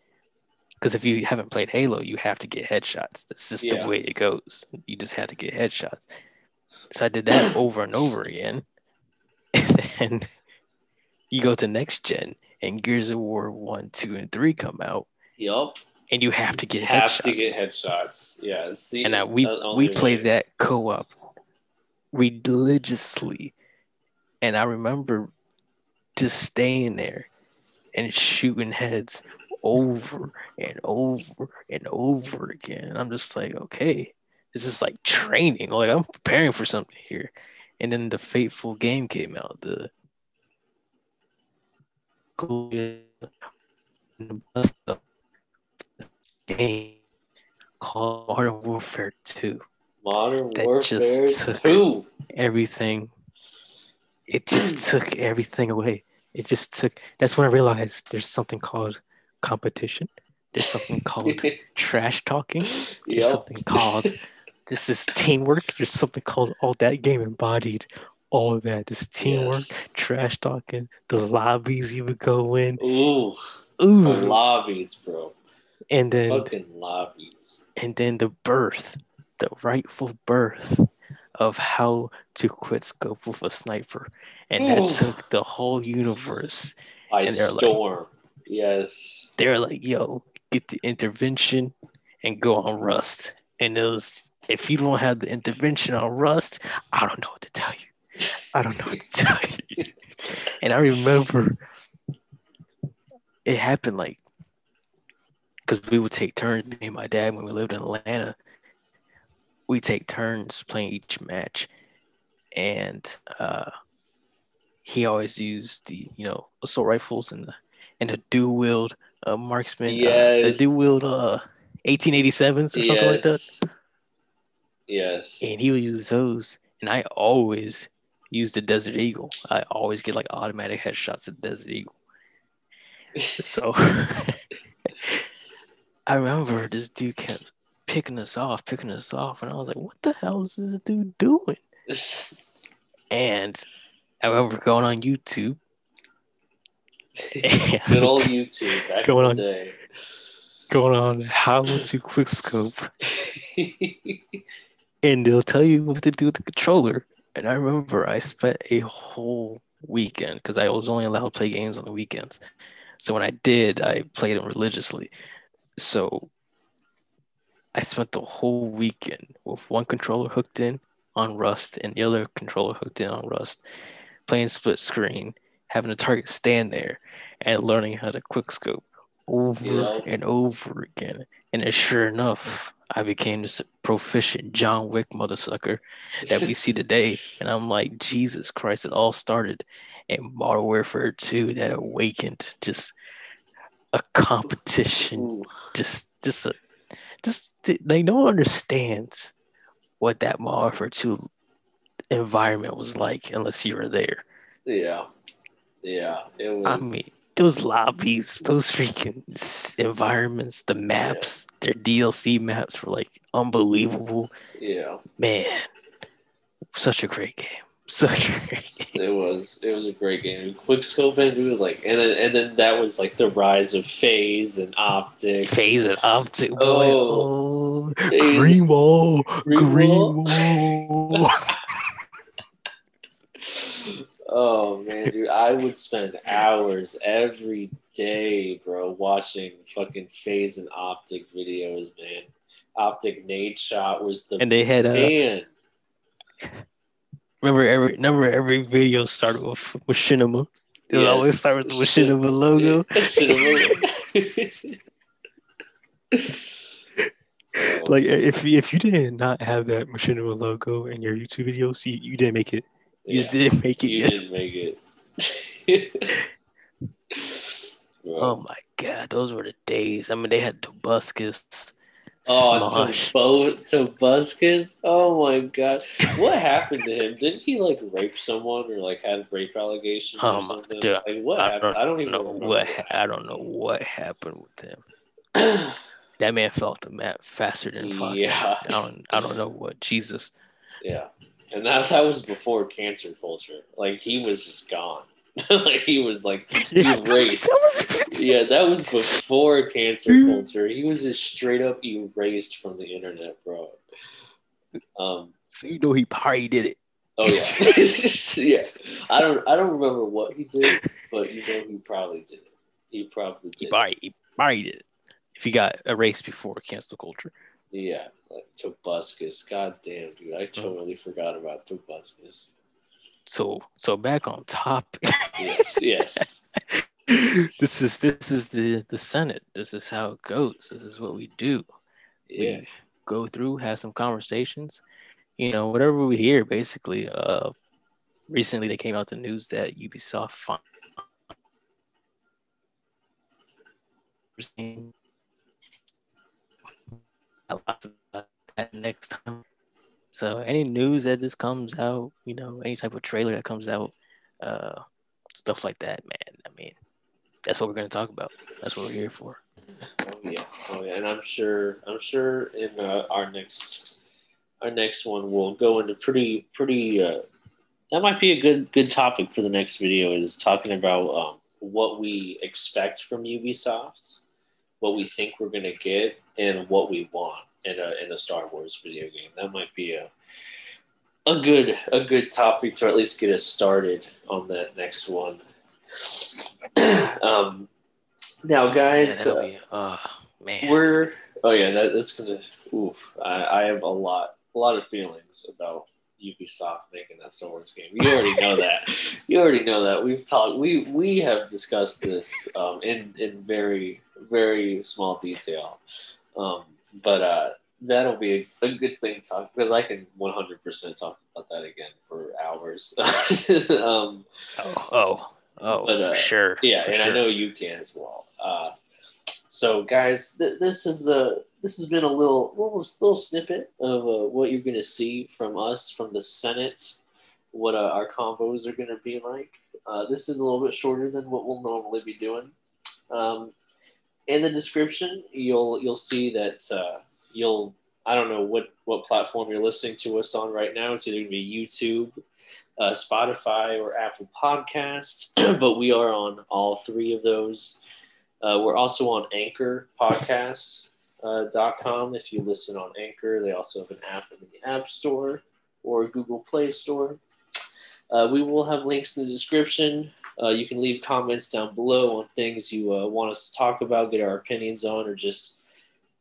Because 0.79 0.93
if 0.95 1.03
you 1.05 1.25
haven't 1.25 1.51
played 1.51 1.69
Halo, 1.69 2.01
you 2.01 2.17
have 2.17 2.37
to 2.39 2.47
get 2.47 2.65
headshots. 2.65 3.25
That's 3.27 3.49
just 3.49 3.63
Yeah. 3.63 3.81
the 3.83 3.87
way 3.87 3.99
it 3.99 4.13
goes. 4.15 4.65
You 4.85 4.95
just 4.97 5.13
have 5.13 5.27
to 5.27 5.35
get 5.35 5.53
headshots. 5.53 6.05
So 6.93 7.05
I 7.05 7.09
did 7.09 7.25
that 7.27 7.55
over 7.63 7.83
and 7.83 7.95
over 7.95 8.21
again. 8.23 8.63
And 9.53 10.21
then 10.21 10.29
you 11.29 11.41
go 11.41 11.55
to 11.55 11.67
next 11.67 12.03
gen 12.03 12.35
and 12.61 12.81
Gears 12.81 13.09
of 13.09 13.19
War 13.19 13.49
1, 13.51 13.89
2, 13.91 14.15
and 14.17 14.31
3 14.31 14.53
come 14.53 14.79
out, 14.81 15.07
Yup. 15.37 15.77
and 16.11 16.21
you 16.21 16.31
have 16.31 16.57
to 16.57 16.65
get 16.65 16.81
You 16.81 16.87
have 16.87 17.03
headshots. 17.09 17.23
to 17.23 17.31
get 17.33 17.55
headshots. 17.55 18.39
Yeah. 18.43 18.73
The, 18.91 19.05
and 19.05 19.15
uh, 19.15 19.25
we 19.27 19.47
we 19.75 19.87
played 19.89 20.19
way. 20.19 20.23
that 20.23 20.57
co-op 20.57 21.07
religiously 22.11 23.53
and 24.41 24.55
i 24.55 24.63
remember 24.63 25.27
just 26.17 26.41
staying 26.43 26.95
there 26.95 27.27
and 27.93 28.13
shooting 28.13 28.71
heads 28.71 29.21
over 29.65 30.31
and 30.57 30.79
over 30.83 31.49
and 31.69 31.87
over 31.91 32.51
again. 32.51 32.93
I'm 32.95 33.09
just 33.09 33.35
like 33.35 33.55
okay 33.55 34.13
this 34.53 34.63
is 34.65 34.81
like 34.81 35.01
training. 35.03 35.69
Like 35.71 35.89
i'm 35.89 36.05
preparing 36.05 36.53
for 36.53 36.63
something 36.65 36.95
here. 37.09 37.31
And 37.81 37.91
then 37.91 38.07
the 38.07 38.17
fateful 38.17 38.75
game 38.75 39.09
came 39.09 39.35
out 39.35 39.57
the 39.59 39.89
game 46.47 46.93
called 47.79 48.27
Modern 48.29 48.61
Warfare 48.61 49.13
2 49.25 49.59
Modern 50.03 50.51
that 50.53 50.65
Warfare 50.65 50.99
just 50.99 51.39
took- 51.45 51.61
2. 51.61 52.05
everything. 52.35 53.09
It 54.27 54.45
just 54.45 54.87
took 54.91 55.15
everything 55.17 55.71
away. 55.71 56.03
It 56.33 56.45
just 56.47 56.73
took 56.77 56.99
that's 57.17 57.37
when 57.37 57.47
i 57.47 57.51
realized 57.51 58.11
there's 58.11 58.27
something 58.27 58.59
called 58.59 59.01
competition 59.49 60.07
there's 60.53 60.65
something 60.75 60.99
called 61.11 61.39
trash 61.75 62.17
talking 62.25 62.63
there's 63.07 63.23
Yup. 63.25 63.31
something 63.35 63.61
called 63.63 64.05
this 64.69 64.89
is 64.93 65.05
teamwork 65.21 65.65
there's 65.77 65.91
something 66.01 66.23
called 66.23 66.51
all 66.61 66.73
that 66.79 67.01
game 67.07 67.21
embodied 67.21 67.83
all 68.31 68.59
that 68.59 68.81
this 68.87 69.03
teamwork 69.19 69.53
Yes. 69.69 69.89
trash 69.93 70.35
talking 70.47 70.89
the 71.13 71.17
lobbies 71.39 71.93
you 71.95 72.03
would 72.07 72.19
go 72.33 72.55
in 72.65 72.73
Ooh. 72.83 73.33
ooh 73.83 74.03
The 74.03 74.17
lobbies, 74.37 74.95
bro. 75.03 75.33
and 75.97 76.07
then 76.15 76.29
Fucking 76.31 76.65
lobbies. 76.87 77.65
and 77.81 77.95
then 77.99 78.17
the 78.23 78.29
birth, 78.51 78.87
the 79.41 79.49
rightful 79.69 80.11
birth 80.25 80.71
of 81.45 81.53
how 81.75 82.09
to 82.39 82.47
quit 82.49 82.83
scope 82.83 83.21
with 83.27 83.43
a 83.43 83.49
sniper. 83.49 84.07
And 84.49 84.63
that 84.69 84.81
took 84.99 85.29
the 85.35 85.43
whole 85.43 85.81
universe. 85.85 86.73
By 87.11 87.25
they're 87.27 87.51
like- 87.51 87.59
yes. 88.45 89.29
They're 89.37 89.59
like, 89.59 89.83
yo, 89.83 90.23
get 90.51 90.67
the 90.67 90.79
intervention 90.83 91.73
and 92.23 92.39
go 92.39 92.55
on 92.55 92.79
Rust. 92.79 93.35
And 93.59 93.77
it 93.77 93.83
was, 93.83 94.31
if 94.47 94.69
you 94.69 94.77
don't 94.77 94.99
have 94.99 95.19
the 95.19 95.31
intervention 95.31 95.95
on 95.95 96.09
Rust, 96.09 96.59
I 96.91 97.05
don't 97.05 97.21
know 97.21 97.29
what 97.29 97.41
to 97.41 97.51
tell 97.51 97.73
you. 97.73 98.27
I 98.53 98.61
don't 98.61 98.77
know 98.79 98.91
what 98.91 99.01
to 99.01 99.09
tell 99.11 99.39
you. 99.77 99.85
And 100.61 100.73
I 100.73 100.79
remember 100.79 101.57
it 103.43 103.57
happened 103.57 103.97
like, 103.97 104.17
because 105.57 105.87
we 105.91 105.99
would 105.99 106.11
take 106.11 106.33
turns, 106.33 106.65
me 106.65 106.77
and 106.81 106.95
my 106.95 107.05
dad, 107.05 107.35
when 107.35 107.45
we 107.45 107.51
lived 107.51 107.73
in 107.73 107.81
Atlanta, 107.81 108.35
we 109.67 109.79
take 109.79 110.07
turns 110.07 110.63
playing 110.63 110.93
each 110.93 111.21
match. 111.21 111.67
And 112.55 113.05
uh, 113.39 113.69
he 114.81 115.05
always 115.05 115.37
used 115.37 115.87
the, 115.87 116.09
you 116.15 116.25
know, 116.25 116.47
assault 116.63 116.87
rifles 116.87 117.31
and 117.31 117.45
the, 117.45 117.53
and 117.99 118.11
a 118.11 118.17
dual 118.29 118.55
wield 118.57 118.95
uh, 119.25 119.37
marksman. 119.37 119.89
Uh, 119.95 119.97
Yes. 119.97 120.57
the 120.57 120.65
dual 120.65 120.77
wield 120.77 121.03
uh, 121.03 121.39
1887s 121.87 122.75
or 122.77 122.83
something 122.83 123.05
like 123.11 123.21
that 123.21 123.31
yes. 123.31 123.61
Yes. 124.87 125.39
and 125.43 125.59
he 125.61 125.71
would 125.71 125.83
use 125.83 126.09
those. 126.09 126.59
And 126.81 126.89
I 126.89 127.01
always 127.15 127.87
use 128.29 128.51
the 128.51 128.61
Desert 128.61 128.95
Eagle. 128.97 129.29
I 129.49 129.61
always 129.71 130.01
get 130.01 130.15
like 130.15 130.27
automatic 130.31 130.79
headshots 130.81 131.27
at 131.27 131.39
Desert 131.41 131.69
Eagle. 131.69 131.95
So 133.17 133.71
I 136.07 136.15
remember 136.15 136.67
this 136.67 136.89
dude 136.89 137.15
kept 137.15 137.51
picking 137.87 138.19
us 138.19 138.37
off, 138.37 138.65
picking 138.65 138.91
us 138.91 139.13
off, 139.13 139.41
and 139.41 139.51
I 139.51 139.55
was 139.55 139.67
like, 139.67 139.77
"What 139.77 139.95
the 140.01 140.13
hell 140.13 140.41
is 140.41 140.55
this 140.57 140.79
dude 140.85 141.17
doing?" 141.17 141.57
And 143.11 143.61
I 144.23 144.27
remember 144.27 144.57
going 144.57 144.83
on 144.83 145.01
YouTube. 145.01 145.55
Good 147.33 148.03
old 148.03 148.21
YouTube 148.21 148.87
back 148.89 149.05
Going 149.05 149.25
in 149.25 149.29
on. 149.31 149.35
day. 149.37 149.73
going 150.69 150.95
on 150.97 151.21
how 151.21 151.61
to 151.63 151.99
quickscope, 151.99 152.89
and 155.03 155.25
they'll 155.25 155.41
tell 155.41 155.63
you 155.63 155.83
what 155.83 156.01
to 156.03 156.11
do 156.11 156.25
with 156.25 156.35
the 156.35 156.43
controller. 156.43 157.05
And 157.35 157.47
I 157.47 157.53
remember 157.53 158.07
I 158.09 158.19
spent 158.19 158.57
a 158.69 158.79
whole 158.79 159.61
weekend 159.87 160.35
because 160.41 160.57
I 160.57 160.69
was 160.69 160.89
only 160.89 161.05
allowed 161.05 161.25
to 161.25 161.31
play 161.31 161.49
games 161.49 161.77
on 161.77 161.85
the 161.85 161.91
weekends. 161.91 162.39
So 162.99 163.13
when 163.13 163.23
I 163.23 163.31
did, 163.31 163.81
I 163.81 164.03
played 164.15 164.37
them 164.37 164.45
religiously. 164.45 165.11
So 165.77 166.29
I 167.75 167.81
spent 167.81 168.11
the 168.13 168.21
whole 168.21 168.69
weekend 168.69 169.35
with 169.43 169.69
one 169.69 169.85
controller 169.85 170.29
hooked 170.29 170.59
in 170.59 170.79
on 171.15 171.37
Rust 171.37 171.77
and 171.81 171.93
the 171.93 172.03
other 172.03 172.25
controller 172.35 172.73
hooked 172.73 173.01
in 173.01 173.09
on 173.09 173.27
Rust, 173.27 173.63
playing 174.27 174.47
split 174.47 174.79
screen, 174.79 175.33
having 175.75 175.91
a 175.91 175.95
target 175.95 176.29
stand 176.29 176.71
there, 176.71 177.01
and 177.41 177.61
learning 177.61 177.97
how 177.97 178.09
to 178.09 178.21
quick 178.21 178.49
scope 178.49 178.85
over 179.27 179.65
Yeah. 179.65 179.99
and 180.05 180.23
over 180.23 180.83
again. 180.83 181.25
And 181.51 181.61
then 181.63 181.71
sure 181.71 182.07
enough, 182.07 182.73
I 182.95 183.03
became 183.03 183.41
this 183.41 183.61
proficient 183.83 184.53
John 184.53 184.87
Wick 184.87 185.13
mother 185.13 185.35
sucker 185.35 185.81
that 186.29 186.41
we 186.41 186.53
see 186.53 186.71
today. 186.71 187.19
And 187.41 187.49
I'm 187.49 187.67
like, 187.67 187.97
Jesus 187.97 188.51
Christ, 188.51 188.85
it 188.85 188.93
all 188.93 189.11
started 189.11 189.65
in 190.07 190.31
Modern 190.33 190.63
Warfare 190.63 191.11
2 191.11 191.55
that 191.55 191.73
awakened 191.73 192.55
just 192.61 192.93
a 193.91 194.01
competition. 194.13 195.19
Ooh, 195.19 195.43
Just, 195.73 196.07
just, 196.21 196.45
a, 196.45 196.53
just, 197.21 197.51
they 197.63 198.01
don't 198.01 198.27
understand 198.29 199.31
what 199.99 200.21
that 200.21 200.39
Modern 200.39 200.61
Warfare 200.61 200.89
2 200.89 201.29
environment 202.11 202.77
was 202.77 202.95
like 202.95 203.31
unless 203.31 203.65
you 203.65 203.75
were 203.75 203.89
there. 203.89 204.23
yeah. 204.63 205.07
Yeah. 205.85 206.21
It 206.39 206.49
was. 206.49 206.65
I 206.65 206.77
mean, 206.77 207.03
those 207.35 207.63
lobbies, 207.63 208.39
those 208.45 208.71
freaking 208.71 209.21
environments, 209.77 210.63
the 210.63 210.73
maps, 210.75 211.45
their 211.59 211.73
DLC 211.73 212.39
maps 212.39 212.81
were 212.81 212.91
like 212.91 213.21
unbelievable. 213.33 214.31
yeah. 214.59 214.97
Man, 215.19 215.45
Such 216.75 217.03
a 217.03 217.07
great 217.07 217.35
game. 217.35 217.47
Such 217.87 218.29
a 218.29 218.31
great 218.47 218.65
game. 218.95 219.03
It 219.03 219.13
was 219.13 219.59
it 219.61 219.71
was 219.71 219.85
a 219.85 219.91
great 219.91 220.23
game. 220.23 220.55
Quickscope 220.55 221.19
and 221.19 221.35
dude, 221.35 221.59
like 221.59 221.83
and 221.85 221.99
then 221.99 222.17
and 222.17 222.35
then 222.35 222.55
that 222.55 222.79
was 222.79 222.97
like 222.97 223.15
the 223.17 223.29
rise 223.29 223.75
of 223.75 223.85
FaZe 223.85 224.57
and 224.57 224.73
optic. 224.75 225.49
FaZe 225.49 225.85
and 225.85 225.97
optic. 226.01 226.49
Boy. 226.49 226.57
Oh. 226.89 227.93
Oh, 227.95 228.09
green 228.39 228.65
wall. 228.65 229.21
Green 229.43 229.59
Green 229.71 229.89
wall. 229.89 231.29
Oh 234.37 234.83
man, 234.83 235.11
dude, 235.11 235.29
I 235.29 235.53
would 235.53 235.73
spend 235.77 236.19
hours 236.25 236.97
every 237.05 237.69
day, 237.93 238.59
bro, 238.65 238.91
watching 238.91 239.53
fucking 239.73 240.07
FaZe 240.07 240.57
and 240.57 240.67
optic 240.75 241.31
videos, 241.33 241.93
man. 241.97 242.23
Optic 242.75 243.25
Nadeshot 243.25 244.03
was 244.03 244.27
the 244.27 244.37
and 244.41 244.51
they 244.51 244.65
had 244.65 244.85
uh, 244.85 244.93
man. 244.93 245.45
remember 247.41 247.65
every 247.65 247.93
remember 247.93 248.29
every 248.29 248.63
video 248.63 249.05
started 249.05 249.41
with 249.41 249.59
Machinima. 249.87 250.45
They 250.89 250.97
would 250.97 251.07
always 251.07 251.31
Yes. 251.31 251.39
start 251.39 251.55
with 251.65 251.69
the 251.69 251.75
Machinima 251.75 252.29
logo. 252.29 252.85
Like 257.87 258.03
if 258.03 258.43
if 258.43 258.73
you 258.73 258.79
did 258.79 259.13
not 259.13 259.41
have 259.41 259.67
that 259.67 259.87
Machinima 259.87 260.37
logo 260.37 260.87
in 260.87 261.01
your 261.01 261.15
YouTube 261.15 261.47
videos, 261.47 261.85
you, 261.85 261.93
you 261.93 262.17
didn't 262.17 262.33
make 262.33 262.53
it. 262.53 262.65
You 263.05 263.19
just 263.19 263.31
didn't 263.31 263.63
make 263.63 263.83
it 263.83 263.87
you 263.87 263.99
yet. 263.99 264.09
didn't 264.11 264.31
make 264.31 264.77
it. 265.67 266.21
Oh 268.07 268.35
my 268.47 268.55
god, 268.77 269.09
those 269.09 269.33
were 269.33 269.43
the 269.43 269.53
days. 269.65 270.11
I 270.11 270.15
mean, 270.15 270.29
they 270.29 270.39
had 270.39 270.61
Tobuscus, 270.61 271.73
Oh, 272.27 272.69
Smosh. 272.71 273.07
to 273.07 273.13
Bo 273.13 273.49
to 273.49 274.77
Oh 274.83 275.23
my 275.23 275.39
god, 275.39 275.83
what 276.17 276.37
happened 276.37 276.83
to 276.83 276.91
him? 276.93 277.17
Didn't 277.17 277.41
he 277.41 277.59
like 277.59 277.79
rape 277.93 278.17
someone 278.17 278.71
or 278.71 278.77
like 278.77 279.01
have 279.03 279.27
rape 279.31 279.55
allegations 279.57 280.23
or 280.23 280.27
oh 280.27 280.41
my- 280.41 280.47
something? 280.47 280.79
dude, 280.79 280.99
like 281.07 281.21
what 281.23 281.39
I 281.39 281.43
happened? 281.53 281.61
don't, 281.61 281.77
I 281.77 281.85
don't 281.85 281.99
even 282.01 282.11
know 282.13 282.21
what 282.21 282.67
ha- 282.67 282.83
I 282.91 283.07
don't 283.07 283.25
know 283.25 283.37
what 283.37 283.81
happened 283.81 284.43
with 284.43 284.69
him. 284.69 285.71
That 286.19 286.33
man 286.33 286.49
fell 286.49 286.69
off 286.69 286.79
the 286.79 286.91
mat 286.91 287.25
faster 287.25 287.69
than 287.71 287.91
fucking. 287.91 288.15
Yeah. 288.21 288.55
I 288.63 288.67
don't 288.69 289.05
I 289.09 289.19
don't 289.19 289.35
know 289.35 289.49
what 289.49 289.81
Jesus. 289.81 290.31
yeah, 290.81 291.07
and 291.53 291.65
that 291.65 291.89
that 291.89 292.03
was 292.05 292.25
before 292.25 292.65
cancer 292.65 293.09
culture. 293.19 293.59
Like 293.77 293.99
he 294.01 294.25
was 294.25 294.45
just 294.45 294.69
gone. 294.69 295.03
like 295.49 295.81
he 295.81 295.99
was 295.99 296.23
like 296.23 296.47
erased. 296.73 297.49
Yeah, 298.13 298.43
that 298.43 298.69
was 298.69 298.87
before 298.89 299.67
cancer 299.69 300.11
Mm. 300.13 300.27
culture. 300.33 300.67
He 300.67 300.83
was 300.85 301.03
just 301.03 301.23
straight 301.23 301.61
up 301.61 301.83
erased 301.83 302.57
from 302.61 302.77
the 302.77 302.85
internet, 302.85 303.43
bro. 303.43 303.69
Um. 304.99 305.33
So 305.47 305.67
you 305.67 305.79
know 305.79 305.93
he 305.93 306.05
probably 306.05 306.47
did 306.47 306.65
it. 306.65 306.77
Oh 307.17 307.27
yeah, 307.29 307.45
yeah. 308.37 308.61
I 309.09 309.21
don't. 309.21 309.47
I 309.47 309.55
don't 309.55 309.71
remember 309.71 310.03
what 310.05 310.33
he 310.33 310.43
did, 310.45 310.81
but 311.11 311.33
you 311.33 311.41
know 311.41 311.63
he 311.67 311.77
probably 311.77 312.25
did 312.29 312.39
it. 312.39 312.53
He 312.89 313.03
probably 313.05 313.51
He 313.57 313.65
did. 313.65 313.69
probably 313.69 313.97
he 314.01 314.13
probably 314.35 314.63
did 314.63 314.75
it. 314.75 314.85
If 315.35 315.43
he 315.43 315.51
got 315.51 315.77
erased 315.85 316.25
before 316.25 316.55
cancel 316.55 316.97
culture. 316.97 317.31
Yeah, 317.71 318.07
like 318.29 318.45
Tobuscus. 318.57 319.49
God 319.49 319.75
damn, 319.83 320.13
dude. 320.15 320.33
I 320.35 320.45
totally 320.45 320.95
forgot 320.95 321.35
about 321.35 321.65
Tobuscus. 321.65 322.51
So 323.25 323.61
so 323.77 323.97
back 323.97 324.27
on 324.27 324.43
topic. 324.45 325.01
Yes, 325.39 325.79
yes. 325.81 326.47
this 327.59 327.81
is 327.81 327.97
this 327.99 328.31
is 328.31 328.49
the 328.49 328.83
the 328.89 328.97
Senate. 328.97 329.43
This 329.53 329.73
is 329.73 329.89
how 329.89 330.11
it 330.11 330.21
goes. 330.21 330.69
This 330.71 330.83
is 330.83 330.99
what 330.99 331.15
we 331.15 331.31
do. 331.37 331.63
Yeah, 332.29 332.59
We 332.59 332.67
go 333.05 333.27
through, 333.27 333.57
have 333.57 333.79
some 333.79 333.93
conversations. 333.93 334.81
You 335.37 335.51
know, 335.51 335.67
whatever 335.67 336.05
we 336.05 336.17
hear, 336.17 336.45
basically. 336.45 337.09
Uh, 337.09 337.51
recently 338.29 338.67
they 338.67 338.77
came 338.77 338.95
out 338.95 339.07
the 339.07 339.15
news 339.15 339.47
that 339.49 339.77
Ubisoft 339.77 340.31
fin- 340.31 340.57
a 347.49 347.55
lot 347.55 347.85
about 347.85 348.04
that 348.57 348.73
next 348.73 349.09
time. 349.09 349.43
So 350.11 350.37
any 350.39 350.63
news 350.63 351.03
that 351.03 351.19
just 351.19 351.37
comes 351.37 351.77
out, 351.77 352.11
you 352.23 352.35
know, 352.35 352.61
any 352.63 352.75
type 352.75 352.93
of 352.93 353.01
trailer 353.01 353.35
that 353.35 353.43
comes 353.43 353.67
out, 353.67 353.91
uh, 354.41 354.81
stuff 355.33 355.63
like 355.63 355.77
that, 355.79 356.03
man. 356.05 356.39
I 356.45 356.49
mean, 356.57 356.73
that's 357.43 357.59
what 357.59 357.67
we're 357.67 357.75
gonna 357.75 357.89
talk 357.89 358.09
about. 358.09 358.31
That's 358.61 358.77
what 358.77 358.87
we're 358.87 358.93
here 358.93 359.09
for. 359.09 359.41
oh 360.01 360.19
yeah, 360.23 360.45
oh 360.69 360.83
yeah. 360.83 360.95
And 360.95 361.07
I'm 361.07 361.21
sure, 361.21 361.79
I'm 361.85 361.99
sure 361.99 362.45
in 362.47 362.79
uh, 362.79 363.05
our 363.09 363.29
next, 363.29 363.99
our 364.61 364.71
next 364.71 365.05
one 365.05 365.31
we'll 365.31 365.53
go 365.53 365.79
into 365.79 365.95
pretty, 365.95 366.47
pretty. 366.53 367.03
Uh, 367.03 367.19
that 367.91 368.01
might 368.01 368.19
be 368.19 368.31
a 368.31 368.39
good, 368.39 368.71
good 368.71 368.89
topic 368.89 369.31
for 369.31 369.41
the 369.41 369.49
next 369.49 369.77
video. 369.77 370.13
Is 370.13 370.37
talking 370.37 370.71
about 370.71 371.09
um, 371.09 371.35
what 371.59 371.99
we 371.99 372.39
expect 372.41 373.03
from 373.03 373.23
Ubisoft, 373.23 374.21
what 374.79 374.95
we 374.95 375.03
think 375.03 375.33
we're 375.39 375.49
gonna 375.49 375.75
get, 375.75 376.21
and 376.37 376.69
what 376.69 376.89
we 376.89 377.09
want 377.11 377.44
in 377.65 377.79
a 377.79 377.93
in 378.03 378.11
a 378.11 378.17
Star 378.17 378.47
Wars 378.47 378.79
video 378.83 379.03
game. 379.05 379.31
That 379.35 379.51
might 379.51 379.73
be 379.75 379.93
a 379.93 380.09
a 381.25 381.39
good 381.39 381.77
a 381.91 382.03
good 382.03 382.31
topic 382.31 382.75
to 382.77 382.87
at 382.87 382.95
least 382.95 383.19
get 383.19 383.33
us 383.33 383.43
started 383.43 384.07
on 384.27 384.47
that 384.49 384.77
next 384.77 385.09
one. 385.09 385.41
um, 387.21 387.67
now, 388.43 388.71
guys, 388.71 389.25
uh, 389.25 389.41
be, 389.41 389.59
oh 389.71 389.99
man. 390.43 390.69
we're 390.69 391.13
oh 391.43 391.51
yeah, 391.51 391.71
that, 391.71 391.93
that's 391.93 392.19
gonna 392.19 392.41
oof. 392.73 393.15
I, 393.23 393.45
I 393.45 393.63
have 393.63 393.81
a 393.81 393.87
lot 393.87 394.35
a 394.53 394.59
lot 394.59 394.77
of 394.77 394.85
feelings 394.85 395.45
about 395.53 395.85
Ubisoft 396.23 396.81
making 396.93 397.17
that 397.21 397.33
Star 397.33 397.49
Wars 397.49 397.73
game. 397.75 397.89
You 397.91 398.11
already 398.11 398.35
know 398.35 398.55
that. 398.57 398.89
You 399.27 399.39
already 399.39 399.63
know 399.63 399.83
that. 399.83 400.03
We've 400.03 400.23
talked. 400.23 400.59
We 400.59 400.83
we 400.83 401.17
have 401.17 401.49
discussed 401.49 402.03
this 402.03 402.47
um, 402.55 402.79
in 402.83 403.15
in 403.17 403.41
very 403.41 404.01
very 404.29 404.83
small 404.83 405.17
detail. 405.17 405.79
Um, 406.37 406.65
but 407.03 407.21
uh, 407.21 407.49
that'll 407.81 408.17
be 408.17 408.47
a, 408.61 408.71
good 408.75 408.99
thing 408.99 409.21
to 409.21 409.21
talk 409.21 409.51
because 409.55 409.71
I 409.71 409.81
can 409.81 410.07
100% 410.19 410.95
talk 410.95 411.19
about 411.31 411.49
that 411.49 411.63
again 411.63 411.91
for 412.07 412.31
hours. 412.43 412.93
um, 412.99 414.25
Oh, 414.59 414.73
oh, 414.91 415.15
oh, 415.59 415.85
But, 415.85 416.01
uh, 416.01 416.13
sure. 416.13 416.57
yeah, 416.61 416.89
and 416.89 417.01
I 417.01 417.13
know 417.13 417.27
you 417.27 417.51
can 417.51 417.79
as 417.79 417.93
well. 417.95 418.25
Uh, 418.43 418.71
so, 419.47 419.83
guys, 419.83 420.35
th- 420.37 420.59
this 420.59 420.85
is 420.85 421.07
a 421.07 421.37
this 421.61 421.77
has 421.77 421.87
been 421.89 422.03
a 422.03 422.11
little 422.11 422.53
little, 422.57 422.85
little 423.01 423.15
snippet 423.15 423.71
of 423.79 424.01
uh, 424.01 424.27
what 424.27 424.51
you're 424.51 424.61
going 424.61 424.75
to 424.75 424.83
see 424.83 425.27
from 425.27 425.57
us 425.57 425.89
from 425.89 426.13
the 426.13 426.21
Senate. 426.21 426.95
What 427.51 427.73
uh, 427.73 427.89
our 427.93 428.07
combos 428.09 428.67
are 428.67 428.73
going 428.73 428.89
to 428.89 428.99
be 429.03 429.21
like. 429.23 429.51
Uh, 429.87 430.05
this 430.09 430.27
is 430.27 430.39
a 430.39 430.43
little 430.43 430.59
bit 430.59 430.73
shorter 430.73 431.09
than 431.09 431.29
what 431.29 431.47
we'll 431.47 431.61
normally 431.61 432.01
be 432.01 432.15
doing. 432.15 432.51
Um, 433.09 433.51
in 434.27 434.41
the 434.41 434.51
description, 434.51 435.23
you'll 435.31 435.81
you'll 435.81 435.95
see 435.95 436.33
that 436.33 436.63
uh, 436.71 436.99
you'll 437.33 437.73
I 438.05 438.15
don't 438.15 438.29
know 438.29 438.41
what 438.41 438.69
what 438.85 439.05
platform 439.05 439.49
you're 439.49 439.63
listening 439.63 439.95
to 439.97 440.19
us 440.19 440.35
on 440.35 440.51
right 440.51 440.73
now. 440.73 440.93
It's 440.93 441.07
either 441.07 441.17
going 441.17 441.25
to 441.25 441.31
be 441.31 441.67
YouTube, 441.67 442.11
uh, 442.79 442.91
Spotify, 442.91 443.79
or 443.79 443.97
Apple 443.97 444.29
Podcasts, 444.41 445.31
but 445.59 445.75
we 445.75 445.91
are 445.91 446.13
on 446.13 446.39
all 446.49 446.77
three 446.77 447.13
of 447.13 447.23
those. 447.23 447.81
Uh, 448.41 448.59
we're 448.63 448.75
also 448.75 449.09
on 449.09 449.27
Anchor 449.33 449.89
Podcasts. 449.99 450.89
Uh, 451.23 451.45
dot 451.45 451.77
com. 451.79 452.13
If 452.13 452.31
you 452.31 452.41
listen 452.41 452.77
on 452.77 452.91
Anchor, 452.99 453.41
they 453.41 453.51
also 453.51 453.79
have 453.79 453.89
an 453.89 453.97
app 454.07 454.25
in 454.31 454.37
the 454.51 454.69
App 454.69 454.87
Store 454.87 455.41
or 455.81 456.07
Google 456.07 456.39
Play 456.39 456.69
Store. 456.69 457.17
Uh, 458.11 458.29
we 458.31 458.43
will 458.43 458.63
have 458.63 458.85
links 458.85 459.17
in 459.17 459.25
the 459.25 459.31
description. 459.31 460.11
Uh, 460.41 460.49
you 460.49 460.67
can 460.67 460.81
leave 460.81 461.01
comments 461.01 461.49
down 461.49 461.73
below 461.75 462.17
on 462.19 462.27
things 462.35 462.71
you 462.71 462.93
uh, 462.93 463.05
want 463.07 463.31
us 463.31 463.49
to 463.49 463.57
talk 463.57 463.81
about, 463.81 464.11
get 464.11 464.21
our 464.21 464.37
opinions 464.37 464.83
on, 464.83 465.07
or 465.07 465.15
just 465.15 465.55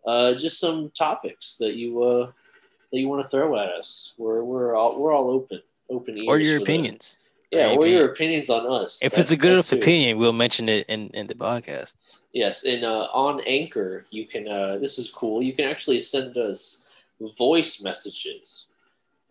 uh, 0.07 0.35
just 0.35 0.61
some 0.61 0.91
topics 0.91 1.57
that 1.57 1.75
you 1.75 2.03
uh, 2.03 2.27
that 2.93 2.99
you 3.01 3.09
want 3.09 3.23
to 3.23 3.29
throw 3.29 3.57
at 3.59 3.69
us. 3.71 4.15
We're 4.19 4.45
we're 4.45 4.75
all 4.77 5.01
we're 5.03 5.13
all 5.13 5.31
open, 5.31 5.61
open 5.91 6.17
ears. 6.19 6.27
or 6.29 6.39
your 6.39 6.59
that. 6.59 6.63
opinions. 6.63 7.19
Yeah, 7.51 7.69
Or 7.71 7.79
or 7.81 7.87
your 7.87 8.05
opinions. 8.11 8.49
opinions 8.49 8.51
on 8.51 8.83
us. 8.83 9.03
If 9.03 9.13
That- 9.13 9.21
it's 9.21 9.31
a 9.31 9.37
good 9.37 9.53
enough 9.53 9.73
opinion, 9.73 10.19
we'll 10.19 10.33
mention 10.33 10.69
it 10.69 10.87
in, 10.89 11.09
in 11.11 11.27
the 11.29 11.35
podcast. 11.35 11.95
Yes, 12.33 12.65
and 12.65 12.85
uh, 12.85 13.09
on 13.13 13.41
Anchor, 13.47 14.07
you 14.11 14.27
can. 14.27 14.49
Uh, 14.49 14.79
this 14.79 14.99
is 14.99 15.09
cool. 15.11 15.41
You 15.43 15.53
can 15.53 15.67
actually 15.67 16.01
send 16.01 16.37
us 16.37 16.83
voice 17.39 17.81
messages, 17.81 18.67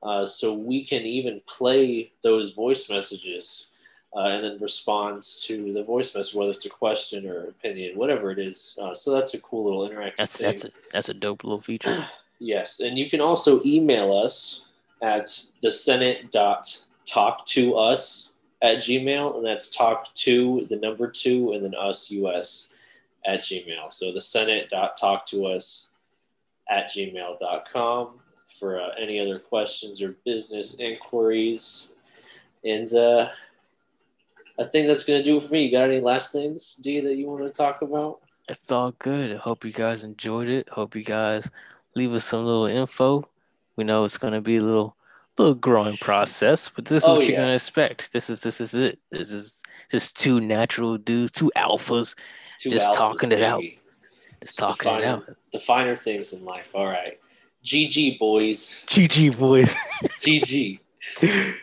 uh, 0.01 0.25
so 0.25 0.53
we 0.53 0.85
can 0.85 1.03
even 1.03 1.41
play 1.45 2.11
those 2.23 2.53
voice 2.53 2.89
messages, 2.89 3.69
uh, 4.15 4.25
and 4.25 4.43
then 4.43 4.57
responds 4.59 5.43
to 5.45 5.73
the 5.73 5.83
voice 5.83 6.15
message, 6.15 6.35
whether 6.35 6.51
it's 6.51 6.65
a 6.65 6.69
question 6.69 7.27
or 7.27 7.47
opinion, 7.47 7.97
whatever 7.97 8.31
it 8.31 8.39
is. 8.39 8.77
Uh, 8.81 8.93
so 8.93 9.11
that's 9.11 9.33
a 9.33 9.41
cool 9.41 9.63
little 9.65 9.87
interactive 9.87 10.17
That's 10.17 10.37
thing. 10.37 10.45
that's 10.45 10.63
a 10.65 10.69
that's 10.91 11.09
a 11.09 11.13
dope 11.13 11.43
little 11.43 11.61
feature. 11.61 12.05
Yes, 12.39 12.81
and 12.81 12.97
you 12.97 13.09
can 13.09 13.21
also 13.21 13.63
email 13.63 14.11
us 14.11 14.65
at 15.01 15.27
the 15.61 15.71
Senate 15.71 16.29
dot 16.29 16.67
talk 17.05 17.45
to 17.45 17.75
us 17.77 18.31
at 18.61 18.77
Gmail, 18.79 19.37
and 19.37 19.45
that's 19.45 19.73
talk 19.73 20.13
to 20.15 20.67
the 20.69 20.75
number 20.75 21.07
two 21.07 21.53
and 21.53 21.63
then 21.63 21.73
us 21.75 22.11
us 22.11 22.69
at 23.25 23.39
Gmail. 23.41 23.93
So 23.93 24.11
the 24.11 24.19
Senate 24.19 24.67
dot 24.67 24.97
talk 24.97 25.25
to 25.27 25.45
us 25.45 25.87
at 26.69 26.89
gmail.com. 26.89 28.19
for 28.47 28.81
uh, 28.81 28.89
any 28.99 29.19
other 29.19 29.39
questions 29.39 30.01
or 30.01 30.15
business 30.25 30.79
inquiries. 30.79 31.91
And 32.65 32.93
uh, 32.93 33.29
I 34.59 34.65
think 34.65 34.87
that's 34.87 35.03
gonna 35.03 35.23
do 35.23 35.37
it 35.37 35.43
for 35.43 35.53
me. 35.53 35.65
You 35.65 35.71
got 35.71 35.89
any 35.89 35.99
last 35.99 36.31
things, 36.31 36.75
Di, 36.75 36.99
that 37.01 37.15
you 37.15 37.25
want 37.27 37.41
to 37.43 37.49
talk 37.49 37.81
about? 37.81 38.19
It's 38.49 38.71
all 38.71 38.91
good. 38.99 39.31
I 39.33 39.37
hope 39.37 39.63
you 39.65 39.71
guys 39.71 40.03
enjoyed 40.03 40.49
it. 40.49 40.67
Hope 40.69 40.95
you 40.95 41.03
guys 41.03 41.49
leave 41.95 42.13
us 42.13 42.25
some 42.25 42.45
little 42.45 42.65
info. 42.67 43.27
We 43.75 43.83
know 43.83 44.03
it's 44.03 44.17
gonna 44.17 44.41
be 44.41 44.57
a 44.57 44.61
little 44.63 44.95
little 45.37 45.55
growing 45.55 45.97
process, 45.97 46.69
but 46.69 46.85
this 46.85 47.03
is 47.03 47.09
Oh, 47.09 47.15
what 47.15 47.25
you're 47.25 47.37
gonna 47.37 47.53
expect. 47.53 48.13
This 48.13 48.29
is 48.29 48.41
this 48.41 48.61
is 48.61 48.75
it. 48.75 48.99
This 49.09 49.31
is 49.31 49.63
just 49.89 50.17
two 50.17 50.39
natural 50.39 50.97
dudes, 50.97 51.31
two 51.31 51.51
alphas, 51.55 52.15
Two 52.59 52.69
Just 52.69 52.91
alphas, 52.91 52.95
talking 52.95 53.31
it 53.31 53.41
out. 53.41 53.59
baby. 53.61 53.79
just 54.41 54.57
Just 54.59 54.77
the 54.79 54.83
talking 54.85 55.03
it 55.03 55.05
out. 55.05 55.23
the 55.51 55.59
finer 55.59 55.95
things 55.95 56.33
in 56.33 56.45
life. 56.45 56.69
All 56.75 56.85
right. 56.85 57.19
GG, 57.65 58.19
boys. 58.19 58.83
GG 58.87 59.37
boys. 59.37 59.75
GG. 60.19 60.79